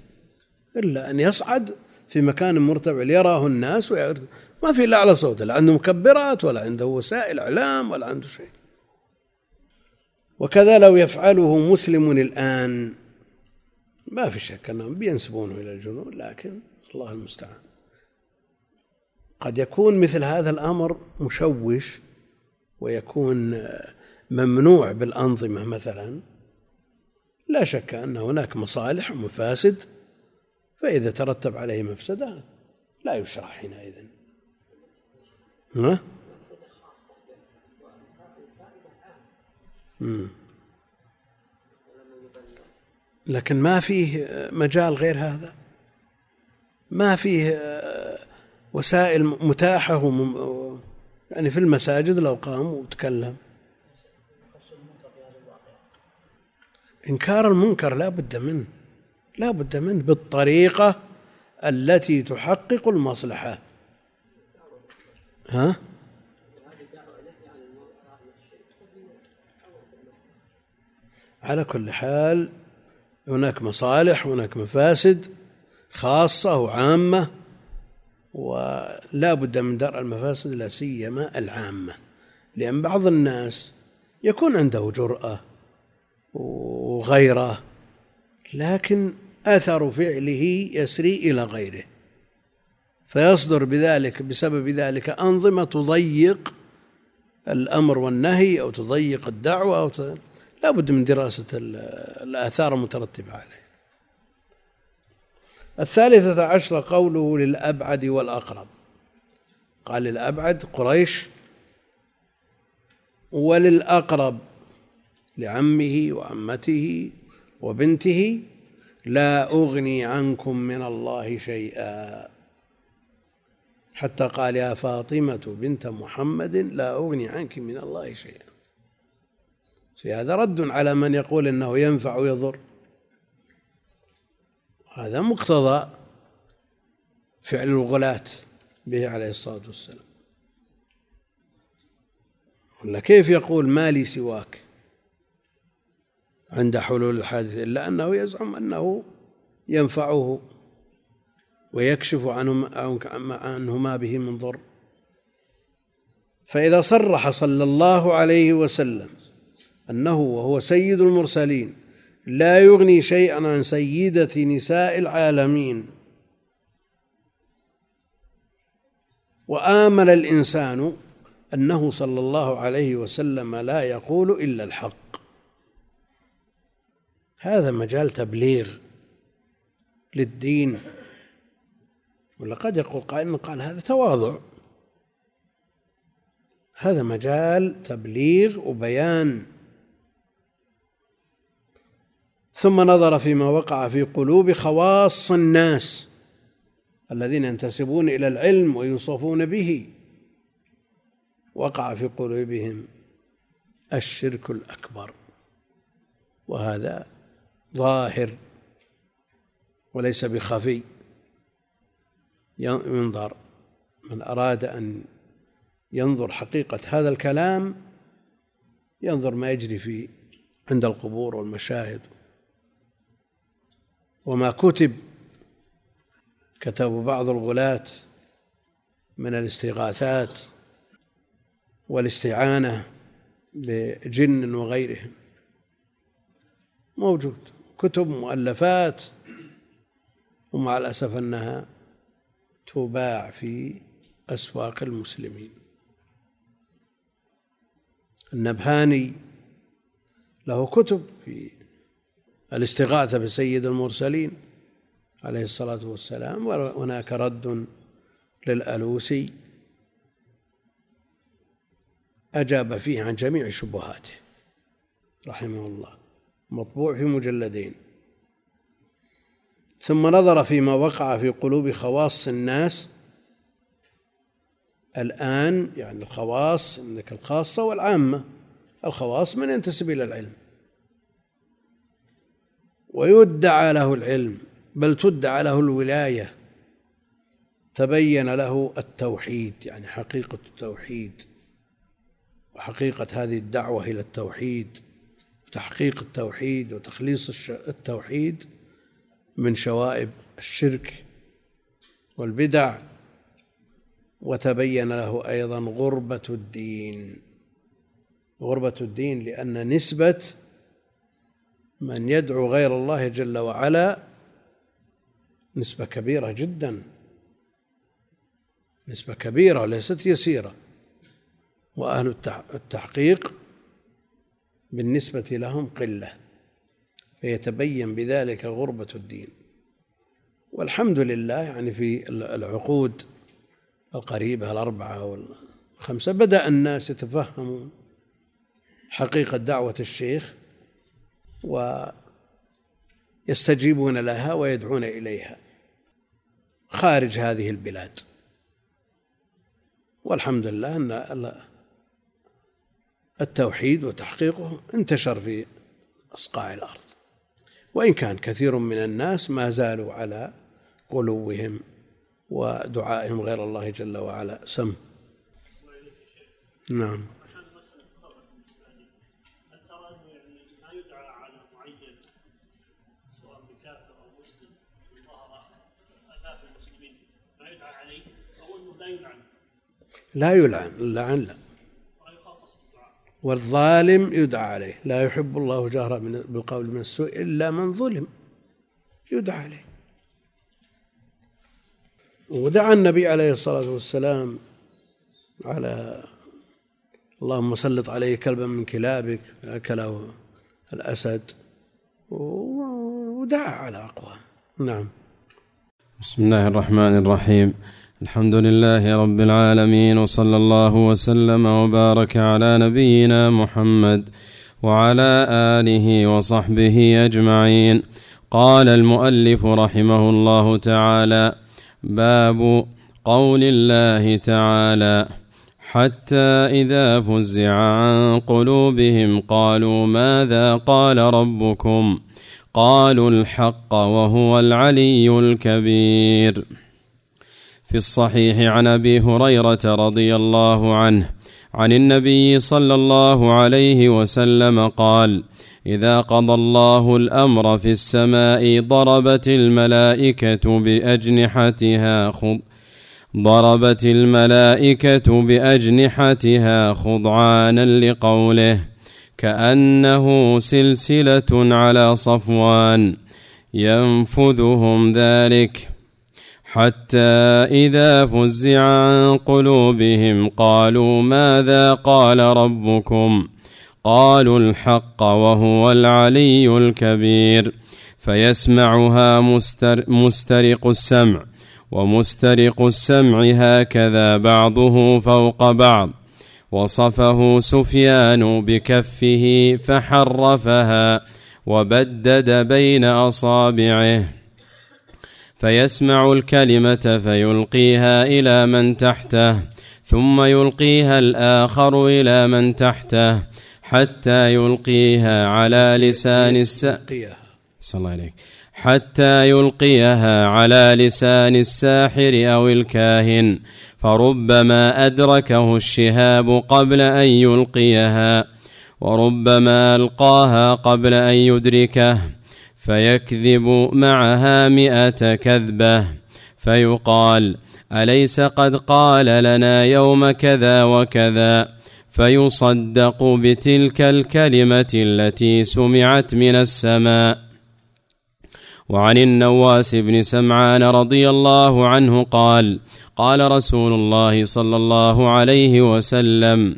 إلا 0.76 1.10
أن 1.10 1.20
يصعد 1.20 1.74
في 2.08 2.20
مكان 2.20 2.58
مرتفع 2.58 3.02
ليراه 3.02 3.46
الناس 3.46 3.92
ما 4.62 4.72
في 4.72 4.84
إلا 4.84 4.96
على 4.96 5.14
صوته 5.14 5.44
لا 5.44 5.54
عنده 5.54 5.74
مكبرات 5.74 6.44
ولا 6.44 6.60
عنده 6.60 6.86
وسائل 6.86 7.40
إعلام 7.40 7.90
ولا 7.90 8.06
عنده 8.06 8.26
شيء. 8.26 8.48
وكذا 10.38 10.78
لو 10.78 10.96
يفعله 10.96 11.72
مسلم 11.72 12.10
الآن. 12.10 12.92
ما 14.06 14.28
في 14.28 14.40
شك 14.40 14.70
أنهم 14.70 14.94
بينسبونه 14.94 15.54
إلى 15.54 15.72
الجنون 15.72 16.14
لكن 16.14 16.60
الله 16.94 17.12
المستعان. 17.12 17.69
قد 19.40 19.58
يكون 19.58 20.00
مثل 20.00 20.24
هذا 20.24 20.50
الأمر 20.50 21.00
مشوش 21.20 22.00
ويكون 22.80 23.66
ممنوع 24.30 24.92
بالأنظمة 24.92 25.64
مثلا 25.64 26.20
لا 27.48 27.64
شك 27.64 27.94
أن 27.94 28.16
هناك 28.16 28.56
مصالح 28.56 29.10
ومفاسد 29.10 29.82
فإذا 30.82 31.10
ترتب 31.10 31.56
عليه 31.56 31.82
مفسدة 31.82 32.44
لا 33.04 33.14
يشرع 33.14 33.46
حينئذ. 33.46 33.94
ها؟ 35.76 36.00
لكن 43.26 43.56
ما 43.60 43.80
فيه 43.80 44.26
مجال 44.52 44.94
غير 44.94 45.18
هذا؟ 45.18 45.54
ما 46.90 47.16
فيه 47.16 47.58
وسائل 48.72 49.24
متاحة 49.24 50.02
يعني 51.30 51.50
في 51.50 51.58
المساجد 51.58 52.18
لو 52.18 52.34
قام 52.34 52.66
وتكلم 52.66 53.36
إنكار 57.08 57.48
المنكر 57.48 57.94
لا 57.94 58.08
بد 58.08 58.36
منه 58.36 58.64
لا 59.38 59.50
بد 59.50 59.76
منه 59.76 60.02
بالطريقة 60.02 61.00
التي 61.64 62.22
تحقق 62.22 62.88
المصلحة 62.88 63.58
ها؟ 65.48 65.76
على 71.42 71.64
كل 71.64 71.90
حال 71.90 72.50
هناك 73.28 73.62
مصالح 73.62 74.26
هناك 74.26 74.56
مفاسد 74.56 75.26
خاصة 75.90 76.56
وعامة 76.56 77.39
ولا 78.34 79.34
بد 79.34 79.58
من 79.58 79.76
درء 79.78 79.98
المفاسد 79.98 80.54
لا 80.54 80.68
سيما 80.68 81.38
العامة 81.38 81.94
لأن 82.56 82.82
بعض 82.82 83.06
الناس 83.06 83.72
يكون 84.22 84.56
عنده 84.56 84.92
جرأة 84.96 85.40
وغيره 86.34 87.62
لكن 88.54 89.14
أثر 89.46 89.90
فعله 89.90 90.70
يسري 90.72 91.16
إلى 91.16 91.44
غيره 91.44 91.84
فيصدر 93.06 93.64
بذلك 93.64 94.22
بسبب 94.22 94.68
ذلك 94.68 95.10
أنظمة 95.10 95.64
تضيق 95.64 96.54
الأمر 97.48 97.98
والنهي 97.98 98.60
أو 98.60 98.70
تضيق 98.70 99.28
الدعوة 99.28 99.78
أو. 99.78 99.90
لا 100.62 100.70
بد 100.70 100.90
من 100.90 101.04
دراسة 101.04 101.44
الآثار 102.22 102.74
المترتبة 102.74 103.32
عليه 103.32 103.69
الثالثة 105.80 106.42
عشر 106.42 106.80
قوله 106.80 107.38
للأبعد 107.38 108.04
والأقرب. 108.04 108.66
قال 109.84 110.02
للأبعد 110.02 110.62
قريش 110.72 111.28
وللأقرب 113.32 114.38
لعمه 115.38 116.08
وعمته 116.12 117.10
وبنته 117.60 118.40
لا 119.06 119.50
أغني 119.50 120.04
عنكم 120.04 120.56
من 120.56 120.82
الله 120.82 121.38
شيئا. 121.38 122.28
حتى 123.94 124.28
قال 124.28 124.56
يا 124.56 124.74
فاطمة 124.74 125.56
بنت 125.60 125.86
محمد 125.86 126.56
لا 126.56 126.94
أغني 126.94 127.28
عنك 127.28 127.58
من 127.58 127.76
الله 127.76 128.14
شيئا. 128.14 128.50
في 129.96 130.12
هذا 130.12 130.36
رد 130.36 130.70
على 130.70 130.94
من 130.94 131.14
يقول 131.14 131.48
إنه 131.48 131.78
ينفع 131.78 132.16
ويضر. 132.16 132.58
هذا 135.00 135.20
مقتضى 135.20 135.90
فعل 137.42 137.68
الغلاة 137.68 138.24
به 138.86 139.08
عليه 139.08 139.28
الصلاة 139.28 139.62
والسلام. 139.66 140.04
ولا 142.84 143.00
كيف 143.00 143.28
يقول 143.28 143.68
ما 143.68 143.90
لي 143.90 144.04
سواك 144.04 144.58
عند 146.50 146.78
حلول 146.78 147.16
الحادث 147.16 147.58
إلا 147.58 147.88
أنه 147.88 148.16
يزعم 148.16 148.56
أنه 148.56 149.02
ينفعه 149.68 150.40
ويكشف 151.72 152.26
عنه 152.26 152.70
عنه 153.30 153.76
ما 153.76 153.96
به 153.96 154.18
من 154.18 154.38
ضر. 154.38 154.60
فإذا 156.46 156.80
صرح 156.80 157.30
صلى 157.30 157.64
الله 157.64 158.14
عليه 158.14 158.52
وسلم 158.52 159.10
أنه 159.90 160.20
وهو 160.20 160.60
سيد 160.60 161.00
المرسلين 161.00 161.79
لا 162.26 162.58
يغني 162.58 163.02
شيئا 163.02 163.48
عن 163.48 163.62
سيدة 163.62 164.44
نساء 164.44 164.98
العالمين. 164.98 165.86
وآمل 169.48 170.10
الإنسان 170.10 170.96
أنه 171.54 171.90
صلى 171.90 172.20
الله 172.20 172.58
عليه 172.58 172.96
وسلم 172.96 173.56
لا 173.56 173.82
يقول 173.82 174.30
إلا 174.30 174.64
الحق. 174.64 175.16
هذا 177.38 177.70
مجال 177.70 178.10
تبليغ 178.10 178.78
للدين. 180.16 180.80
ولا 182.40 182.54
قد 182.54 182.76
يقول 182.76 183.02
قائل 183.02 183.36
قال 183.36 183.62
هذا 183.62 183.80
تواضع. 183.80 184.38
هذا 186.76 187.02
مجال 187.02 187.82
تبليغ 187.82 188.68
وبيان. 188.68 189.46
ثم 192.60 192.80
نظر 192.80 193.18
فيما 193.18 193.44
وقع 193.44 193.88
في 193.88 194.02
قلوب 194.02 194.52
خواص 194.52 195.30
الناس 195.30 196.08
الذين 197.12 197.44
ينتسبون 197.44 198.08
إلى 198.08 198.28
العلم 198.28 198.76
ويوصفون 198.76 199.46
به. 199.46 199.88
وقع 201.54 201.94
في 201.94 202.06
قلوبهم 202.06 202.86
الشرك 203.92 204.50
الأكبر 204.50 205.14
وهذا 206.48 207.06
ظاهر 207.76 208.36
وليس 209.94 210.24
بخفي. 210.24 210.82
ينظر 212.58 213.36
من 214.10 214.22
أراد 214.22 214.64
أن 214.64 215.04
ينظر 215.92 216.32
حقيقة 216.32 216.80
هذا 216.88 217.08
الكلام 217.08 217.74
ينظر 219.02 219.34
ما 219.34 219.50
يجري 219.50 219.78
في 219.78 220.08
عند 220.70 220.84
القبور 220.84 221.36
والمشاهد. 221.36 222.00
وما 224.24 224.50
كتب 224.50 224.96
كتب 226.60 226.90
بعض 226.90 227.28
الغلاة 227.28 227.84
من 229.18 229.34
الاستغاثات 229.34 230.38
والاستعانة 231.88 232.86
بجن 233.54 234.54
وغيرهم. 234.54 235.12
موجود. 236.96 237.48
كتب 237.78 238.08
مؤلفات 238.08 239.02
ومع 240.52 240.78
الأسف 240.78 241.16
أنها 241.16 241.68
تباع 242.66 243.30
في 243.30 243.80
أسواق 244.28 244.82
المسلمين. 244.82 245.50
النبهاني 248.32 249.12
له 250.46 250.66
كتب 250.66 251.06
في 251.24 251.59
الاستغاثة 252.52 253.18
بسيد 253.18 253.66
المرسلين 253.66 254.30
عليه 255.24 255.44
الصلاة 255.44 255.86
والسلام 255.86 256.46
وهناك 256.46 257.12
رد 257.12 257.66
للألوسي 258.46 259.32
أجاب 262.34 262.78
فيه 262.78 263.02
عن 263.02 263.14
جميع 263.14 263.48
شبهاته 263.48 264.10
رحمه 265.28 265.66
الله 265.66 265.92
مطبوع 266.50 266.94
في 266.96 267.04
مجلدين. 267.04 267.74
ثم 269.82 270.06
نظر 270.06 270.44
فيما 270.44 270.74
وقع 270.74 271.18
في 271.18 271.28
قلوب 271.28 271.72
خواص 271.72 272.28
الناس 272.28 272.88
الآن 274.98 275.72
يعني 275.76 276.02
الخواص 276.02 276.78
عندك 276.78 277.12
الخاصة 277.12 277.62
والعامة 277.62 278.24
الخواص 278.84 279.36
من 279.36 279.50
ينتسب 279.50 279.90
إلى 279.90 280.04
العلم. 280.04 280.32
ويدعى 282.94 283.72
له 283.72 283.94
العلم 283.94 284.38
بل 284.74 284.94
تدعى 284.94 285.42
له 285.42 285.60
الولاية. 285.60 286.34
تبين 287.74 288.34
له 288.34 288.72
التوحيد 288.78 289.54
يعني 289.64 289.86
حقيقة 289.86 290.38
التوحيد 290.46 291.12
وحقيقة 292.54 293.06
هذه 293.12 293.38
الدعوة 293.38 293.84
إلى 293.84 294.00
التوحيد 294.00 294.78
وتحقيق 295.46 296.00
التوحيد 296.00 296.72
وتخليص 296.72 297.50
التوحيد 297.50 298.44
من 299.36 299.54
شوائب 299.54 300.10
الشرك 300.38 301.04
والبدع. 302.16 302.78
وتبين 304.20 304.88
له 304.88 305.28
أيضا 305.28 305.58
غربة 305.58 306.22
الدين. 306.28 307.16
غربة 308.42 308.74
الدين 308.80 309.24
لأن 309.24 309.68
نسبة 309.68 310.22
من 311.80 312.08
يدعو 312.08 312.52
غير 312.52 312.76
الله 312.76 313.08
جل 313.08 313.38
وعلا 313.38 314.02
نسبة 315.56 315.84
كبيرة 315.84 316.32
جدا. 316.32 316.82
نسبة 318.88 319.14
كبيرة 319.14 319.60
وليست 319.60 320.06
يسيرة. 320.06 320.54
وأهل 321.76 322.14
التحقيق 322.54 323.34
بالنسبة 324.72 325.24
لهم 325.30 325.66
قلة 325.66 326.12
فيتبين 327.20 327.94
بذلك 327.94 328.44
غربة 328.44 328.88
الدين. 328.94 329.28
والحمد 330.52 330.98
لله 330.98 331.40
يعني 331.40 331.72
في 331.72 332.08
العقود 332.08 333.02
القريبة 333.94 334.52
الأربعة 334.52 335.04
والخمسة 335.04 336.12
بدأ 336.12 336.48
الناس 336.48 336.90
يتفهمون 336.90 337.70
حقيقة 338.90 339.36
دعوة 339.36 339.74
الشيخ 339.80 340.34
ويستجيبون 343.28 343.98
لها 343.98 344.32
ويدعون 344.34 344.84
إليها. 344.84 345.36
خارج 346.68 347.18
هذه 347.18 347.50
البلاد. 347.50 347.98
والحمد 350.04 350.46
لله 350.46 350.76
أن 350.76 351.42
التوحيد 353.20 353.84
وتحقيقه 353.84 354.60
انتشر 354.74 355.20
في 355.20 355.46
أصقاع 356.14 356.54
الأرض. 356.54 356.80
وإن 357.74 357.92
كان 357.92 358.18
كثير 358.18 358.58
من 358.58 358.76
الناس 358.76 359.30
ما 359.30 359.50
زالوا 359.50 359.92
على 359.92 360.32
غلوهم 360.92 361.60
ودعائهم 362.30 363.20
غير 363.20 363.44
الله 363.44 363.70
جل 363.70 363.96
وعلا. 363.96 364.40
سم. 364.44 364.74
نعم. 366.70 367.19
لا 380.14 380.32
يلعن 380.34 380.70
اللعن 380.78 381.18
لا. 381.18 381.36
والظالم 383.22 384.12
يدعى 384.12 384.44
عليه 384.54 384.80
لا 384.84 385.02
يحب 385.02 385.38
الله 385.38 385.68
جهرا 385.68 385.98
بالقول 385.98 386.66
من 386.66 386.80
السوء 386.80 387.22
إلا 387.22 387.50
من 387.50 387.72
ظلم 387.72 388.06
يدعى 389.12 389.38
عليه. 389.38 389.64
ودعا 392.28 392.72
النبي 392.72 393.08
عليه 393.08 393.32
الصلاة 393.32 393.70
والسلام 393.70 394.38
على 395.44 396.02
اللهم 397.22 397.54
سلط 397.54 397.90
عليه 397.90 398.16
كلبا 398.16 398.46
من 398.46 398.64
كلابك 398.64 399.20
فأكله 399.42 400.08
الأسد 400.72 401.22
ودعا 402.10 403.50
على 403.50 403.84
أقوام. 403.84 404.18
نعم. 404.58 404.88
بسم 406.00 406.22
الله 406.24 406.46
الرحمن 406.46 406.96
الرحيم. 406.98 407.54
الحمد 408.02 408.34
لله 408.34 408.96
رب 408.96 409.20
العالمين 409.20 409.98
وصلى 409.98 410.36
الله 410.36 410.74
وسلم 410.74 411.46
وبارك 411.46 412.16
على 412.16 412.58
نبينا 412.58 413.30
محمد 413.30 414.08
وعلى 414.62 415.26
آله 415.30 416.06
وصحبه 416.06 417.04
أجمعين. 417.04 417.82
قال 418.30 418.68
المؤلف 418.68 419.46
رحمه 419.46 420.10
الله 420.10 420.56
تعالى 420.56 421.34
باب 421.82 422.64
قول 423.04 423.40
الله 423.42 424.16
تعالى 424.16 425.06
حتى 425.70 426.60
إذا 426.60 427.00
فزع 427.00 427.52
عن 427.52 428.20
قلوبهم 428.20 429.20
قالوا 429.20 429.86
ماذا 429.86 430.56
قال 430.56 430.98
ربكم؟ 430.98 431.98
قالوا 432.54 433.10
الحق 433.10 433.74
وهو 433.74 434.38
العلي 434.38 435.18
الكبير. 435.18 436.44
في 437.70 437.76
الصحيح 437.76 438.38
عن 438.38 438.66
أبي 438.66 439.00
هريرة 439.00 439.58
رضي 439.64 440.16
الله 440.16 440.74
عنه 440.74 441.10
عن 441.54 441.72
النبي 441.72 442.38
صلى 442.38 442.74
الله 442.74 443.32
عليه 443.32 443.88
وسلم 443.88 444.68
قال 444.68 445.24
إذا 445.66 446.00
قضى 446.00 446.34
الله 446.34 446.96
الأمر 446.96 447.58
في 447.58 447.70
السماء 447.70 448.60
ضربت 448.60 449.28
الملائكة 449.28 450.60
بأجنحتها 450.60 452.10
خض 452.10 452.38
ضربت 453.16 453.84
الملائكة 453.84 455.22
بأجنحتها 455.22 456.74
خضعانا 456.74 457.90
لقوله 457.90 458.60
كأنه 459.18 460.38
سلسلة 460.38 461.54
على 461.54 461.96
صفوان 461.96 462.96
ينفذهم 463.54 464.92
ذلك 464.92 465.69
حتى 466.52 466.98
إذا 467.50 468.06
فزع 468.06 468.60
عن 468.60 469.16
قلوبهم 469.16 470.28
قالوا 470.28 471.02
ماذا 471.02 471.74
قال 471.74 472.18
ربكم؟ 472.18 473.28
قالوا 473.84 474.38
الحق 474.38 475.02
وهو 475.02 475.72
العلي 475.72 476.56
الكبير. 476.58 477.54
فيسمعها 477.98 479.20
مستر 479.20 479.84
مسترق 479.88 480.66
السمع 480.66 481.24
ومسترق 481.70 482.62
السمع 482.62 483.30
هكذا 483.34 484.16
بعضه 484.16 484.98
فوق 485.00 485.50
بعض. 485.50 485.90
وصفه 486.52 487.40
سفيان 487.40 488.44
بكفه 488.44 489.56
فحرفها 489.64 491.00
وبدد 491.46 492.30
بين 492.30 492.84
أصابعه. 492.84 494.19
فيسمع 495.40 496.12
الكلمة 496.12 497.00
فيلقيها 497.04 498.06
إلى 498.06 498.46
من 498.46 498.76
تحته 498.76 499.36
ثم 499.84 500.20
يلقيها 500.20 500.98
الآخر 500.98 501.86
إلى 501.86 502.26
من 502.26 502.56
تحته 502.56 503.18
حتى 503.62 504.34
يلقيها 504.34 505.26
على 505.26 505.76
لسان 505.80 506.36
الس 506.36 506.66
صلى 507.60 507.78
الله 507.78 507.90
عليك 507.90 508.14
حتى 508.52 509.28
يلقيها 509.30 510.26
على 510.26 510.74
لسان 510.78 511.36
الساحر 511.36 512.12
أو 512.14 512.48
الكاهن 512.48 513.38
فربما 513.78 514.86
أدركه 514.86 515.56
الشهاب 515.56 516.44
قبل 516.48 516.80
أن 516.80 517.08
يلقيها 517.08 518.24
وربما 518.80 519.76
ألقاها 519.76 520.54
قبل 520.54 520.94
أن 520.94 521.14
يدركه 521.14 521.98
فيكذب 522.64 523.70
معها 523.72 524.48
مئة 524.48 525.14
كذبة. 525.14 525.84
فيقال 526.36 527.36
أليس 527.72 528.20
قد 528.20 528.56
قال 528.56 529.06
لنا 529.06 529.64
يوم 529.64 530.10
كذا 530.10 530.64
وكذا؟ 530.64 531.48
فيصدق 531.88 533.02
بتلك 533.02 533.80
الكلمة 533.80 534.72
التي 534.74 535.44
سمعت 535.44 536.14
من 536.14 536.34
السماء. 536.34 537.18
وعن 538.68 538.98
النواس 538.98 539.74
بن 539.74 540.02
سمعان 540.02 540.62
رضي 540.62 541.10
الله 541.10 541.68
عنه 541.68 542.02
قال 542.02 542.60
قال 542.96 543.30
رسول 543.32 543.72
الله 543.72 544.24
صلى 544.24 544.56
الله 544.56 545.10
عليه 545.10 545.76
وسلم 545.76 546.56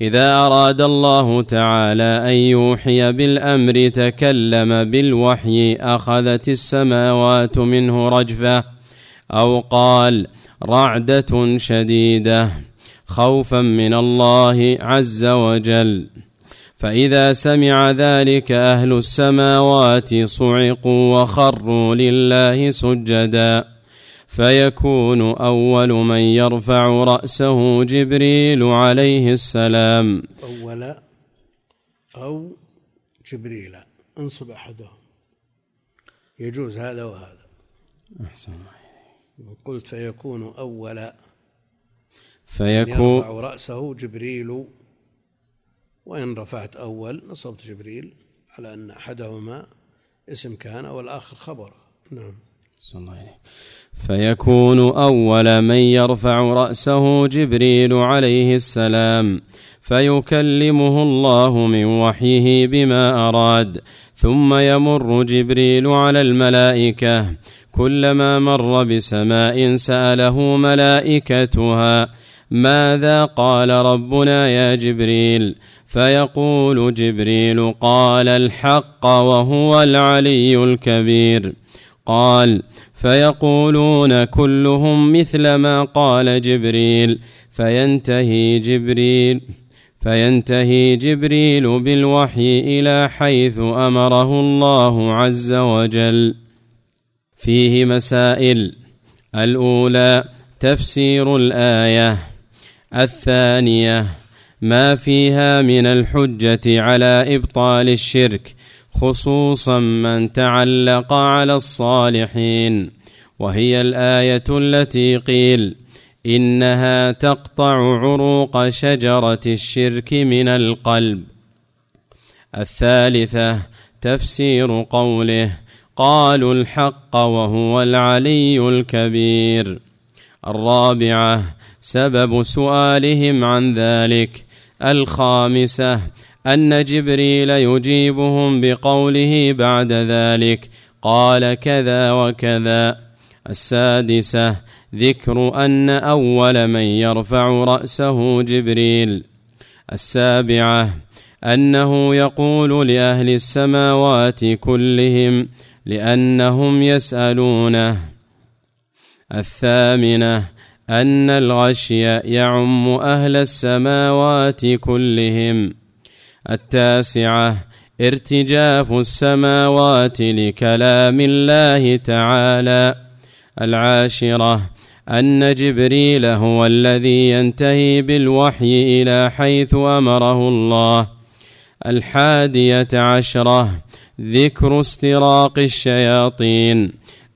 إذا 0.00 0.36
أراد 0.36 0.80
الله 0.80 1.42
تعالى 1.42 2.22
أن 2.24 2.34
يوحي 2.34 3.12
بالأمر 3.12 3.88
تكلم 3.88 4.90
بالوحي 4.90 5.74
أخذت 5.74 6.48
السماوات 6.48 7.58
منه 7.58 8.08
رجفة 8.08 8.64
أو 9.30 9.60
قال 9.60 10.26
رعدة 10.64 11.56
شديدة 11.56 12.48
خوفا 13.06 13.60
من 13.60 13.94
الله 13.94 14.78
عز 14.80 15.24
وجل. 15.24 16.06
فإذا 16.76 17.32
سمع 17.32 17.90
ذلك 17.90 18.52
أهل 18.52 18.92
السماوات 18.92 20.14
صعقوا 20.24 21.22
وخروا 21.22 21.94
لله 21.94 22.70
سجدا. 22.70 23.64
فيكون 24.36 25.20
أول 25.20 25.88
من 25.88 26.18
يرفع 26.18 26.86
رأسه 27.04 27.84
جبريل 27.84 28.62
عليه 28.62 29.32
السلام. 29.32 30.22
أول 30.42 30.94
أو 32.16 32.56
جبريل. 33.32 33.76
انصب 34.18 34.50
أحدهم. 34.50 34.98
يجوز 36.38 36.78
هذا 36.78 37.04
وهذا. 37.04 37.46
أحسن 38.24 38.52
قلت 39.64 39.86
فيكون 39.86 40.42
أول 40.42 41.12
فيكون 42.44 43.16
يرفع 43.16 43.30
رأسه 43.30 43.94
جبريل. 43.94 44.64
وإن 46.06 46.34
رفعت 46.34 46.76
أول 46.76 47.22
نصبت 47.26 47.66
جبريل 47.66 48.14
على 48.58 48.74
أن 48.74 48.90
أحدهما 48.90 49.66
اسم 50.28 50.56
كان 50.56 50.86
والآخر 50.86 51.36
خبر. 51.36 51.74
نعم. 52.10 52.34
صلى 52.78 53.00
الله 53.00 53.12
عليه 53.12 53.38
فيكون 54.06 54.78
أول 54.78 55.62
من 55.62 55.74
يرفع 55.74 56.40
رأسه 56.40 57.26
جبريل 57.26 57.92
عليه 57.92 58.54
السلام 58.54 59.40
فيكلمه 59.80 61.02
الله 61.02 61.66
من 61.66 61.84
وحيه 61.84 62.66
بما 62.66 63.28
أراد 63.28 63.80
ثم 64.14 64.54
يمر 64.54 65.22
جبريل 65.22 65.86
على 65.86 66.20
الملائكة. 66.20 67.26
كلما 67.72 68.38
مر 68.38 68.84
بسماء 68.84 69.74
سأله 69.74 70.56
ملائكتها 70.56 72.08
ماذا 72.50 73.24
قال 73.24 73.70
ربنا 73.70 74.48
يا 74.48 74.74
جبريل؟ 74.74 75.56
فيقول 75.86 76.94
جبريل 76.94 77.74
قال 77.80 78.28
الحق 78.28 79.06
وهو 79.06 79.82
العلي 79.82 80.64
الكبير. 80.64 81.52
قال 82.06 82.62
فيقولون 82.94 84.24
كلهم 84.24 85.12
مثل 85.12 85.54
ما 85.54 85.84
قال 85.84 86.40
جبريل 86.40 87.18
فينتهي 87.50 88.58
جبريل 88.58 89.40
فينتهي 90.02 90.96
جبريل 90.96 91.80
بالوحي 91.80 92.60
إلى 92.60 93.08
حيث 93.10 93.58
أمره 93.58 94.40
الله 94.40 95.14
عز 95.14 95.52
وجل. 95.52 96.34
فيه 97.36 97.84
مسائل. 97.84 98.76
الأولى 99.34 100.24
تفسير 100.60 101.36
الآية. 101.36 102.18
الثانية 102.94 104.06
ما 104.60 104.94
فيها 104.94 105.62
من 105.62 105.86
الحجة 105.86 106.82
على 106.82 107.36
إبطال 107.36 107.88
الشرك. 107.88 108.54
خصوصا 109.02 109.78
من 109.78 110.32
تعلق 110.32 111.12
على 111.12 111.54
الصالحين. 111.54 112.90
وهي 113.38 113.80
الآية 113.80 114.44
التي 114.50 115.16
قيل 115.16 115.74
إنها 116.26 117.12
تقطع 117.12 117.76
عروق 117.76 118.68
شجرة 118.68 119.40
الشرك 119.46 120.12
من 120.12 120.48
القلب. 120.48 121.24
الثالثة 122.58 123.58
تفسير 124.00 124.82
قوله 124.90 125.58
قالوا 125.96 126.54
الحق 126.54 127.16
وهو 127.16 127.82
العلي 127.82 128.68
الكبير. 128.68 129.78
الرابعة 130.46 131.42
سبب 131.80 132.42
سؤالهم 132.42 133.44
عن 133.44 133.74
ذلك. 133.74 134.44
الخامسة 134.82 136.00
أن 136.46 136.84
جبريل 136.84 137.50
يجيبهم 137.50 138.60
بقوله 138.60 139.52
بعد 139.52 139.92
ذلك 139.92 140.70
قال 141.02 141.54
كذا 141.54 142.12
وكذا. 142.12 142.98
السادسة 143.50 144.56
ذكر 144.94 145.64
أن 145.64 145.90
أول 145.90 146.66
من 146.66 146.80
يرفع 146.80 147.64
رأسه 147.64 148.42
جبريل. 148.42 149.24
السابعة 149.92 150.88
أنه 151.44 152.14
يقول 152.14 152.88
لأهل 152.88 153.28
السماوات 153.28 154.44
كلهم 154.44 155.48
لأنهم 155.86 156.82
يسألونه. 156.82 157.96
الثامنة 159.34 160.36
أن 160.90 161.30
الغشي 161.30 162.02
يعم 162.18 162.88
أهل 162.88 163.36
السماوات 163.36 164.66
كلهم. 164.66 165.81
التاسعة 166.50 167.56
ارتجاف 168.00 168.92
السماوات 168.92 170.20
لكلام 170.20 171.20
الله 171.20 171.96
تعالى. 171.96 172.94
العاشرة 173.60 174.60
أن 175.08 175.54
جبريل 175.54 176.26
هو 176.26 176.66
الذي 176.66 177.30
ينتهي 177.30 178.02
بالوحي 178.02 179.02
إلى 179.02 179.30
حيث 179.30 179.74
أمره 179.74 180.48
الله. 180.48 181.06
الحادية 181.86 182.88
عشرة 182.94 183.68
ذكر 184.20 184.80
استراق 184.80 185.58
الشياطين. 185.58 186.92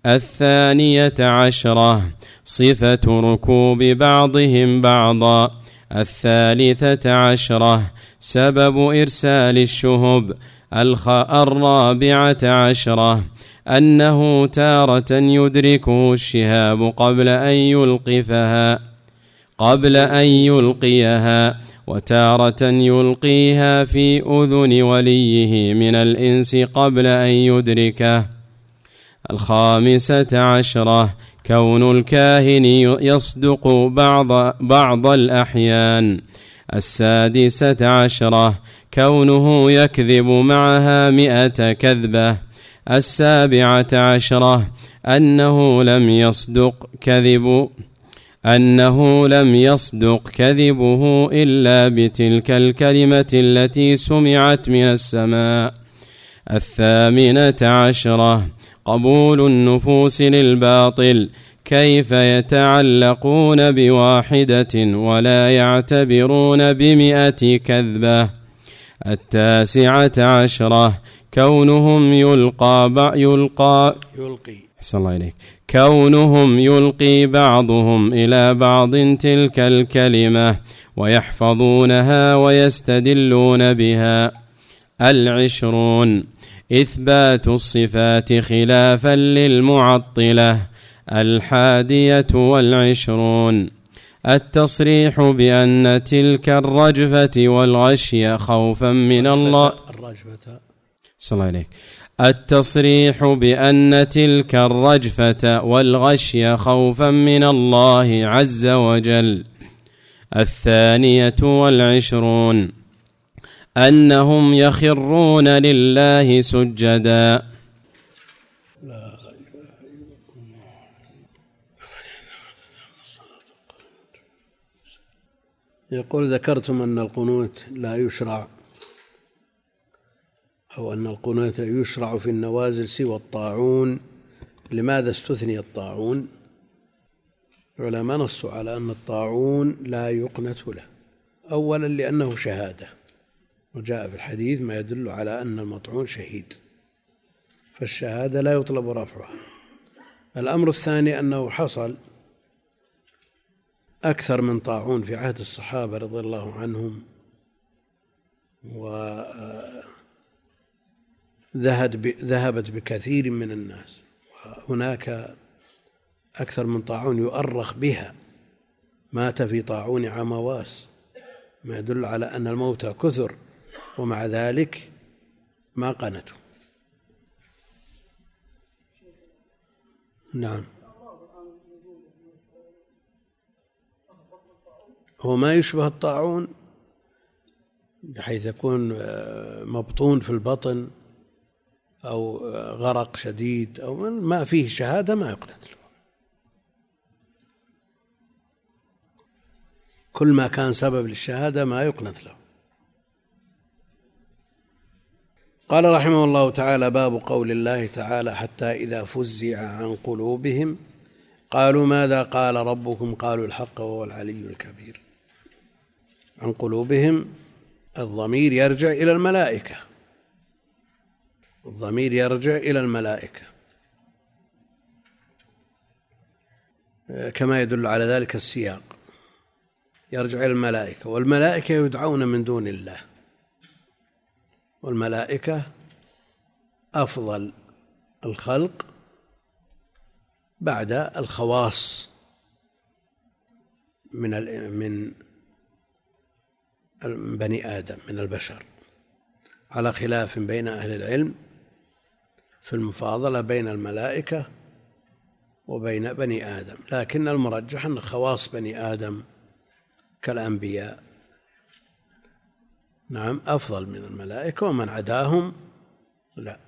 الثانية 0.07 1.15
عشرة 1.21 2.03
صفة 2.45 3.01
ركوب 3.07 3.83
بعضهم 3.83 4.81
بعضا. 4.81 5.66
الثالثة 5.93 7.13
عشرة. 7.13 7.83
سبب 8.21 8.79
إرسال 8.79 9.59
الشهب 9.59 10.33
الرابعة 11.43 12.39
عشرة. 12.43 13.25
أنه 13.69 14.47
تارة 14.47 15.13
يدركه 15.13 16.13
الشهاب 16.13 16.93
قبل 16.97 17.29
أن 17.29 17.55
يلقفها 17.55 18.79
قبل 19.59 19.97
أن 19.97 20.27
يلقيها 20.27 21.61
وتارة 21.87 22.63
يلقيها 22.63 23.85
في 23.85 24.19
أذن 24.21 24.83
وليه 24.83 25.75
من 25.75 25.95
الإنس 25.95 26.57
قبل 26.57 27.07
أن 27.07 27.29
يدركه. 27.29 28.36
الخامسة 29.31 30.27
عشرة. 30.33 31.15
كون 31.47 31.99
الكاهن 31.99 32.65
يصدق 33.01 33.69
بعض 33.87 34.57
بعض 34.61 35.07
الأحيان. 35.07 36.21
السادسة 36.75 37.77
عشرة. 37.87 38.55
كونه 38.95 39.71
يكذب 39.71 40.27
معها 40.27 41.11
مئة 41.11 41.73
كذبة. 41.73 42.37
السابعة 42.91 43.87
عشرة. 43.93 44.67
أنه 45.07 45.83
لم 45.83 46.09
يصدق 46.09 46.89
كذب. 47.01 47.69
أنه 48.47 49.29
لم 49.29 49.55
يصدق 49.55 50.29
كذبه 50.29 51.29
إلا 51.33 51.89
بتلك 51.89 52.51
الكلمة 52.51 53.27
التي 53.35 53.97
سمعت 53.97 54.69
من 54.69 54.83
السماء. 54.83 55.75
الثامنة 56.51 57.57
عشرة. 57.63 58.56
قبول 58.87 59.41
النفوس 59.41 60.23
للباطل 60.23 61.29
كيف 61.65 62.13
يتعلقون 62.13 63.73
بواحدة 63.73 64.75
ولا 64.85 65.57
يعتبرون 65.57 66.73
بمئة 66.73 67.57
كذبة؟ 67.57 68.31
التاسعة 69.07 70.13
عشرة 70.19 70.95
كونهم 71.35 72.13
يلقى 72.13 73.13
يلقى 73.17 73.97
يلقي. 74.19 74.57
أحسن 74.79 74.99
الله 74.99 75.17
إليك. 75.17 75.35
كونهم 75.71 76.59
يلقي 76.59 77.27
بعضهم 77.27 78.13
إلى 78.13 78.55
بعض 78.55 78.97
تلك 78.97 79.59
الكلمة 79.59 80.57
ويحفظونها 80.97 82.37
ويستدلون 82.37 83.75
بها. 83.75 84.33
العشرون 85.01 86.36
إثبات 86.73 87.49
الصفات 87.49 88.35
خلافا 88.35 89.17
للمعطلة 89.17 90.59
الحادية 91.13 92.27
والعشرون. 92.35 93.71
التصريح 94.27 95.21
بأن 95.21 96.05
تلك 96.05 96.49
الرجفة 96.49 97.49
والغشي 97.49 98.39
خوفا 98.39 98.93
من 98.93 99.27
الله. 99.27 99.73
الرجفة. 99.91 100.61
صلى 101.19 101.37
الله 101.37 101.47
عليك. 101.47 101.69
التصريح 102.21 103.25
بأن 103.25 104.09
تلك 104.09 104.55
الرجفة 104.55 105.65
والغشي 105.65 106.57
خوفا 106.57 107.11
من 107.11 107.45
الله 107.45 108.27
عز 108.27 108.67
وجل. 108.67 109.45
الثانية 110.37 111.35
والعشرون. 111.43 112.76
أنهم 113.77 114.55
يخرون 114.55 115.49
لله 115.49 116.41
سجدا. 116.41 117.43
يقول 125.91 126.35
ذكرتم 126.35 126.83
أن 126.83 126.99
القنوت 126.99 127.65
لا 127.71 127.97
يشرع 127.97 128.49
أو 130.79 130.93
أن 130.93 131.07
القنوت 131.07 131.59
يشرع 131.59 132.19
في 132.19 132.31
النوازل 132.31 132.89
سوى 132.89 133.17
الطاعون. 133.17 134.01
لماذا 134.71 135.11
استثني 135.11 135.59
الطاعون؟ 135.59 136.29
العلماء 137.81 138.17
نصوا 138.17 138.51
على 138.51 138.77
أن 138.77 138.91
الطاعون 138.91 139.77
لا 139.83 140.11
يقنت 140.11 140.69
له. 140.69 140.85
أولا 141.51 141.87
لأنه 141.87 142.37
شهادة. 142.37 142.96
وجاء 143.77 144.09
في 144.09 144.15
الحديث 144.15 144.61
ما 144.61 144.79
يدل 144.79 145.09
على 145.09 145.43
أن 145.43 145.59
المطعون 145.59 146.07
شهيد 146.07 146.55
فالشهادة 147.73 148.41
لا 148.41 148.53
يطلب 148.53 148.89
رفعها. 148.89 149.37
الأمر 150.37 150.69
الثاني 150.69 151.19
أنه 151.19 151.51
حصل 151.51 151.97
أكثر 154.05 154.43
من 154.43 154.61
طاعون 154.61 155.03
في 155.03 155.17
عهد 155.17 155.39
الصحابة 155.39 155.99
رضي 155.99 156.21
الله 156.21 156.55
عنهم 156.55 157.03
و 158.75 158.89
ذهبت 161.57 162.71
بكثير 162.71 163.31
من 163.31 163.51
الناس 163.51 164.01
وهناك 164.69 165.37
أكثر 166.37 166.67
من 166.67 166.83
طاعون 166.83 167.19
يؤرخ 167.19 167.75
بها. 167.75 168.15
مات 169.13 169.43
في 169.43 169.63
طاعون 169.63 170.05
عمواس 170.05 170.87
ما 171.65 171.79
يدل 171.79 172.05
على 172.05 172.27
أن 172.27 172.47
الموتى 172.47 172.93
كثر. 172.93 173.37
ومع 173.99 174.27
ذلك 174.27 174.91
ما 175.77 175.91
قنتوا 175.91 176.37
نعم. 180.35 180.65
هو 185.21 185.37
ما 185.37 185.55
يشبه 185.55 185.87
الطاعون 185.87 186.49
بحيث 188.03 188.47
يكون 188.47 188.93
آه، 188.93 189.65
مبطون 189.65 190.21
في 190.21 190.31
البطن 190.31 190.91
أو 192.05 192.37
غرق 192.71 193.17
شديد 193.17 193.81
أو 193.81 193.97
ما 194.11 194.45
فيه 194.45 194.69
شهادة 194.69 195.15
ما 195.15 195.31
يقنت 195.31 195.71
له. 195.71 195.77
كل 200.13 200.33
ما 200.33 200.47
كان 200.47 200.73
سبب 200.73 201.07
للشهادة 201.07 201.65
ما 201.65 201.83
يقنت 201.83 202.25
له. 202.25 202.46
قال 205.69 205.85
رحمه 205.85 206.25
الله 206.25 206.51
تعالى 206.51 206.91
باب 206.91 207.15
قول 207.15 207.51
الله 207.51 207.87
تعالى 207.87 208.37
حتى 208.37 208.73
إذا 208.73 209.05
فزع 209.05 209.59
عن 209.59 209.97
قلوبهم. 210.05 210.79
قالوا 211.51 211.87
ماذا 211.87 212.23
قال 212.23 212.57
ربكم؟ 212.57 213.15
قالوا 213.15 213.47
الحق 213.47 213.81
وهو 213.81 214.05
العلي 214.05 214.31
الكبير. 214.33 215.01
عن 216.39 216.53
قلوبهم 216.53 217.27
الضمير 217.99 218.53
يرجع 218.53 218.91
إلى 218.91 219.13
الملائكة. 219.13 219.77
الضمير 221.67 222.13
يرجع 222.13 222.57
إلى 222.57 222.81
الملائكة. 222.81 223.43
كما 227.35 227.63
يدل 227.63 227.87
على 227.87 228.05
ذلك 228.05 228.35
السياق. 228.37 228.83
يرجع 230.13 230.39
إلى 230.39 230.53
الملائكة 230.53 231.11
والملائكة 231.11 231.73
يدعون 231.73 232.29
من 232.29 232.45
دون 232.45 232.69
الله. 232.69 233.01
والملائكة 234.87 235.63
أفضل 236.95 237.53
الخلق 238.25 238.87
بعد 240.61 240.93
الخواص 240.93 242.09
من 244.13 244.31
من 244.71 245.13
بني 247.37 247.79
آدم 247.79 247.97
من 248.09 248.19
البشر. 248.19 248.65
على 249.71 249.93
خلاف 249.93 250.39
بين 250.39 250.69
أهل 250.69 250.91
العلم 250.91 251.35
في 252.63 252.73
المفاضلة 252.73 253.41
بين 253.41 253.69
الملائكة 253.69 254.47
وبين 255.69 256.13
بني 256.13 256.59
آدم 256.59 256.77
لكن 256.93 257.29
المرجح 257.29 257.87
أن 257.87 258.01
خواص 258.01 258.49
بني 258.49 258.93
آدم 258.93 259.23
كالأنبياء 260.23 261.06
نعم 263.11 263.41
أفضل 263.47 263.87
من 263.87 264.05
الملائكة 264.05 264.67
ومن 264.67 264.89
عداهم. 264.89 265.53
لا. 266.37 266.59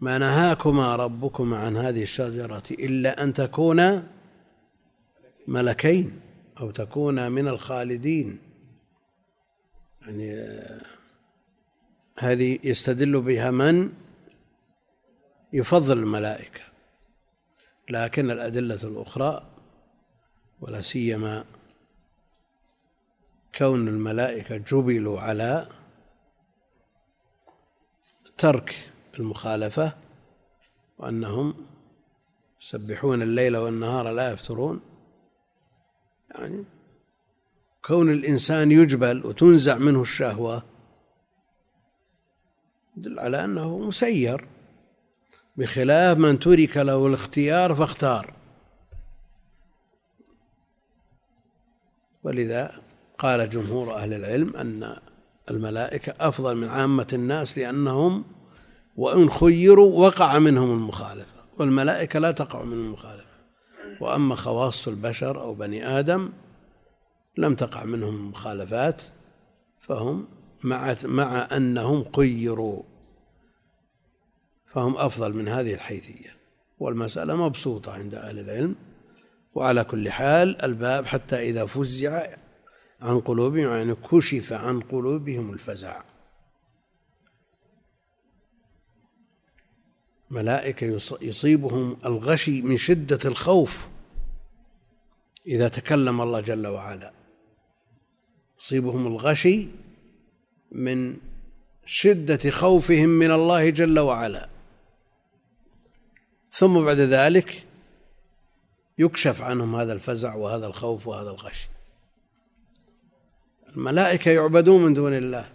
ما 0.00 0.18
نهاكما 0.18 0.96
ربكما 0.96 1.58
عن 1.58 1.76
هذه 1.76 2.02
الشجرة 2.02 2.62
إلا 2.70 3.22
أن 3.22 3.32
تكونا 3.32 4.06
ملكين 5.48 6.20
أو 6.60 6.70
تكونا 6.70 7.28
من 7.28 7.48
الخالدين. 7.48 8.38
يعني 10.02 10.60
هذه 12.18 12.58
يستدل 12.64 13.20
بها 13.20 13.50
من؟ 13.50 13.92
يفضل 15.52 15.98
الملائكة. 15.98 16.60
لكن 17.90 18.30
الأدلة 18.30 18.82
الأخرى 18.84 19.50
ولا 20.60 20.80
سيما 20.80 21.44
كون 23.58 23.88
الملائكة 23.88 24.56
جبلوا 24.56 25.20
على 25.20 25.68
ترك 28.38 28.92
المخالفة 29.18 29.94
وأنهم 30.98 31.66
يسبحون 32.60 33.22
الليل 33.22 33.56
والنهار 33.56 34.10
لا 34.10 34.32
يفترون. 34.32 34.80
يعني 36.30 36.64
كون 37.84 38.10
الإنسان 38.10 38.72
يجبل 38.72 39.26
وتنزع 39.26 39.78
منه 39.78 40.02
الشهوة 40.02 40.62
يدل 42.96 43.18
على 43.18 43.44
أنه 43.44 43.78
مسير. 43.78 44.48
بخلاف 45.56 46.18
من 46.18 46.38
ترك 46.38 46.76
له 46.76 47.06
الاختيار 47.06 47.74
فاختار. 47.74 48.34
ولذا 52.22 52.84
قال 53.18 53.50
جمهور 53.50 53.94
أهل 53.94 54.14
العلم 54.14 54.56
أن 54.56 54.96
الملائكة 55.50 56.14
أفضل 56.20 56.56
من 56.56 56.68
عامة 56.68 57.06
الناس 57.12 57.58
لأنهم 57.58 58.24
وإن 58.96 59.30
خيروا 59.30 60.06
وقع 60.06 60.38
منهم 60.38 60.72
المخالفة 60.72 61.34
والملائكة 61.58 62.18
لا 62.18 62.30
تقع 62.30 62.62
من 62.62 62.72
المخالفة. 62.72 63.24
وأما 64.00 64.34
خواص 64.34 64.88
البشر 64.88 65.40
أو 65.40 65.54
بني 65.54 65.98
آدم 65.98 66.32
لم 67.38 67.54
تقع 67.54 67.84
منهم 67.84 68.30
مخالفات 68.30 69.02
فهم 69.78 70.28
مع 70.64 70.96
مع 71.04 71.48
أنهم 71.56 72.04
خيروا 72.16 72.82
فهم 74.66 74.96
أفضل 74.96 75.34
من 75.34 75.48
هذه 75.48 75.74
الحيثية. 75.74 76.36
والمسألة 76.78 77.46
مبسوطة 77.46 77.92
عند 77.92 78.14
أهل 78.14 78.38
العلم 78.38 78.74
وعلى 79.54 79.84
كل 79.84 80.10
حال 80.10 80.64
الباب 80.64 81.06
حتى 81.06 81.50
إذا 81.50 81.66
فزع 81.66 82.26
عن 83.04 83.20
قلوبهم 83.20 83.70
يعني 83.70 83.94
كشف 83.94 84.52
عن 84.52 84.80
قلوبهم 84.80 85.52
الفزع. 85.52 86.02
ملائكة 90.30 91.00
يصيبهم 91.20 91.96
الغشي 92.04 92.62
من 92.62 92.76
شدة 92.76 93.18
الخوف 93.24 93.88
إذا 95.46 95.68
تكلم 95.68 96.20
الله 96.20 96.40
جل 96.40 96.66
وعلا. 96.66 97.12
يصيبهم 98.60 99.06
الغشي 99.06 99.68
من 100.72 101.16
شدة 101.86 102.50
خوفهم 102.50 103.08
من 103.08 103.30
الله 103.30 103.70
جل 103.70 103.98
وعلا. 103.98 104.48
ثم 106.50 106.84
بعد 106.84 106.98
ذلك 106.98 107.66
يكشف 108.98 109.42
عنهم 109.42 109.76
هذا 109.76 109.92
الفزع 109.92 110.34
وهذا 110.34 110.66
الخوف 110.66 111.06
وهذا 111.06 111.30
الغش 111.30 111.68
الملائكة 113.76 114.30
يعبدون 114.30 114.84
من 114.84 114.94
دون 114.94 115.12
الله. 115.12 115.48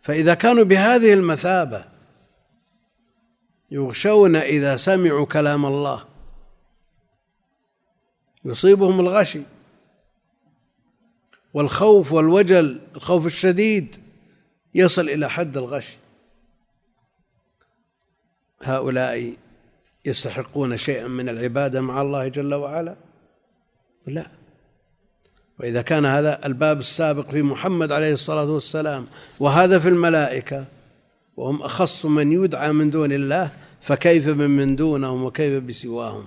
فإذا 0.00 0.34
كانوا 0.34 0.64
بهذه 0.64 1.14
المثابة 1.14 1.84
يغشون 3.70 4.36
إذا 4.36 4.76
سمعوا 4.76 5.26
كلام 5.26 5.66
الله. 5.66 6.04
يصيبهم 8.44 9.00
الغشي 9.00 9.42
والخوف 11.54 12.12
والوجل 12.12 12.80
الخوف 12.96 13.26
الشديد 13.26 13.96
يصل 14.74 15.08
إلى 15.08 15.30
حد 15.30 15.56
الغش 15.56 15.96
هؤلاء 18.62 19.36
يستحقون 20.04 20.76
شيئا 20.76 21.08
من 21.08 21.28
العبادة 21.28 21.80
مع 21.80 22.02
الله 22.02 22.28
جل 22.28 22.54
وعلا؟ 22.54 22.96
لا. 24.06 24.41
وإذا 25.62 25.82
كان 25.82 26.06
هذا 26.06 26.46
الباب 26.46 26.80
السابق 26.80 27.30
في 27.30 27.42
محمد 27.42 27.92
عليه 27.92 28.12
الصلاة 28.12 28.44
والسلام 28.44 29.06
وهذا 29.40 29.78
في 29.78 29.88
الملائكة 29.88 30.64
وهم 31.36 31.62
أخص 31.62 32.06
من 32.06 32.32
يدعى 32.32 32.72
من 32.72 32.90
دون 32.90 33.12
الله 33.12 33.50
فكيف 33.80 34.28
بمن 34.28 34.76
دونهم 34.76 35.24
وكيف 35.24 35.62
بسواهم؟ 35.62 36.24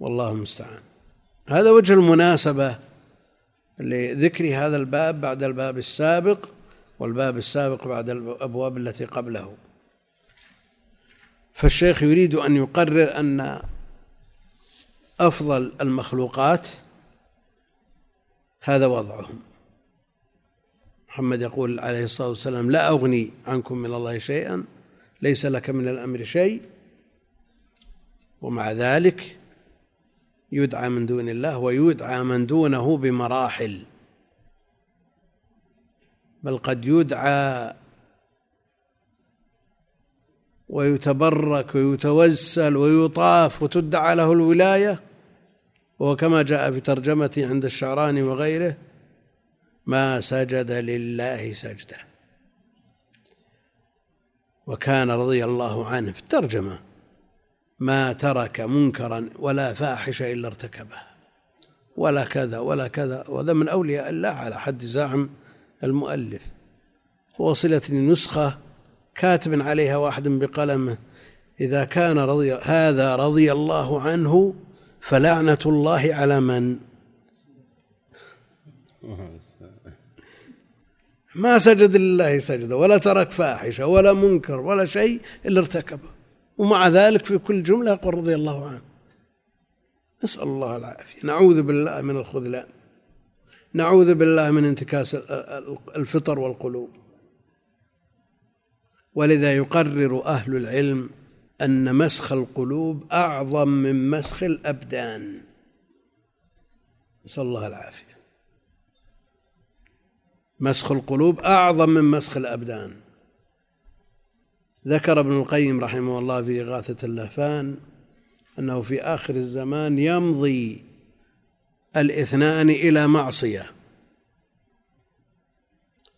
والله 0.00 0.30
المستعان. 0.30 0.80
هذا 1.48 1.70
وجه 1.70 1.92
المناسبة 1.92 2.78
لذكر 3.80 4.44
هذا 4.44 4.76
الباب 4.76 5.20
بعد 5.20 5.42
الباب 5.42 5.78
السابق 5.78 6.46
والباب 6.98 7.36
السابق 7.36 7.86
بعد 7.86 8.10
الأبواب 8.10 8.76
التي 8.76 9.04
قبله. 9.04 9.54
فالشيخ 11.52 12.02
يريد 12.02 12.34
أن 12.34 12.56
يقرر 12.56 13.18
أن 13.20 13.60
أفضل 15.20 15.72
المخلوقات 15.80 16.68
هذا 18.60 18.86
وضعهم. 18.86 19.38
محمد 21.08 21.40
يقول 21.40 21.80
عليه 21.80 22.04
الصلاة 22.04 22.28
والسلام 22.28 22.70
لا 22.70 22.88
أغني 22.88 23.32
عنكم 23.46 23.78
من 23.78 23.94
الله 23.94 24.18
شيئا 24.18 24.64
ليس 25.22 25.46
لك 25.46 25.70
من 25.70 25.88
الأمر 25.88 26.24
شيء. 26.24 26.62
ومع 28.42 28.72
ذلك 28.72 29.38
يدعى 30.52 30.88
من 30.88 31.06
دون 31.06 31.28
الله 31.28 31.58
ويدعى 31.58 32.22
من 32.22 32.46
دونه 32.46 32.96
بمراحل. 32.96 33.84
بل 36.42 36.58
قد 36.58 36.84
يدعى 36.84 37.74
ويتبرك 40.68 41.74
ويتوسل 41.74 42.76
ويطاف 42.76 43.62
وتدعى 43.62 44.14
له 44.14 44.32
الولاية 44.32 45.07
وهو 45.98 46.16
كما 46.16 46.42
جاء 46.42 46.70
في 46.70 46.80
ترجمته 46.80 47.48
عند 47.48 47.64
الشعراني 47.64 48.22
وغيره 48.22 48.76
ما 49.86 50.20
سجد 50.20 50.70
لله 50.70 51.52
سجدة. 51.54 51.96
وكان 54.66 55.10
رضي 55.10 55.44
الله 55.44 55.86
عنه 55.86 56.12
في 56.12 56.20
الترجمة 56.20 56.78
ما 57.78 58.12
ترك 58.12 58.60
منكرا 58.60 59.30
ولا 59.38 59.72
فاحشة 59.72 60.32
إلا 60.32 60.48
ارتكبه 60.48 60.96
ولا 61.96 62.24
كذا 62.24 62.58
ولا 62.58 62.88
كذا. 62.88 63.24
وهذا 63.28 63.52
من 63.52 63.68
أولياء 63.68 64.08
الله 64.08 64.28
على 64.28 64.60
حد 64.60 64.82
زعم 64.82 65.30
المؤلف. 65.84 66.42
وصلتني 67.38 68.06
نسخه 68.06 68.58
كاتب 69.14 69.62
عليها 69.62 69.96
واحد 69.96 70.28
بقلمه 70.28 70.98
إذا 71.60 71.84
كان 71.84 72.18
رضي 72.18 72.54
هذا 72.54 73.16
رضي 73.16 73.52
الله 73.52 74.00
عنه 74.00 74.54
فلعنة 75.00 75.58
الله 75.66 76.14
على 76.14 76.40
من؟ 76.40 76.78
ما 81.34 81.58
سجد 81.58 81.96
لله 81.96 82.38
سجدة 82.38 82.76
ولا 82.76 82.98
ترك 82.98 83.32
فاحشة 83.32 83.86
ولا 83.86 84.12
منكر 84.12 84.60
ولا 84.60 84.84
شيء 84.84 85.20
إلا 85.46 85.60
ارتكبه 85.60 86.08
ومع 86.58 86.88
ذلك 86.88 87.26
في 87.26 87.38
كل 87.38 87.62
جملة 87.62 87.90
يقول 87.90 88.14
رضي 88.14 88.34
الله 88.34 88.68
عنه. 88.68 88.82
نسأل 90.24 90.42
الله 90.42 90.76
العافية. 90.76 91.26
نعوذ 91.26 91.62
بالله 91.62 92.00
من 92.00 92.16
الخذلان. 92.16 92.66
نعوذ 93.74 94.14
بالله 94.14 94.50
من 94.50 94.64
انتكاس 94.64 95.14
الفطر 95.96 96.38
والقلوب. 96.38 96.90
ولذا 99.14 99.56
يقرر 99.56 100.24
أهل 100.26 100.56
العلم 100.56 101.10
أن 101.60 101.94
مسخ 101.94 102.32
القلوب 102.32 103.12
أعظم 103.12 103.68
من 103.68 104.10
مسخ 104.10 104.42
الأبدان. 104.42 105.40
نسأل 107.24 107.42
الله 107.42 107.66
العافية. 107.66 108.18
مسخ 110.60 110.92
القلوب 110.92 111.40
أعظم 111.40 111.90
من 111.90 112.04
مسخ 112.04 112.36
الأبدان. 112.36 112.96
ذكر 114.86 115.20
ابن 115.20 115.38
القيم 115.38 115.80
رحمه 115.80 116.18
الله 116.18 116.42
في 116.42 116.62
إغاثة 116.62 117.06
اللهفان 117.06 117.76
أنه 118.58 118.82
في 118.82 119.02
آخر 119.02 119.36
الزمان 119.36 119.98
يمضي 119.98 120.84
الاثنان 121.96 122.70
إلى 122.70 123.06
معصية. 123.06 123.70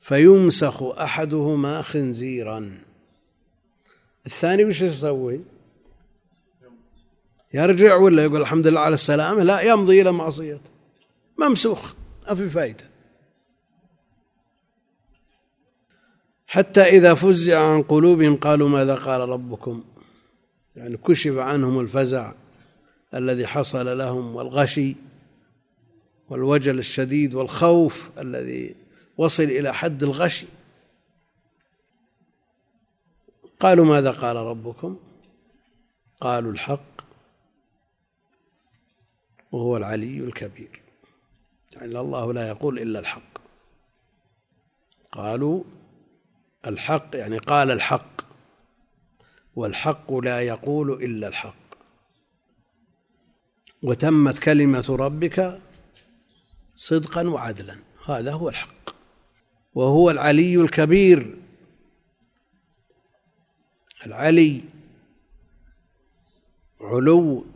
فيمسخ 0.01 0.83
أحدهما 0.83 1.83
خنزيرا. 1.83 2.90
الثاني 4.27 4.65
وش 4.65 4.83
يسوي؟ 4.83 5.41
يرجع 7.55 7.97
ولا 7.97 8.25
يقول 8.25 8.41
الحمد 8.41 8.67
لله 8.67 8.81
على 8.81 8.95
السلامة؟ 8.95 9.43
لا 9.43 9.61
يمضي 9.61 10.03
إلى 10.03 10.13
معصيته. 10.13 10.71
ممسوخ 11.39 11.93
ما 12.29 12.35
في 12.35 12.49
فائدة 12.49 12.91
حتى 16.47 16.81
إذا 16.81 17.15
فزع 17.15 17.59
عن 17.59 17.83
قلوبهم 17.83 18.37
قالوا 18.37 18.69
ماذا 18.69 18.95
قال 18.95 19.29
ربكم؟ 19.29 19.85
يعني 20.77 20.97
كشف 20.97 21.37
عنهم 21.37 21.81
الفزع 21.81 22.33
الذي 23.15 23.47
حصل 23.47 23.99
لهم 23.99 24.37
والغشي 24.37 24.97
والوجل 26.29 26.79
الشديد 26.79 27.35
والخوف 27.35 28.11
الذي 28.19 28.75
وصل 29.19 29.43
إلى 29.43 29.75
حد 29.75 30.03
الغشي. 30.03 30.47
قالوا 33.61 33.85
ماذا 33.85 34.11
قال 34.11 34.37
ربكم؟ 34.37 34.99
قالوا 36.21 36.53
الحق 36.53 37.01
وهو 39.53 39.77
العلي 39.77 40.21
الكبير. 40.21 40.83
يعني 41.73 41.99
الله 41.99 42.33
لا 42.33 42.49
يقول 42.49 42.79
إلا 42.79 42.99
الحق. 42.99 43.39
قالوا 45.13 45.65
الحق 46.67 47.09
يعني 47.15 47.39
قال 47.39 47.71
الحق 47.71 48.23
والحق 49.57 50.13
لا 50.15 50.41
يقول 50.41 50.93
إلا 50.93 51.29
الحق. 51.29 51.55
وتمت 53.83 54.39
كلمة 54.39 54.97
ربك 55.01 55.61
صدقا 56.77 57.29
وعدلا. 57.29 57.79
هذا 58.07 58.33
هو 58.33 58.49
الحق. 58.49 58.91
وهو 59.75 60.11
العلي 60.11 60.57
الكبير. 60.57 61.40
العلي 64.07 64.65
علو 66.81 67.47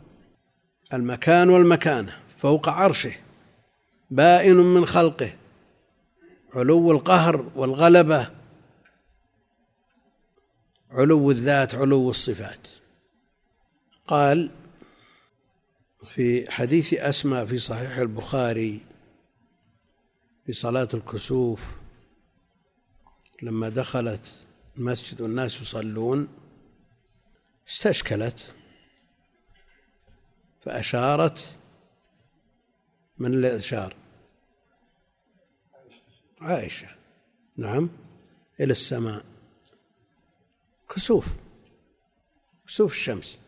المكان 0.93 1.49
والمكانة 1.49 2.19
فوق 2.37 2.69
عرشه 2.69 3.15
بائن 4.11 4.55
من 4.55 4.85
خلقه 4.85 5.33
علو 6.53 6.91
القهر 6.91 7.51
والغلبة 7.55 8.31
علو 10.91 11.31
الذات 11.31 11.75
علو 11.75 12.09
الصفات. 12.09 12.67
قال 14.07 14.51
في 16.05 16.51
حديث 16.51 16.93
أسماء 16.93 17.45
في 17.45 17.59
صحيح 17.59 17.97
البخاري 17.97 18.85
في 20.45 20.53
صلاة 20.53 20.87
الكسوف 20.93 21.65
لما 23.41 23.69
دخلت 23.69 24.44
المسجد 24.77 25.21
والناس 25.21 25.61
يصلون 25.61 26.27
استشكلت 27.67 28.55
فأشارت 30.61 31.55
من 33.17 33.33
اللي 33.33 33.57
أشار؟ 33.57 33.95
عائشة. 36.41 36.87
نعم. 37.57 37.89
إلى 38.59 38.71
السماء. 38.71 39.25
كسوف. 40.89 41.27
كسوف 42.67 42.91
الشمس. 42.91 43.39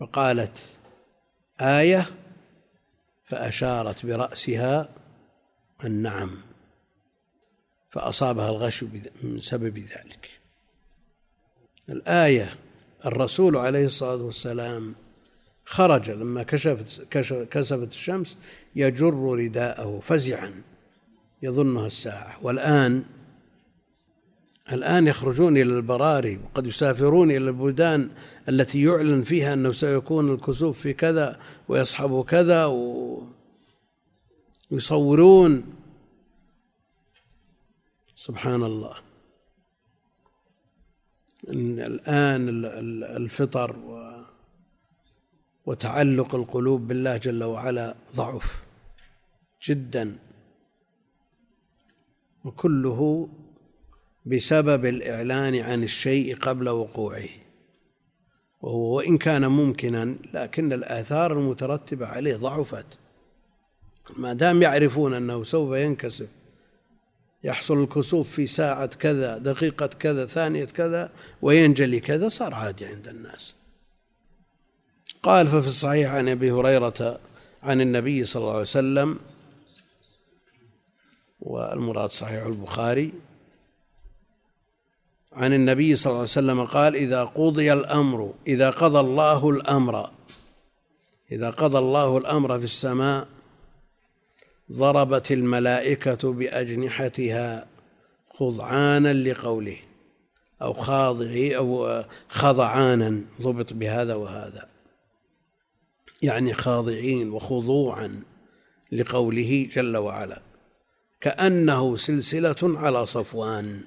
فقالت 0.00 0.78
آية 1.60 2.06
فأشارت 3.24 4.06
برأسها 4.06 4.94
النعم. 5.84 6.45
فأصابها 7.96 8.50
الغش 8.50 8.84
من 9.22 9.38
سبب 9.40 9.78
ذلك. 9.78 10.30
الآية 11.88 12.54
الرسول 13.06 13.56
عليه 13.56 13.84
الصلاة 13.84 14.22
والسلام 14.22 14.94
خرج 15.64 16.10
لما 16.10 16.42
كشفت 16.42 17.02
كسفت 17.50 17.92
الشمس 17.92 18.36
يجر 18.76 19.14
رداءه 19.14 20.00
فزعا 20.02 20.62
يظنها 21.42 21.86
الساعة. 21.86 22.38
والآن 22.42 23.04
الآن 24.72 25.06
يخرجون 25.06 25.56
إلى 25.56 25.74
البراري 25.76 26.40
وقد 26.44 26.66
يسافرون 26.66 27.30
إلى 27.30 27.48
البلدان 27.48 28.10
التي 28.48 28.82
يعلن 28.82 29.22
فيها 29.22 29.54
أنه 29.54 29.72
سيكون 29.72 30.34
الكسوف 30.34 30.80
في 30.80 30.92
كذا 30.92 31.40
ويصحب 31.68 32.24
كذا 32.24 32.64
ويصورون 34.70 35.64
سبحان 38.26 38.62
الله. 38.62 38.94
إن 41.52 41.80
الآن 41.80 42.64
الفطر 43.16 43.76
وتعلق 45.66 46.34
القلوب 46.34 46.88
بالله 46.88 47.16
جل 47.16 47.44
وعلا 47.44 47.94
ضعف 48.16 48.62
جدا. 49.62 50.18
وكله 52.44 53.28
بسبب 54.26 54.84
الإعلان 54.86 55.56
عن 55.56 55.82
الشيء 55.82 56.36
قبل 56.36 56.68
وقوعه. 56.68 57.28
وهو 58.60 58.96
وإن 58.96 59.18
كان 59.18 59.46
ممكنا 59.46 60.16
لكن 60.34 60.72
الآثار 60.72 61.32
المترتبة 61.32 62.06
عليه 62.06 62.36
ضعفت. 62.36 62.98
ما 64.16 64.32
دام 64.32 64.62
يعرفون 64.62 65.14
أنه 65.14 65.42
سوف 65.42 65.76
ينكسف 65.76 66.28
يحصل 67.44 67.82
الكسوف 67.82 68.30
في 68.30 68.46
ساعة 68.46 68.86
كذا 68.86 69.38
دقيقة 69.38 69.86
كذا 69.86 70.26
ثانية 70.26 70.64
كذا 70.64 71.12
وينجلي 71.42 72.00
كذا 72.00 72.28
صار 72.28 72.54
عادي 72.54 72.86
عند 72.86 73.08
الناس. 73.08 73.54
قال 75.22 75.48
ففي 75.48 75.68
الصحيح 75.68 76.10
عن 76.10 76.28
أبي 76.28 76.50
هريرة 76.50 77.20
عن 77.62 77.80
النبي 77.80 78.24
صلى 78.24 78.40
الله 78.40 78.52
عليه 78.52 78.60
وسلم 78.60 79.18
والمراد 81.40 82.10
صحيح 82.10 82.46
البخاري 82.46 83.12
عن 85.32 85.52
النبي 85.52 85.96
صلى 85.96 86.10
الله 86.10 86.20
عليه 86.20 86.30
وسلم 86.30 86.64
قال 86.64 86.96
إذا 86.96 87.24
قضي 87.24 87.72
الأمر 87.72 88.34
إذا 88.46 88.70
قضى 88.70 89.00
الله 89.00 89.50
الأمر 89.50 90.10
إذا 91.32 91.50
قضى 91.50 91.78
الله 91.78 92.18
الأمر 92.18 92.58
في 92.58 92.64
السماء 92.64 93.28
ضربت 94.72 95.32
الملائكة 95.32 96.32
بأجنحتها 96.32 97.66
خضعانا 98.30 99.12
لقوله 99.12 99.76
أو 100.62 100.72
خاضعي 100.72 101.56
أو 101.56 102.04
خضعانا 102.28 103.20
ضبط 103.42 103.72
بهذا 103.72 104.14
وهذا. 104.14 104.68
يعني 106.22 106.54
خاضعين 106.54 107.30
وخضوعا 107.30 108.22
لقوله 108.92 109.68
جل 109.72 109.96
وعلا 109.96 110.42
كأنه 111.20 111.96
سلسلة 111.96 112.56
على 112.62 113.06
صفوان. 113.06 113.80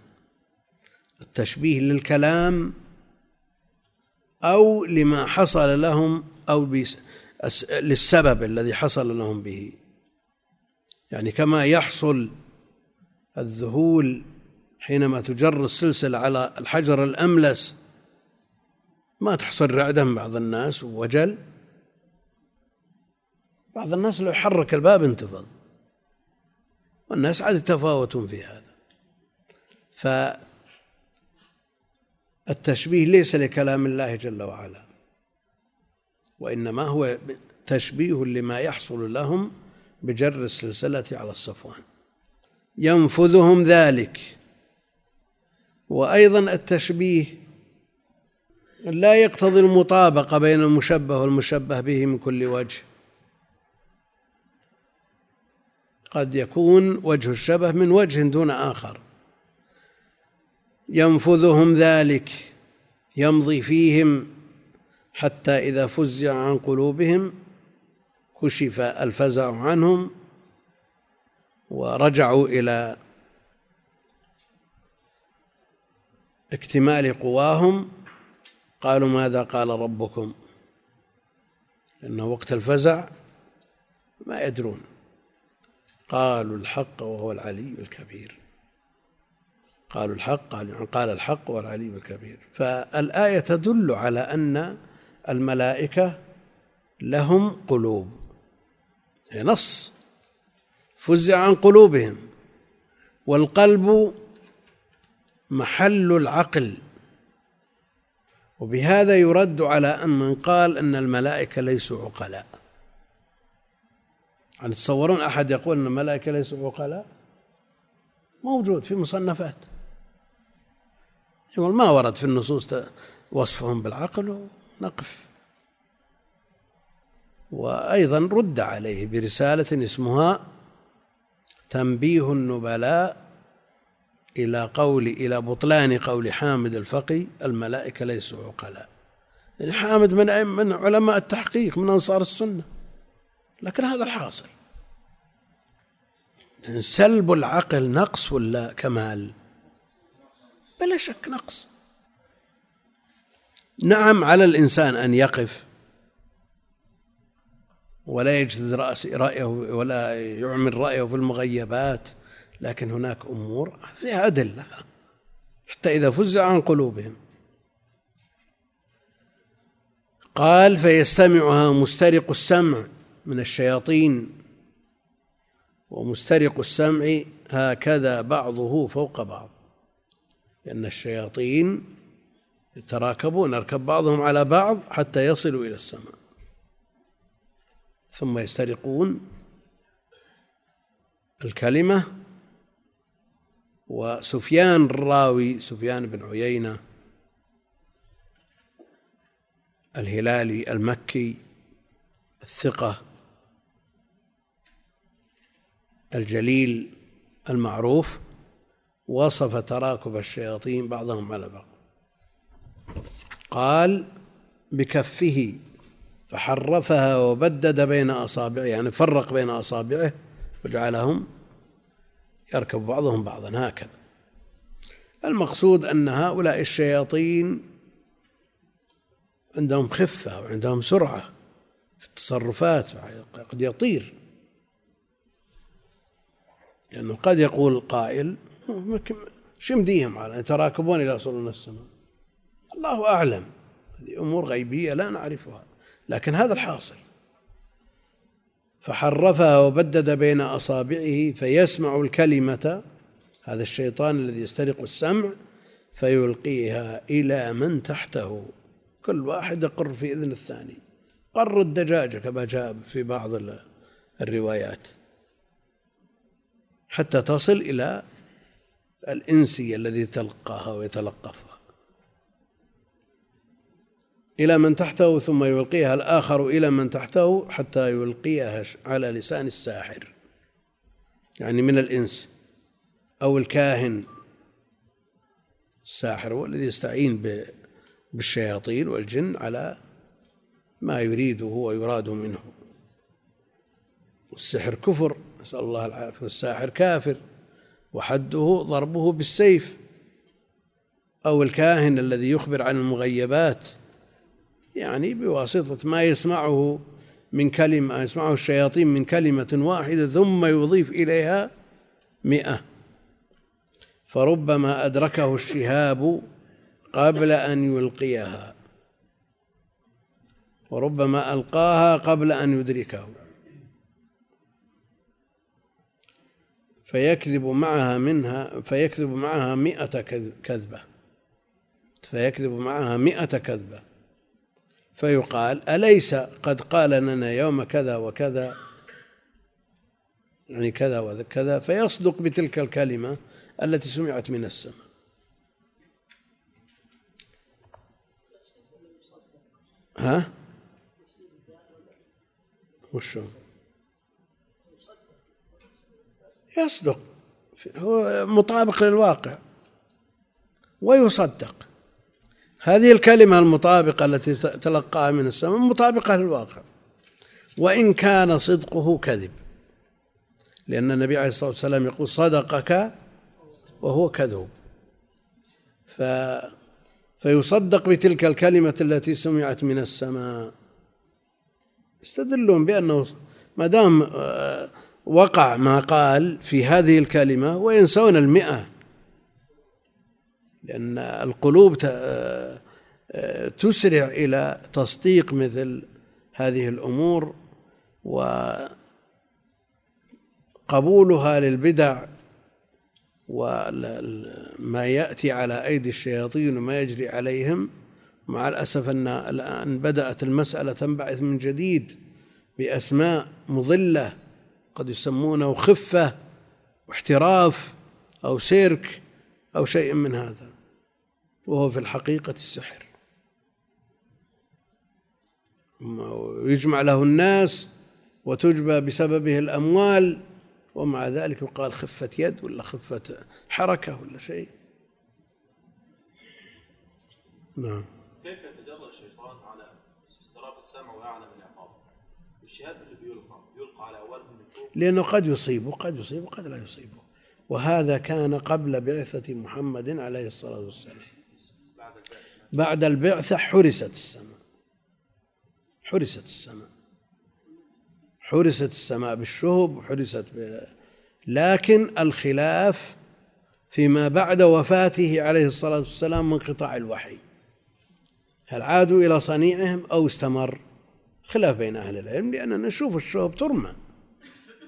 التشبيه 1.21 1.79
للكلام 1.79 2.73
أو 4.43 4.85
لما 4.85 5.25
حصل 5.25 5.81
لهم 5.81 6.23
أو 6.49 6.75
للسبب 7.71 8.43
الذي 8.43 8.73
حصل 8.73 9.17
لهم 9.17 9.43
به. 9.43 9.71
يعني 11.11 11.31
كما 11.31 11.65
يحصل 11.65 12.29
الذهول 13.37 14.23
حينما 14.79 15.21
تجر 15.21 15.65
السلسلة 15.65 16.17
على 16.17 16.53
الحجر 16.57 17.03
الأملس 17.03 17.75
ما 19.21 19.35
تحصل 19.35 19.71
رعدة 19.71 20.03
من 20.03 20.15
بعض 20.15 20.35
الناس 20.35 20.83
ووجل 20.83 21.37
بعض 23.75 23.93
الناس 23.93 24.21
لو 24.21 24.33
حرك 24.33 24.73
الباب 24.73 25.03
انتفض 25.03 25.45
والناس 27.09 27.41
عاد 27.41 27.55
يتفاوتون 27.55 28.27
في 28.27 28.43
هذا. 28.43 28.69
فالتشبيه 32.47 33.05
ليس 33.05 33.35
لكلام 33.35 33.85
الله 33.85 34.15
جل 34.15 34.43
وعلا 34.43 34.85
وإنما 36.39 36.83
هو 36.83 37.17
تشبيه 37.67 38.25
لما 38.25 38.59
يحصل 38.59 39.13
لهم 39.13 39.51
بجر 40.03 40.45
السلسلة 40.45 41.03
على 41.11 41.31
الصفوان. 41.31 41.81
ينفذهم 42.77 43.63
ذلك. 43.63 44.19
وأيضا 45.89 46.39
التشبيه 46.39 47.25
لا 48.83 49.15
يقتضي 49.15 49.59
المطابقة 49.59 50.37
بين 50.37 50.61
المشبه 50.61 51.17
والمشبه 51.17 51.81
به 51.81 52.05
من 52.05 52.17
كل 52.17 52.45
وجه. 52.45 52.81
قد 56.11 56.35
يكون 56.35 56.99
وجه 57.03 57.31
الشبه 57.31 57.71
من 57.71 57.91
وجه 57.91 58.21
دون 58.21 58.49
آخر. 58.49 58.99
ينفذهم 60.89 61.75
ذلك 61.75 62.29
يمضي 63.17 63.61
فيهم 63.61 64.27
حتى 65.13 65.51
إذا 65.51 65.87
فزع 65.87 66.35
عن 66.35 66.57
قلوبهم 66.57 67.33
كشف 68.41 68.79
الفزع 68.79 69.55
عنهم 69.55 70.11
ورجعوا 71.69 72.47
إلى 72.47 72.97
اكتمال 76.53 77.19
قواهم. 77.19 77.91
قالوا 78.81 79.07
ماذا 79.07 79.43
قال 79.43 79.69
ربكم؟ 79.69 80.33
لأنه 82.01 82.25
وقت 82.25 82.53
الفزع 82.53 83.09
ما 84.25 84.41
يدرون. 84.41 84.81
قالوا 86.09 86.57
الحق 86.57 87.01
وهو 87.01 87.31
العلي 87.31 87.75
الكبير. 87.79 88.35
قالوا 89.89 90.15
الحق 90.15 90.49
قال 90.91 91.09
الحق 91.09 91.49
وهو 91.49 91.59
العلي 91.59 91.87
الكبير. 91.87 92.39
فالآية 92.53 93.39
تدل 93.39 93.91
على 93.91 94.19
أن 94.19 94.77
الملائكة 95.29 96.19
لهم 97.01 97.61
قلوب. 97.67 98.18
هي 99.31 99.43
نص. 99.43 99.91
فزع 100.97 101.39
عن 101.39 101.55
قلوبهم. 101.55 102.17
والقلب 103.27 104.13
محل 105.49 106.11
العقل. 106.11 106.77
وبهذا 108.59 109.17
يرد 109.17 109.61
على 109.61 109.87
أن 109.87 110.09
من 110.09 110.35
قال 110.35 110.77
أن 110.77 110.95
الملائكة 110.95 111.61
ليسوا 111.61 112.05
عقلاء. 112.05 112.45
يعني 114.61 114.75
تصورون 114.75 115.21
أحد 115.21 115.51
يقول 115.51 115.77
أن 115.79 115.87
الملائكة 115.87 116.31
ليسوا 116.31 116.67
عقلاء؟ 116.67 117.05
موجود 118.43 118.83
في 118.83 118.95
مصنفات. 118.95 119.55
يقول 121.57 121.73
ما 121.73 121.89
ورد 121.89 122.15
في 122.15 122.23
النصوص 122.23 122.73
وصفهم 123.31 123.81
بالعقل 123.81 124.47
ونقف. 124.81 125.28
وأيضا 127.51 128.17
رد 128.17 128.59
عليه 128.59 129.07
برسالة 129.07 129.85
اسمها 129.85 130.45
تنبيه 131.69 132.31
النبلاء 132.31 133.29
إلى 134.37 134.71
قول 134.73 135.07
إلى 135.07 135.41
بطلان 135.41 135.97
قول 135.97 136.33
حامد 136.33 136.75
الفقي 136.75 137.27
الملائكة 137.43 138.05
ليسوا 138.05 138.45
عقلاء. 138.45 138.89
يعني 139.59 139.71
حامد 139.71 140.13
من 140.13 140.47
من 140.47 140.73
علماء 140.73 141.17
التحقيق 141.17 141.77
من 141.77 141.89
أنصار 141.89 142.21
السنة. 142.21 142.63
لكن 143.61 143.85
هذا 143.85 144.03
الحاصل. 144.03 144.45
سلب 146.79 147.31
العقل 147.31 147.89
نقص 147.89 148.31
ولا 148.31 148.73
كمال؟ 148.73 149.31
بلا 150.81 150.97
شك 150.97 151.27
نقص. 151.27 151.67
نعم 153.83 154.23
على 154.23 154.45
الإنسان 154.45 154.95
أن 154.95 155.13
يقف 155.13 155.68
ولا 158.09 158.39
يجدد 158.39 158.73
رأس 158.73 159.05
رأيه 159.05 159.43
ولا 159.43 160.21
يعمل 160.21 160.77
رأيه 160.77 161.03
في 161.03 161.15
المغيبات 161.15 162.09
لكن 162.61 162.91
هناك 162.91 163.25
أمور 163.25 163.79
فيها 163.95 164.27
أدلة 164.27 164.65
حتى 165.67 165.95
إذا 165.95 166.11
فزع 166.11 166.45
عن 166.45 166.61
قلوبهم. 166.61 167.15
قال 170.35 170.77
فيستمعها 170.77 171.73
مسترق 171.73 172.29
السمع 172.29 172.87
من 173.25 173.39
الشياطين 173.39 174.29
ومسترق 175.89 176.59
السمع 176.59 177.21
هكذا 177.49 178.21
بعضه 178.21 178.87
فوق 178.87 179.21
بعض. 179.21 179.49
لأن 180.65 180.85
الشياطين 180.85 181.83
يتراكبون 182.75 183.53
يركب 183.53 183.85
بعضهم 183.85 184.21
على 184.21 184.45
بعض 184.45 184.79
حتى 184.89 185.25
يصلوا 185.25 185.65
إلى 185.65 185.75
السماء. 185.75 186.18
ثم 188.11 188.37
يسترقون 188.37 189.29
الكلمة. 191.45 192.03
وسفيان 193.87 194.85
الراوي 194.85 195.59
سفيان 195.59 196.05
بن 196.05 196.29
عيينة 196.29 196.79
الهلالي 199.97 200.71
المكي 200.71 201.37
الثقة 202.43 203.01
الجليل 206.15 206.93
المعروف 207.49 208.19
وصف 209.07 209.55
تراكب 209.55 210.17
الشياطين 210.17 210.87
بعضهم 210.87 211.31
على 211.31 211.49
بعض. 211.49 211.65
قال 213.51 214.07
بكفه 214.71 215.59
فحرفها 216.29 217.17
وبدد 217.17 217.81
بين 217.81 218.09
أصابعه 218.09 218.63
يعني 218.63 218.91
فرق 218.91 219.33
بين 219.33 219.49
أصابعه 219.49 220.13
وجعلهم 220.65 221.27
يركب 222.53 222.79
بعضهم 222.79 223.23
بعضا 223.23 223.67
هكذا. 223.67 223.89
المقصود 225.25 225.85
أن 225.85 226.09
هؤلاء 226.09 226.59
الشياطين 226.59 227.61
عندهم 229.57 229.89
خفة 229.89 230.41
وعندهم 230.41 230.81
سرعة 230.81 231.29
في 231.99 232.07
التصرفات 232.07 232.91
قد 233.51 233.61
يطير. 233.61 234.13
لأنه 236.91 237.15
قد 237.15 237.39
يقول 237.39 237.79
قائل 237.79 238.35
شو 239.59 239.73
يمديهم 239.73 240.17
على 240.17 240.39
يتراكبون 240.39 241.01
إلى 241.01 241.13
وصول 241.13 241.47
السماء. 241.47 241.85
الله 242.75 243.07
أعلم 243.07 243.45
هذه 243.99 244.19
أمور 244.19 244.45
غيبية 244.45 244.93
لا 244.93 245.09
نعرفها. 245.09 245.68
لكن 246.09 246.35
هذا 246.35 246.53
الحاصل. 246.53 246.95
فحرفها 248.81 249.59
وبدد 249.59 250.09
بين 250.09 250.41
أصابعه 250.41 251.31
فيسمع 251.31 252.01
الكلمة 252.01 252.83
هذا 253.43 253.61
الشيطان 253.61 254.15
الذي 254.15 254.41
يسترق 254.41 254.81
السمع 254.81 255.31
فيلقيها 255.93 257.01
إلى 257.09 257.53
من 257.53 257.83
تحته. 257.83 258.45
كل 259.05 259.27
واحد 259.27 259.63
يقر 259.63 259.93
في 259.93 260.13
إذن 260.13 260.31
الثاني. 260.31 260.77
قر 261.33 261.61
الدجاجة 261.61 262.17
كما 262.17 262.45
جاء 262.45 262.73
في 262.73 263.03
بعض 263.03 263.31
الروايات. 264.21 264.87
حتى 266.89 267.21
تصل 267.21 267.51
إلى 267.51 268.03
الإنسي 269.07 269.75
الذي 269.75 270.05
تلقاها 270.05 270.73
ويتلقفها 270.73 271.48
إلى 274.39 274.57
من 274.57 274.75
تحته 274.75 275.19
ثم 275.19 275.43
يلقيها 275.43 275.93
الآخر 275.93 276.47
إلى 276.47 276.69
من 276.69 276.89
تحته 276.89 277.49
حتى 277.49 277.91
يلقيها 277.91 278.63
على 278.85 279.11
لسان 279.11 279.47
الساحر. 279.47 280.13
يعني 281.39 281.61
من 281.61 281.77
الإنس 281.77 282.29
أو 283.21 283.37
الكاهن. 283.37 284.03
الساحر 285.83 286.33
هو 286.33 286.45
الذي 286.45 286.65
يستعين 286.65 287.43
بالشياطين 288.13 288.87
والجن 288.87 289.35
على 289.35 289.77
ما 290.81 291.01
يريده 291.01 291.45
ويراد 291.45 292.09
منه. 292.09 292.39
والسحر 294.31 294.75
كفر 294.75 295.17
نسأل 295.41 295.59
الله 295.59 295.85
العافية. 295.85 296.23
والساحر 296.23 296.69
كافر. 296.69 297.17
وحده 297.93 298.63
ضربه 298.67 299.11
بالسيف. 299.11 299.77
أو 301.25 301.43
الكاهن 301.43 301.99
الذي 301.99 302.29
يخبر 302.29 302.61
عن 302.61 302.75
المغيبات. 302.75 303.67
يعني 304.75 305.13
بواسطة 305.13 305.89
ما 305.89 306.03
يسمعه 306.03 306.79
من 307.33 307.49
كلمة 307.49 308.01
يسمعه 308.01 308.33
الشياطين 308.33 308.87
من 308.87 309.05
كلمة 309.05 309.47
واحدة 309.53 310.07
ثم 310.07 310.45
يضيف 310.45 310.89
إليها 310.89 311.51
مئة. 312.23 312.61
فربما 314.05 314.85
أدركه 314.85 315.35
الشهاب 315.35 316.21
قبل 316.93 317.31
أن 317.31 317.77
يلقيها. 317.77 318.55
وربما 320.69 321.33
ألقاها 321.33 321.97
قبل 321.97 322.31
أن 322.31 322.59
يدركه. 322.59 323.07
فيكذب 326.83 327.45
معها 327.45 327.97
منها 327.97 328.59
فيكذب 328.61 329.09
معها 329.09 329.55
مئة 329.55 330.01
كذبة. 330.43 330.81
فيكذب 332.03 332.51
معها 332.51 332.97
مئة 332.97 333.37
كذبة. 333.37 333.88
فيقال 334.99 335.69
أليس 335.69 336.13
قد 336.15 336.61
قال 336.61 336.89
لنا 336.89 337.31
يوم 337.31 337.63
كذا 337.63 337.95
وكذا؟ 337.95 338.57
يعني 340.49 340.71
كذا 340.71 340.99
وكذا 340.99 341.59
فيصدق 341.59 342.21
بتلك 342.21 342.59
الكلمة 342.59 343.17
التي 343.63 343.89
سمعت 343.89 344.29
من 344.29 344.45
السماء. 344.45 344.89
ها؟ 349.97 350.29
وشو؟ 352.93 353.23
يصدق 356.57 356.99
هو 357.77 358.25
مطابق 358.25 358.83
للواقع 358.83 359.37
ويصدق. 360.81 361.68
هذه 362.61 362.91
الكلمة 362.91 363.39
المطابقة 363.39 364.05
التي 364.05 364.35
تلقاها 364.35 365.11
من 365.11 365.27
السماء 365.27 365.57
مطابقة 365.57 366.15
للواقع. 366.15 366.61
وإن 367.57 367.93
كان 367.93 368.37
صدقه 368.37 368.97
كذب. 368.97 369.31
لأن 370.67 370.91
النبي 370.91 371.17
عليه 371.17 371.27
الصلاة 371.27 371.49
والسلام 371.49 371.85
يقول 371.85 372.07
صدقك 372.07 372.93
وهو 373.81 374.09
كذوب 374.09 374.49
ف 375.85 376.03
فيصدق 377.19 377.89
بتلك 377.89 378.25
الكلمة 378.25 378.73
التي 378.81 379.15
سمعت 379.15 379.63
من 379.63 379.77
السماء. 379.77 380.51
يستدلون 382.03 382.65
بأنه 382.65 383.05
ما 383.57 383.67
دام 383.67 384.01
آه، 384.01 384.69
وقع 385.05 385.55
ما 385.57 385.79
قال 385.79 386.37
في 386.41 386.65
هذه 386.65 386.99
الكلمة 386.99 387.57
وينسون 387.57 388.15
المئة. 388.15 388.67
لأن 390.63 390.97
القلوب 390.97 391.77
تسرع 393.59 394.05
إلى 394.07 394.61
تصديق 394.73 395.33
مثل 395.33 395.83
هذه 396.33 396.67
الأمور 396.67 397.35
وقبولها 400.67 401.39
للبدع 401.39 402.05
وما 403.27 404.85
يأتي 404.85 405.31
على 405.31 405.65
أيدي 405.65 405.89
الشياطين 405.89 406.57
وما 406.57 406.81
يجري 406.81 407.09
عليهم 407.09 407.69
مع 408.27 408.47
الأسف 408.47 408.89
أن 408.89 409.07
الآن 409.07 409.79
بدأت 409.79 410.23
المسألة 410.23 410.73
تنبعث 410.73 411.21
من 411.21 411.37
جديد 411.37 411.93
بأسماء 412.57 413.27
مضلة 413.49 414.13
قد 414.75 414.89
يسمونه 414.89 415.53
خفة 415.53 416.15
واحتراف 416.87 417.73
أو 418.25 418.39
سيرك 418.39 419.01
أو 419.55 419.65
شيء 419.65 419.93
من 419.93 420.15
هذا. 420.15 420.48
وهو 421.49 421.69
في 421.69 421.79
الحقيقة 421.79 422.31
السحر. 422.31 422.85
يجمع 426.43 426.81
له 426.81 427.03
الناس 427.03 427.69
وتجبى 428.25 428.81
بسببه 428.81 429.39
الأموال 429.39 430.21
ومع 430.75 431.07
ذلك 431.07 431.41
يقال 431.41 431.73
خفة 431.73 432.09
يد 432.19 432.43
ولا 432.43 432.63
خفة 432.63 433.25
حركة 433.49 434.01
ولا 434.01 434.17
شيء. 434.17 434.49
نعم. 437.57 437.85
كيف 438.23 438.39
يتجرأ 438.39 438.89
الشيطان 438.89 439.37
على 439.43 439.71
استراق 440.21 440.57
السمع 440.57 440.93
ويعلم 440.93 441.27
العقاب؟ 441.37 441.69
والشهاب 442.41 442.81
اللي 442.81 442.95
بيلقى 442.95 443.39
يلقى 443.57 443.87
على 443.87 443.99
أولهم 443.99 444.33
من 444.33 444.45
فوق. 444.55 444.69
لأنه 444.75 445.01
قد 445.01 445.27
يصيب 445.27 445.67
وقد 445.67 445.99
يصيب 445.99 446.23
وقد 446.23 446.47
لا 446.47 446.57
يصيبه 446.57 447.01
وهذا 447.49 447.97
كان 447.97 448.39
قبل 448.39 448.81
بعثة 448.81 449.33
محمد 449.33 449.89
عليه 449.89 450.27
الصلاة 450.27 450.59
والسلام. 450.59 451.18
بعد 452.53 452.83
البعثة 452.83 453.37
حرست 453.37 453.91
السماء. 453.93 454.39
حرست 455.83 456.25
السماء. 456.25 456.69
حرست 458.19 458.71
السماء 458.71 459.15
بالشهب 459.15 459.77
وحرست. 459.77 460.25
لكن 461.27 461.89
الخلاف 461.99 462.95
فيما 463.69 464.07
بعد 464.07 464.41
وفاته 464.41 465.21
عليه 465.21 465.45
الصلاة 465.45 465.77
والسلام 465.77 466.29
من 466.29 466.33
انقطاع 466.33 466.75
الوحي. 466.75 467.17
هل 468.47 468.61
عادوا 468.61 469.03
إلى 469.03 469.19
صنيعهم 469.19 469.83
أو 469.91 470.07
استمر؟ 470.07 470.59
خلاف 471.27 471.57
بين 471.57 471.75
أهل 471.75 471.97
العلم 471.97 472.31
لأننا 472.31 472.57
نشوف 472.57 472.95
الشهب 472.95 473.35
ترمى. 473.35 473.73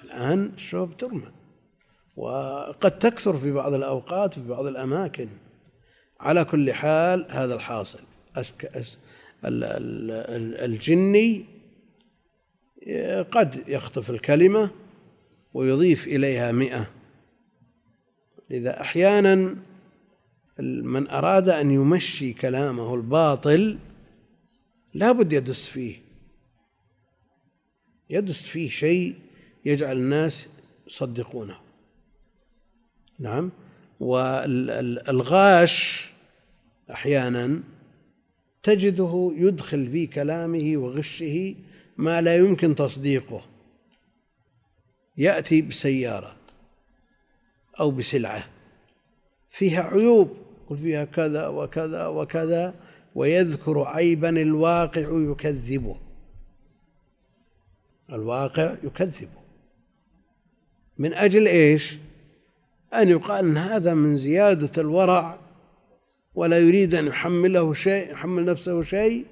الآن 0.04 0.52
الشهب 0.56 0.98
ترمى. 0.98 1.32
وقد 2.16 3.00
تكثر 3.00 3.38
في 3.38 3.52
بعض 3.52 3.74
الأوقات 3.74 4.34
في 4.34 4.48
بعض 4.48 4.66
الأماكن. 4.66 5.30
على 6.22 6.46
كل 6.46 6.74
حال 6.74 7.26
هذا 7.30 7.56
الحاصل. 7.56 8.00
الجني 10.66 11.46
قد 13.32 13.64
يخطف 13.68 14.10
الكلمة 14.10 14.72
ويضيف 15.54 16.08
إليها 16.08 16.52
مئة. 16.52 16.90
لذا 18.50 18.82
أحيانا 18.82 19.56
من 20.60 21.08
أراد 21.08 21.50
أن 21.50 21.72
يمشي 21.72 22.34
كلامه 22.34 22.96
الباطل 22.96 23.78
لا 24.94 25.12
بد 25.12 25.34
يدس 25.34 25.68
فيه. 25.70 25.96
يدس 28.10 28.48
فيه 28.48 28.70
شيء 28.70 29.16
يجعل 29.66 29.98
الناس 29.98 30.48
يصدقونه. 30.88 31.58
نعم. 33.20 33.52
والغاش 34.00 34.92
أحيانا 36.92 37.64
تجده 38.64 39.34
يدخل 39.36 39.88
في 39.88 40.08
كلامه 40.08 40.78
وغشه 40.78 41.56
ما 41.98 42.22
لا 42.22 42.36
يمكن 42.36 42.76
تصديقه. 42.76 43.42
يأتي 45.18 45.62
بسيارة 45.62 46.36
أو 47.80 47.92
بسلعة 47.92 48.44
فيها 49.50 49.82
عيوب 49.84 50.38
يقول 50.66 50.78
فيها 50.78 51.06
كذا 51.06 51.48
وكذا 51.48 52.08
وكذا 52.08 52.74
ويذكر 53.16 53.84
عيبا 53.84 54.30
الواقع 54.30 55.32
يكذبه. 55.32 55.96
الواقع 58.12 58.76
يكذبه. 58.84 59.42
من 60.98 61.14
أجل 61.14 61.48
إيش؟ 61.48 61.98
أن 62.94 63.10
يقال 63.10 63.46
أن 63.46 63.58
هذا 63.58 63.94
من 63.94 64.18
زيادة 64.18 64.82
الورع 64.82 65.41
ولا 66.36 66.60
يريد 66.60 66.96
أن 66.96 67.08
يحمله 67.08 67.74
شيء 67.74 68.12
يحمل 68.12 68.46
نفسه 68.46 68.82
شيء 68.82 69.26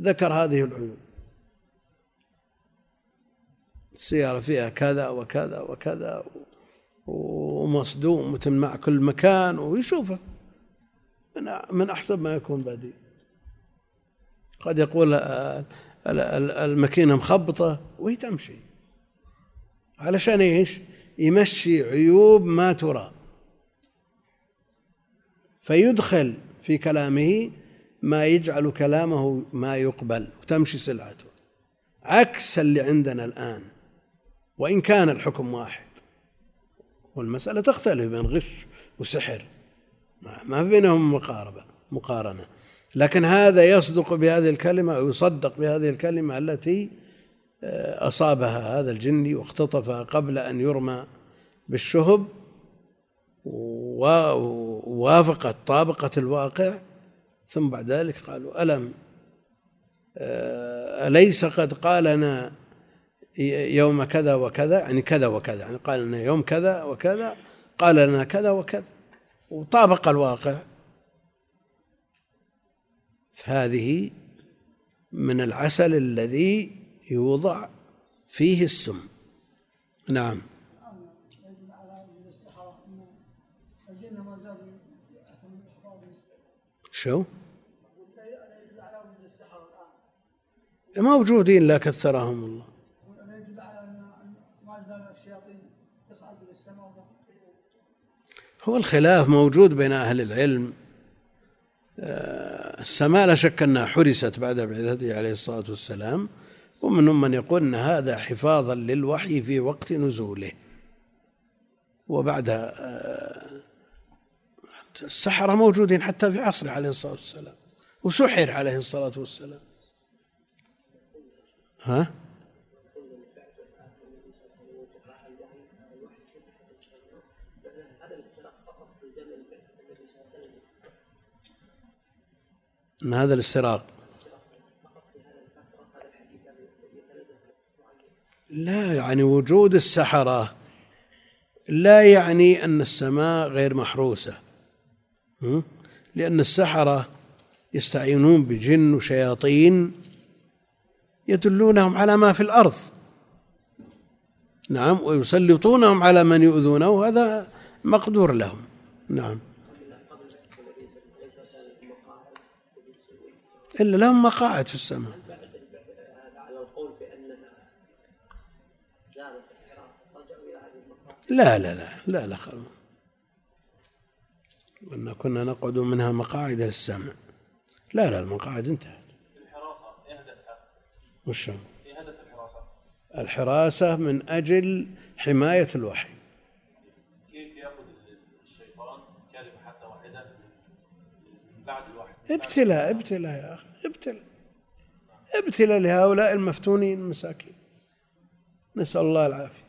ذكر 0.00 0.32
هذه 0.32 0.62
العيوب 0.62 0.96
السيارة 3.94 4.40
فيها 4.40 4.68
كذا 4.68 5.08
وكذا 5.08 5.60
وكذا 5.60 6.24
ومصدوم 7.06 8.38
مع 8.46 8.76
كل 8.76 9.00
مكان 9.00 9.58
ويشوفه. 9.58 10.18
من 11.36 11.52
من 11.70 11.90
أحسن 11.90 12.14
ما 12.14 12.34
يكون 12.34 12.62
بعدين 12.62 12.92
قد 14.60 14.78
يقول 14.78 15.14
الماكينة 16.06 17.16
مخبطة 17.16 17.80
وهي 17.98 18.16
تمشي. 18.16 18.56
علشان 19.98 20.40
إيش؟ 20.40 20.80
يمشي 21.18 21.82
عيوب 21.82 22.44
ما 22.44 22.72
ترى. 22.72 23.13
فيدخل 25.64 26.34
في 26.62 26.78
كلامه 26.78 27.50
ما 28.02 28.26
يجعل 28.26 28.70
كلامه 28.70 29.42
ما 29.52 29.76
يقبل 29.76 30.28
وتمشي 30.42 30.78
سلعته. 30.78 31.24
عكس 32.02 32.58
اللي 32.58 32.80
عندنا 32.80 33.24
الآن 33.24 33.62
وإن 34.58 34.80
كان 34.80 35.08
الحكم 35.08 35.54
واحد. 35.54 35.84
والمسألة 37.14 37.60
تختلف 37.60 38.06
بين 38.10 38.26
غش 38.26 38.66
وسحر. 38.98 39.44
ما 40.46 40.62
بينهم 40.62 41.14
مقاربة 41.14 41.64
مقارنة. 41.92 42.46
لكن 42.94 43.24
هذا 43.24 43.64
يصدق 43.64 44.14
بهذه 44.14 44.50
الكلمة 44.50 44.96
أو 44.96 45.08
يصدق 45.08 45.58
بهذه 45.58 45.88
الكلمة 45.88 46.38
التي 46.38 46.90
آه، 47.64 48.08
أصابها 48.08 48.80
هذا 48.80 48.90
الجني 48.90 49.34
واختطفها 49.34 50.02
قبل 50.02 50.38
أن 50.38 50.60
يرمى 50.60 51.06
بالشهب. 51.68 52.26
ووافقت 53.44 55.56
طابقة 55.66 56.10
الواقع. 56.16 56.78
ثم 57.48 57.70
بعد 57.70 57.90
ذلك 57.90 58.16
قالوا 58.16 58.62
ألم 58.62 58.92
آه، 60.18 61.08
أليس 61.08 61.44
قد 61.44 61.72
قال 61.72 62.04
لنا 62.04 62.52
يوم 63.68 64.04
كذا 64.04 64.34
وكذا؟ 64.34 64.78
يعني 64.78 65.02
كذا 65.02 65.26
وكذا 65.26 65.58
يعني 65.58 65.76
قال 65.76 66.06
لنا 66.06 66.22
يوم 66.22 66.42
كذا 66.42 66.82
وكذا 66.82 67.36
قال 67.78 67.96
لنا 67.96 68.24
كذا 68.24 68.50
وكذا. 68.50 68.84
وطابق 69.50 70.08
الواقع. 70.08 70.62
فهذه 73.34 74.10
من 75.12 75.40
العسل 75.40 75.94
الذي 75.94 76.72
يوضع 77.10 77.68
فيه 78.28 78.64
السم. 78.64 79.00
نعم. 80.08 80.42
شو؟ 87.04 87.24
موجودين 90.96 91.66
لا 91.66 91.78
كثرهم 91.78 92.44
الله. 92.44 92.64
هو 98.64 98.76
الخلاف 98.76 99.28
موجود 99.28 99.74
بين 99.74 99.92
أهل 99.92 100.20
العلم. 100.20 100.72
آه، 101.98 102.80
السماء 102.80 103.26
لا 103.26 103.34
شك 103.34 103.62
أنها 103.62 103.86
حرست 103.86 104.38
بعد 104.38 104.60
بعثته 104.60 105.18
عليه 105.18 105.32
الصلاة 105.32 105.64
والسلام 105.68 106.28
ومنهم 106.82 107.20
من 107.20 107.34
يقول 107.34 107.62
أن 107.62 107.74
هذا 107.74 108.18
حفاظا 108.18 108.74
للوحي 108.74 109.42
في 109.42 109.60
وقت 109.60 109.92
نزوله. 109.92 110.52
وبعد 112.08 112.48
آه، 112.48 113.73
السحرة 115.02 115.54
موجودين 115.54 116.02
حتى 116.02 116.32
في 116.32 116.40
عصره 116.40 116.70
عليه 116.70 116.88
الصلاة 116.88 117.12
والسلام. 117.12 117.54
وسحر 118.04 118.50
عليه 118.50 118.76
الصلاة 118.76 119.12
والسلام. 119.16 119.60
ها؟ 121.82 122.12
أن 133.02 133.14
هذا 133.14 133.34
الاستراق؟ 133.34 133.86
لا 138.50 138.94
يعني 138.94 139.22
وجود 139.22 139.74
السحرة 139.74 140.56
لا 141.68 142.12
يعني 142.12 142.64
أن 142.64 142.80
السماء 142.80 143.48
غير 143.48 143.74
محروسة. 143.74 144.43
لأن 146.14 146.40
السحرة 146.40 147.08
يستعينون 147.74 148.44
بجن 148.44 148.94
وشياطين 148.94 149.92
يدلونهم 151.28 151.96
على 151.96 152.16
ما 152.16 152.32
في 152.32 152.42
الأرض. 152.42 152.74
نعم 154.70 155.00
ويسلطونهم 155.00 156.02
على 156.02 156.24
من 156.24 156.42
يؤذونه 156.42 157.04
هذا 157.04 157.48
مقدور 157.84 158.32
لهم. 158.32 158.64
نعم. 159.08 159.38
إلا 163.80 163.96
لهم 163.96 164.22
مقاعد 164.22 164.68
في 164.68 164.74
السماء. 164.74 165.18
لا 171.28 171.58
لا 171.58 171.74
لا 171.74 171.88
لا 172.06 172.26
لا 172.26 172.36
خلوا 172.36 172.73
قلنا 174.90 175.12
كنا 175.12 175.44
نقعد 175.44 175.78
منها 175.78 176.12
مقاعد 176.12 176.60
للسمع. 176.60 177.12
لا 177.94 178.10
لا 178.10 178.20
المقاعد 178.20 178.68
انتهت. 178.68 179.04
الحراسة 179.36 179.84
إيه 180.08 180.20
هدفها؟ 180.20 180.58
وش 181.26 181.48
إيه 181.48 181.54
هدف 182.00 182.14
الحراسة؟ 182.26 182.58
الحراسة 183.18 183.96
من 183.96 184.28
أجل 184.28 184.86
حماية 185.16 185.68
الوحي. 185.74 186.08
كيف 187.32 187.56
يأخذ 187.56 187.84
الشيطان 188.44 189.00
كلمة 189.32 189.58
حتى 189.66 189.86
واحدة؟ 189.86 190.24
من 191.58 191.64
بعد 191.66 191.82
الوحي؟ 191.92 192.12
ابتلاء 192.30 192.90
ابتلاء 192.90 193.32
يا 193.32 193.54
أخي 193.54 193.66
ابتلاء. 193.84 194.22
ابتلاء 195.34 195.78
لهؤلاء 195.78 196.32
المفتونين 196.32 197.00
المساكين. 197.00 197.54
نسأل 198.76 199.00
الله 199.00 199.26
العافية. 199.26 199.64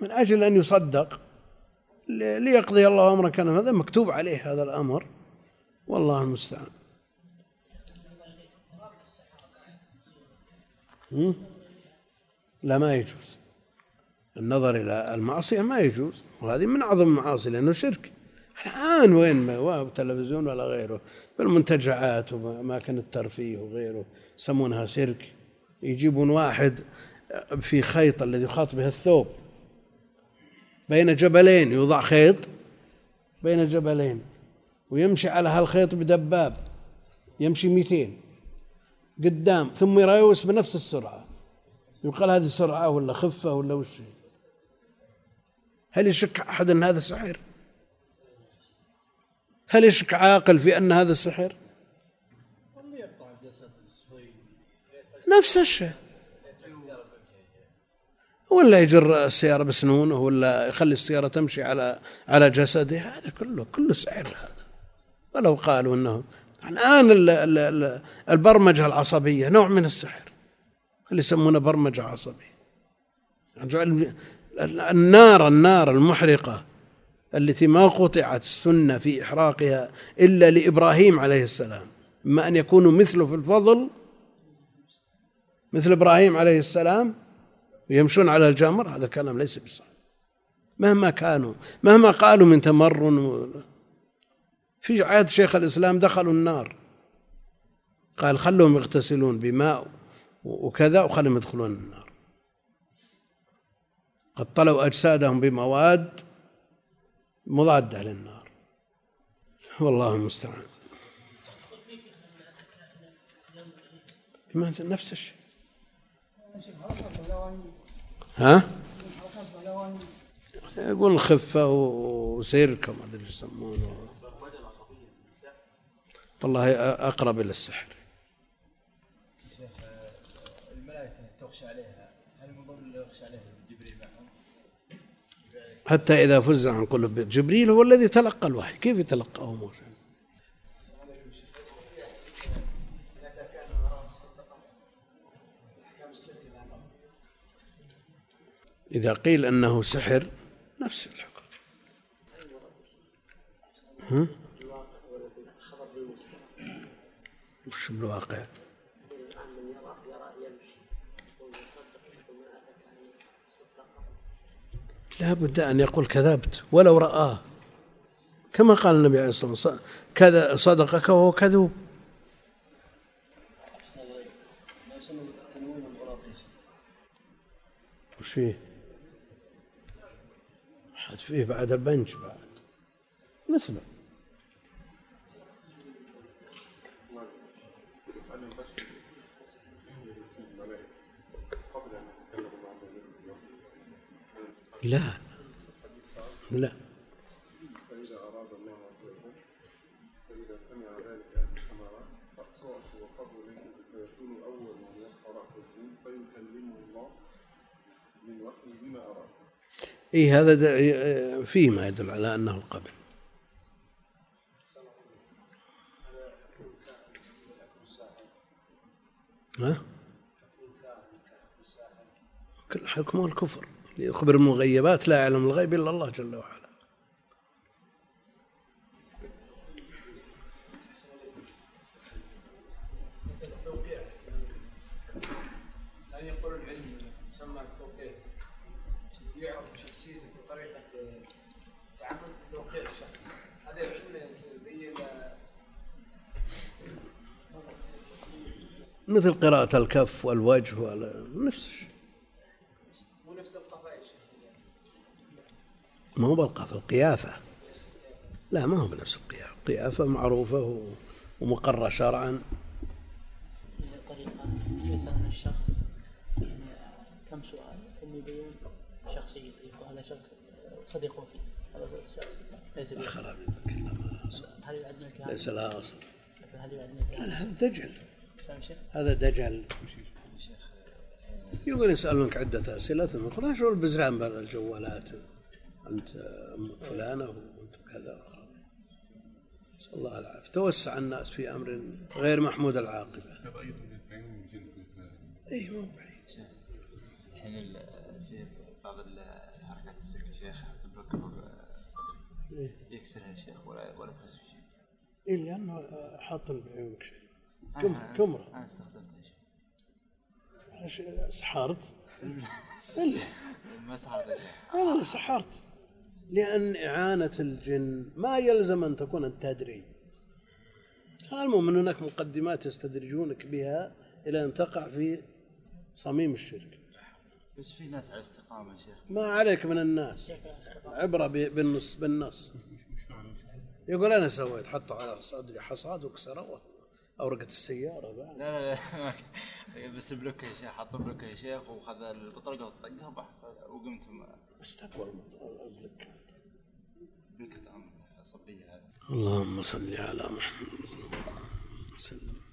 من 0.00 0.10
أجل 0.10 0.44
أن 0.44 0.56
يصدق 0.56 1.20
ليقضي 2.08 2.86
الله 2.86 3.12
أمرا 3.12 3.28
كان 3.28 3.48
هذا 3.48 3.72
مكتوب 3.72 4.10
عليه 4.10 4.52
هذا 4.52 4.62
الأمر. 4.62 5.06
والله 5.86 6.22
المستعان. 6.22 6.66
لا 12.62 12.78
ما 12.78 12.94
يجوز. 12.94 13.38
النظر 14.36 14.76
إلى 14.76 15.14
المعصية 15.14 15.60
ما 15.60 15.78
يجوز. 15.78 16.22
وهذه 16.42 16.66
من 16.66 16.82
أعظم 16.82 17.02
المعاصي 17.02 17.50
لأنه 17.50 17.72
شرك. 17.72 18.12
الآن 18.66 19.12
وين؟ 19.12 19.36
ما 19.36 19.90
تلفزيون 19.94 20.46
ولا 20.46 20.64
غيره. 20.64 21.00
في 21.36 21.42
المنتجعات 21.42 22.32
وأماكن 22.32 22.98
الترفيه 22.98 23.58
وغيره 23.58 24.04
يسمونها 24.38 24.86
سيرك 24.86 25.32
يجيبون 25.82 26.30
واحد 26.30 26.78
في 27.60 27.82
خيط 27.82 28.22
الذي 28.22 28.44
يخاط 28.44 28.74
به 28.74 28.86
الثوب. 28.86 29.26
بين 30.88 31.16
جبلين 31.16 31.72
يوضع 31.72 32.00
خيط 32.00 32.36
بين 33.42 33.68
جبلين 33.68 34.22
ويمشي 34.90 35.28
على 35.28 35.48
هالخيط 35.48 35.94
بدباب 35.94 36.56
يمشي 37.40 37.68
200 37.68 38.10
قدام 39.24 39.70
ثم 39.76 39.98
يراوس 39.98 40.46
بنفس 40.46 40.74
السرعة. 40.74 41.24
يقال 42.04 42.30
هذه 42.30 42.46
سرعة 42.46 42.88
ولا 42.88 43.12
خفة 43.12 43.52
ولا 43.52 43.74
وش 43.74 43.86
هل 45.92 46.06
يشك 46.06 46.40
أحد 46.40 46.70
أن 46.70 46.84
هذا 46.84 47.00
سحر؟ 47.00 47.40
هل 49.68 49.84
يشك 49.84 50.14
عاقل 50.14 50.58
في 50.58 50.76
أن 50.76 50.92
هذا 50.92 51.12
سحر؟ 51.12 51.56
نفس 55.38 55.56
الشيء. 55.56 55.92
ولا 58.54 58.80
يجر 58.80 59.26
السيارة 59.26 59.62
بسنونه 59.62 60.18
ولا 60.18 60.66
يخلي 60.66 60.92
السيارة 60.92 61.28
تمشي 61.28 61.62
على 61.62 61.98
على 62.28 62.50
جسده 62.50 62.98
هذا 62.98 63.30
كله 63.38 63.66
كله 63.72 63.94
سحر 63.94 64.26
هذا. 64.26 64.64
ولو 65.34 65.54
قالوا 65.54 65.96
انه 65.96 66.22
الآن 66.68 67.10
البرمجة 68.30 68.86
العصبية 68.86 69.48
نوع 69.48 69.68
من 69.68 69.84
السحر 69.84 70.32
اللي 71.10 71.20
يسمونه 71.20 71.58
برمجة 71.58 72.02
عصبية. 72.02 72.54
النار 74.90 75.48
النار 75.48 75.90
المحرقة 75.90 76.64
التي 77.34 77.66
ما 77.66 77.86
قطعت 77.86 78.42
السنة 78.42 78.98
في 78.98 79.22
إحراقها 79.22 79.90
إلا 80.20 80.50
لإبراهيم 80.50 81.20
عليه 81.20 81.42
السلام 81.42 81.86
إما 82.26 82.48
أن 82.48 82.56
يكونوا 82.56 82.92
مثله 82.92 83.26
في 83.26 83.34
الفضل 83.34 83.90
مثل 85.72 85.92
إبراهيم 85.92 86.36
عليه 86.36 86.58
السلام 86.58 87.14
ويمشون 87.90 88.28
على 88.28 88.48
الجمر 88.48 88.88
هذا 88.88 89.06
كلام 89.06 89.38
ليس 89.38 89.58
بصحيح. 89.58 89.94
مهما 90.78 91.10
كانوا 91.10 91.54
مهما 91.82 92.10
قالوا 92.10 92.46
من 92.46 92.60
تمرن 92.60 93.52
في 94.80 95.02
عهد 95.02 95.28
شيخ 95.28 95.56
الإسلام 95.56 95.98
دخلوا 95.98 96.32
النار. 96.32 96.76
قال 98.18 98.38
خلهم 98.38 98.76
يغتسلون 98.76 99.38
بماء 99.38 99.86
وكذا 100.44 101.02
وخلهم 101.02 101.36
يدخلون 101.36 101.72
النار. 101.72 102.12
قد 104.36 104.54
طلوا 104.54 104.86
أجسادهم 104.86 105.40
بمواد 105.40 106.20
مضادة 107.46 108.02
للنار. 108.02 108.50
والله 109.80 110.14
المستعان. 110.14 110.62
نفس 114.54 115.12
الشيء. 115.12 115.34
ها؟ 118.36 118.62
يقول 120.76 121.20
خفة 121.20 121.66
وسيركة 121.66 122.92
ما 122.92 123.04
أدري 123.04 123.24
يسمونه 123.28 124.08
والله 126.42 126.72
أقرب 126.92 127.40
إلى 127.40 127.50
السحر 127.50 127.86
الملائكة 130.72 131.12
عليها 131.62 132.10
هل 132.40 132.52
من 132.52 132.66
ضمن 132.66 133.04
عليها 133.22 133.42
جبريل؟ 133.70 133.96
حتى 135.86 136.24
إذا 136.24 136.40
فز 136.40 136.66
عن 136.66 136.86
قلوب 136.86 137.14
جبريل 137.14 137.70
هو 137.70 137.82
الذي 137.82 138.08
تلقى 138.08 138.48
الوحي 138.48 138.78
كيف 138.78 138.98
يتلقاه 138.98 139.52
موسى؟ 139.52 139.83
إذا 148.94 149.12
قيل 149.12 149.44
أنه 149.44 149.82
سحر 149.82 150.26
نفس 150.80 151.06
الحكم 151.06 151.42
ها؟ 154.10 154.26
وش 157.66 157.88
بالواقع؟ 157.92 158.44
لا 165.20 165.32
بد 165.32 165.60
أن 165.60 165.80
يقول 165.80 166.06
كذبت 166.06 166.64
ولو 166.72 166.98
رآه 166.98 167.40
كما 168.52 168.74
قال 168.74 168.94
النبي 168.96 169.18
عليه 169.18 169.28
الصلاة 169.28 169.50
والسلام 169.50 169.78
كذا 170.14 170.56
صدقك 170.56 171.08
وهو 171.08 171.32
كذوب 171.32 171.72
وش 178.20 178.32
فيه؟ 178.32 178.73
فيه 181.22 181.44
بعد 181.44 181.72
بنج 181.72 182.14
بعد. 182.14 182.38
مثله. 183.48 183.80
لا. 194.82 195.00
لا. 196.50 196.83
إيه 210.14 210.40
هذا 210.40 211.44
فيه 211.44 211.70
ما 211.70 211.88
يدل 211.88 212.10
على 212.10 212.34
أنه 212.34 212.56
القبل 212.56 212.90
ها؟ 219.58 219.82
حكمه 222.86 223.26
الكفر. 223.26 223.66
يخبر 223.98 224.34
المغيبات 224.34 225.08
لا 225.08 225.18
يعلم 225.18 225.46
الغيب 225.46 225.74
إلا 225.74 225.90
الله 225.90 226.10
جل 226.10 226.36
وعلا. 226.36 226.63
مثل 249.14 249.32
قراءة 249.32 249.76
الكف 249.76 250.24
والوجه 250.24 250.74
نفس 251.34 251.66
الشيء. 251.66 251.88
ما 256.16 256.26
هو 256.26 256.34
بألقاف 256.34 256.72
القيافة. 256.72 257.32
لا 258.50 258.66
ما 258.66 258.78
هو 258.78 258.88
بنفس 258.88 259.16
القيافة. 259.16 259.54
القيافة 259.54 260.04
معروفة 260.04 260.82
ومقرة 261.40 261.88
شرعا. 261.88 262.42
طريقة 264.08 264.30
يسأل 264.84 265.26
الشخص 265.28 265.66
كم 267.30 267.42
سؤال 267.42 267.78
ثم 268.00 268.18
يبين 268.18 268.44
شخصيته 269.14 269.80
وهذا 269.80 270.02
شخص 270.02 270.30
صديقه 270.92 271.26
فيه 271.32 271.78
هذا 271.78 271.88
الشخص 272.10 272.34
ليس 272.76 273.08
خراب 273.08 273.36
هل 274.62 274.74
يعد 274.74 274.94
ليس 275.26 275.48
لا 275.48 275.80
أصل 275.80 275.96
هل 276.58 276.72
يعد 276.72 276.90
لا 277.12 277.42
هذا 277.42 277.68
دجل. 277.68 277.90
هذا 278.90 279.12
دجل 279.12 279.64
يقول 281.66 281.90
يسألونك 281.90 282.36
عدة 282.36 282.76
أسئلة 282.76 283.06
ثم 283.06 283.26
يقول 283.26 283.56
شو 283.56 283.68
البزران 283.68 284.18
بالجوالات 284.18 285.08
أنت 285.90 286.16
أمك 286.56 286.84
فلانة 286.84 287.28
وأنت 287.28 287.76
كذا 287.92 288.24
نسأل 289.78 289.94
الله 289.94 290.18
العافية. 290.18 290.50
توسع 290.50 290.98
الناس 290.98 291.30
في 291.30 291.50
أمر 291.50 291.80
غير 292.16 292.40
محمود 292.40 292.76
العاقبة. 292.76 293.22
أي 295.52 295.70
مو 295.70 295.80
بعيد. 295.80 296.14
الحين 297.34 297.76
في 298.30 298.46
بعض 298.84 298.98
الحركات 298.98 299.96
السلك 299.96 300.32
شيخ 300.32 300.56
تبلوكه 300.84 301.32
إيه. 302.52 302.70
يكسرها 302.90 303.28
يا 303.28 303.34
شيخ 303.34 303.66
ولا 303.66 303.98
ولا 303.98 304.12
تحس 304.12 304.34
بشيء. 304.34 304.64
إيه 305.28 305.36
لأنه 305.36 305.82
حاط 306.18 306.50
بعيونك 306.50 307.02
شيء. 307.02 307.23
كم 307.82 307.96
كمرة 308.16 308.46
أنا 308.54 308.64
استخدمتها 308.64 309.14
شيء. 310.86 311.28
سحرت؟ 311.28 311.84
ما 313.88 313.96
سحرت 313.96 314.26
يا 314.28 314.36
شيخ 314.36 314.74
أنا 314.74 315.02
سحرت. 315.02 315.48
لأن 316.30 316.76
إعانة 316.76 317.30
الجن 317.40 318.10
ما 318.16 318.38
يلزم 318.38 318.84
أن 318.84 318.96
تكون 318.96 319.24
أنت 319.24 319.42
تدري 319.42 319.84
المهم 321.32 321.68
أن 321.68 321.76
هناك 321.76 322.02
مقدمات 322.02 322.66
يستدرجونك 322.66 323.46
بها 323.46 323.94
إلى 324.26 324.44
أن 324.44 324.54
تقع 324.54 324.88
في 324.88 325.22
صميم 325.94 326.32
الشرك. 326.32 326.78
بس 327.58 327.72
في 327.72 327.88
ناس 327.88 328.10
على 328.10 328.20
استقامة 328.20 328.72
يا 328.72 328.78
شيخ. 328.78 328.94
ما 329.10 329.26
عليك 329.26 329.66
من 329.66 329.78
الناس. 329.78 330.30
عبرة 330.86 331.26
بالنص 331.26 331.94
بالنص. 331.94 332.52
يقول 333.88 334.12
أنا 334.12 334.28
سويت 334.28 334.66
حطوا 334.66 334.96
على 334.96 335.20
صدري 335.20 335.60
حصاد 335.60 336.04
وكسروه. 336.04 336.60
اورقه 337.20 337.42
السيارة 337.46 338.12
بعد. 338.12 338.38
لا 338.38 338.74
لا 338.74 338.74
لا. 338.74 339.88
بس 339.96 340.12
بلوك 340.12 340.42
يا 340.42 340.54
شيخ 340.54 340.70
حط 340.72 340.96
بلوك 340.96 341.22
يا 341.22 341.34
شيخ 341.34 341.70
وخذ 341.70 342.02
البطرقه 342.02 342.66
وطقها 342.66 343.08
وقمت 343.68 344.08
بس 344.60 344.76
تقوى 344.76 345.10
البلوك 345.10 346.02
بلوكة 347.30 347.74
أمر 347.74 347.90
صبية 348.22 348.74
هذه. 348.74 348.90
اللهم 349.10 349.62
صل 349.62 349.94
على 349.94 350.28
محمد 350.28 350.68
وسلم 351.94 352.43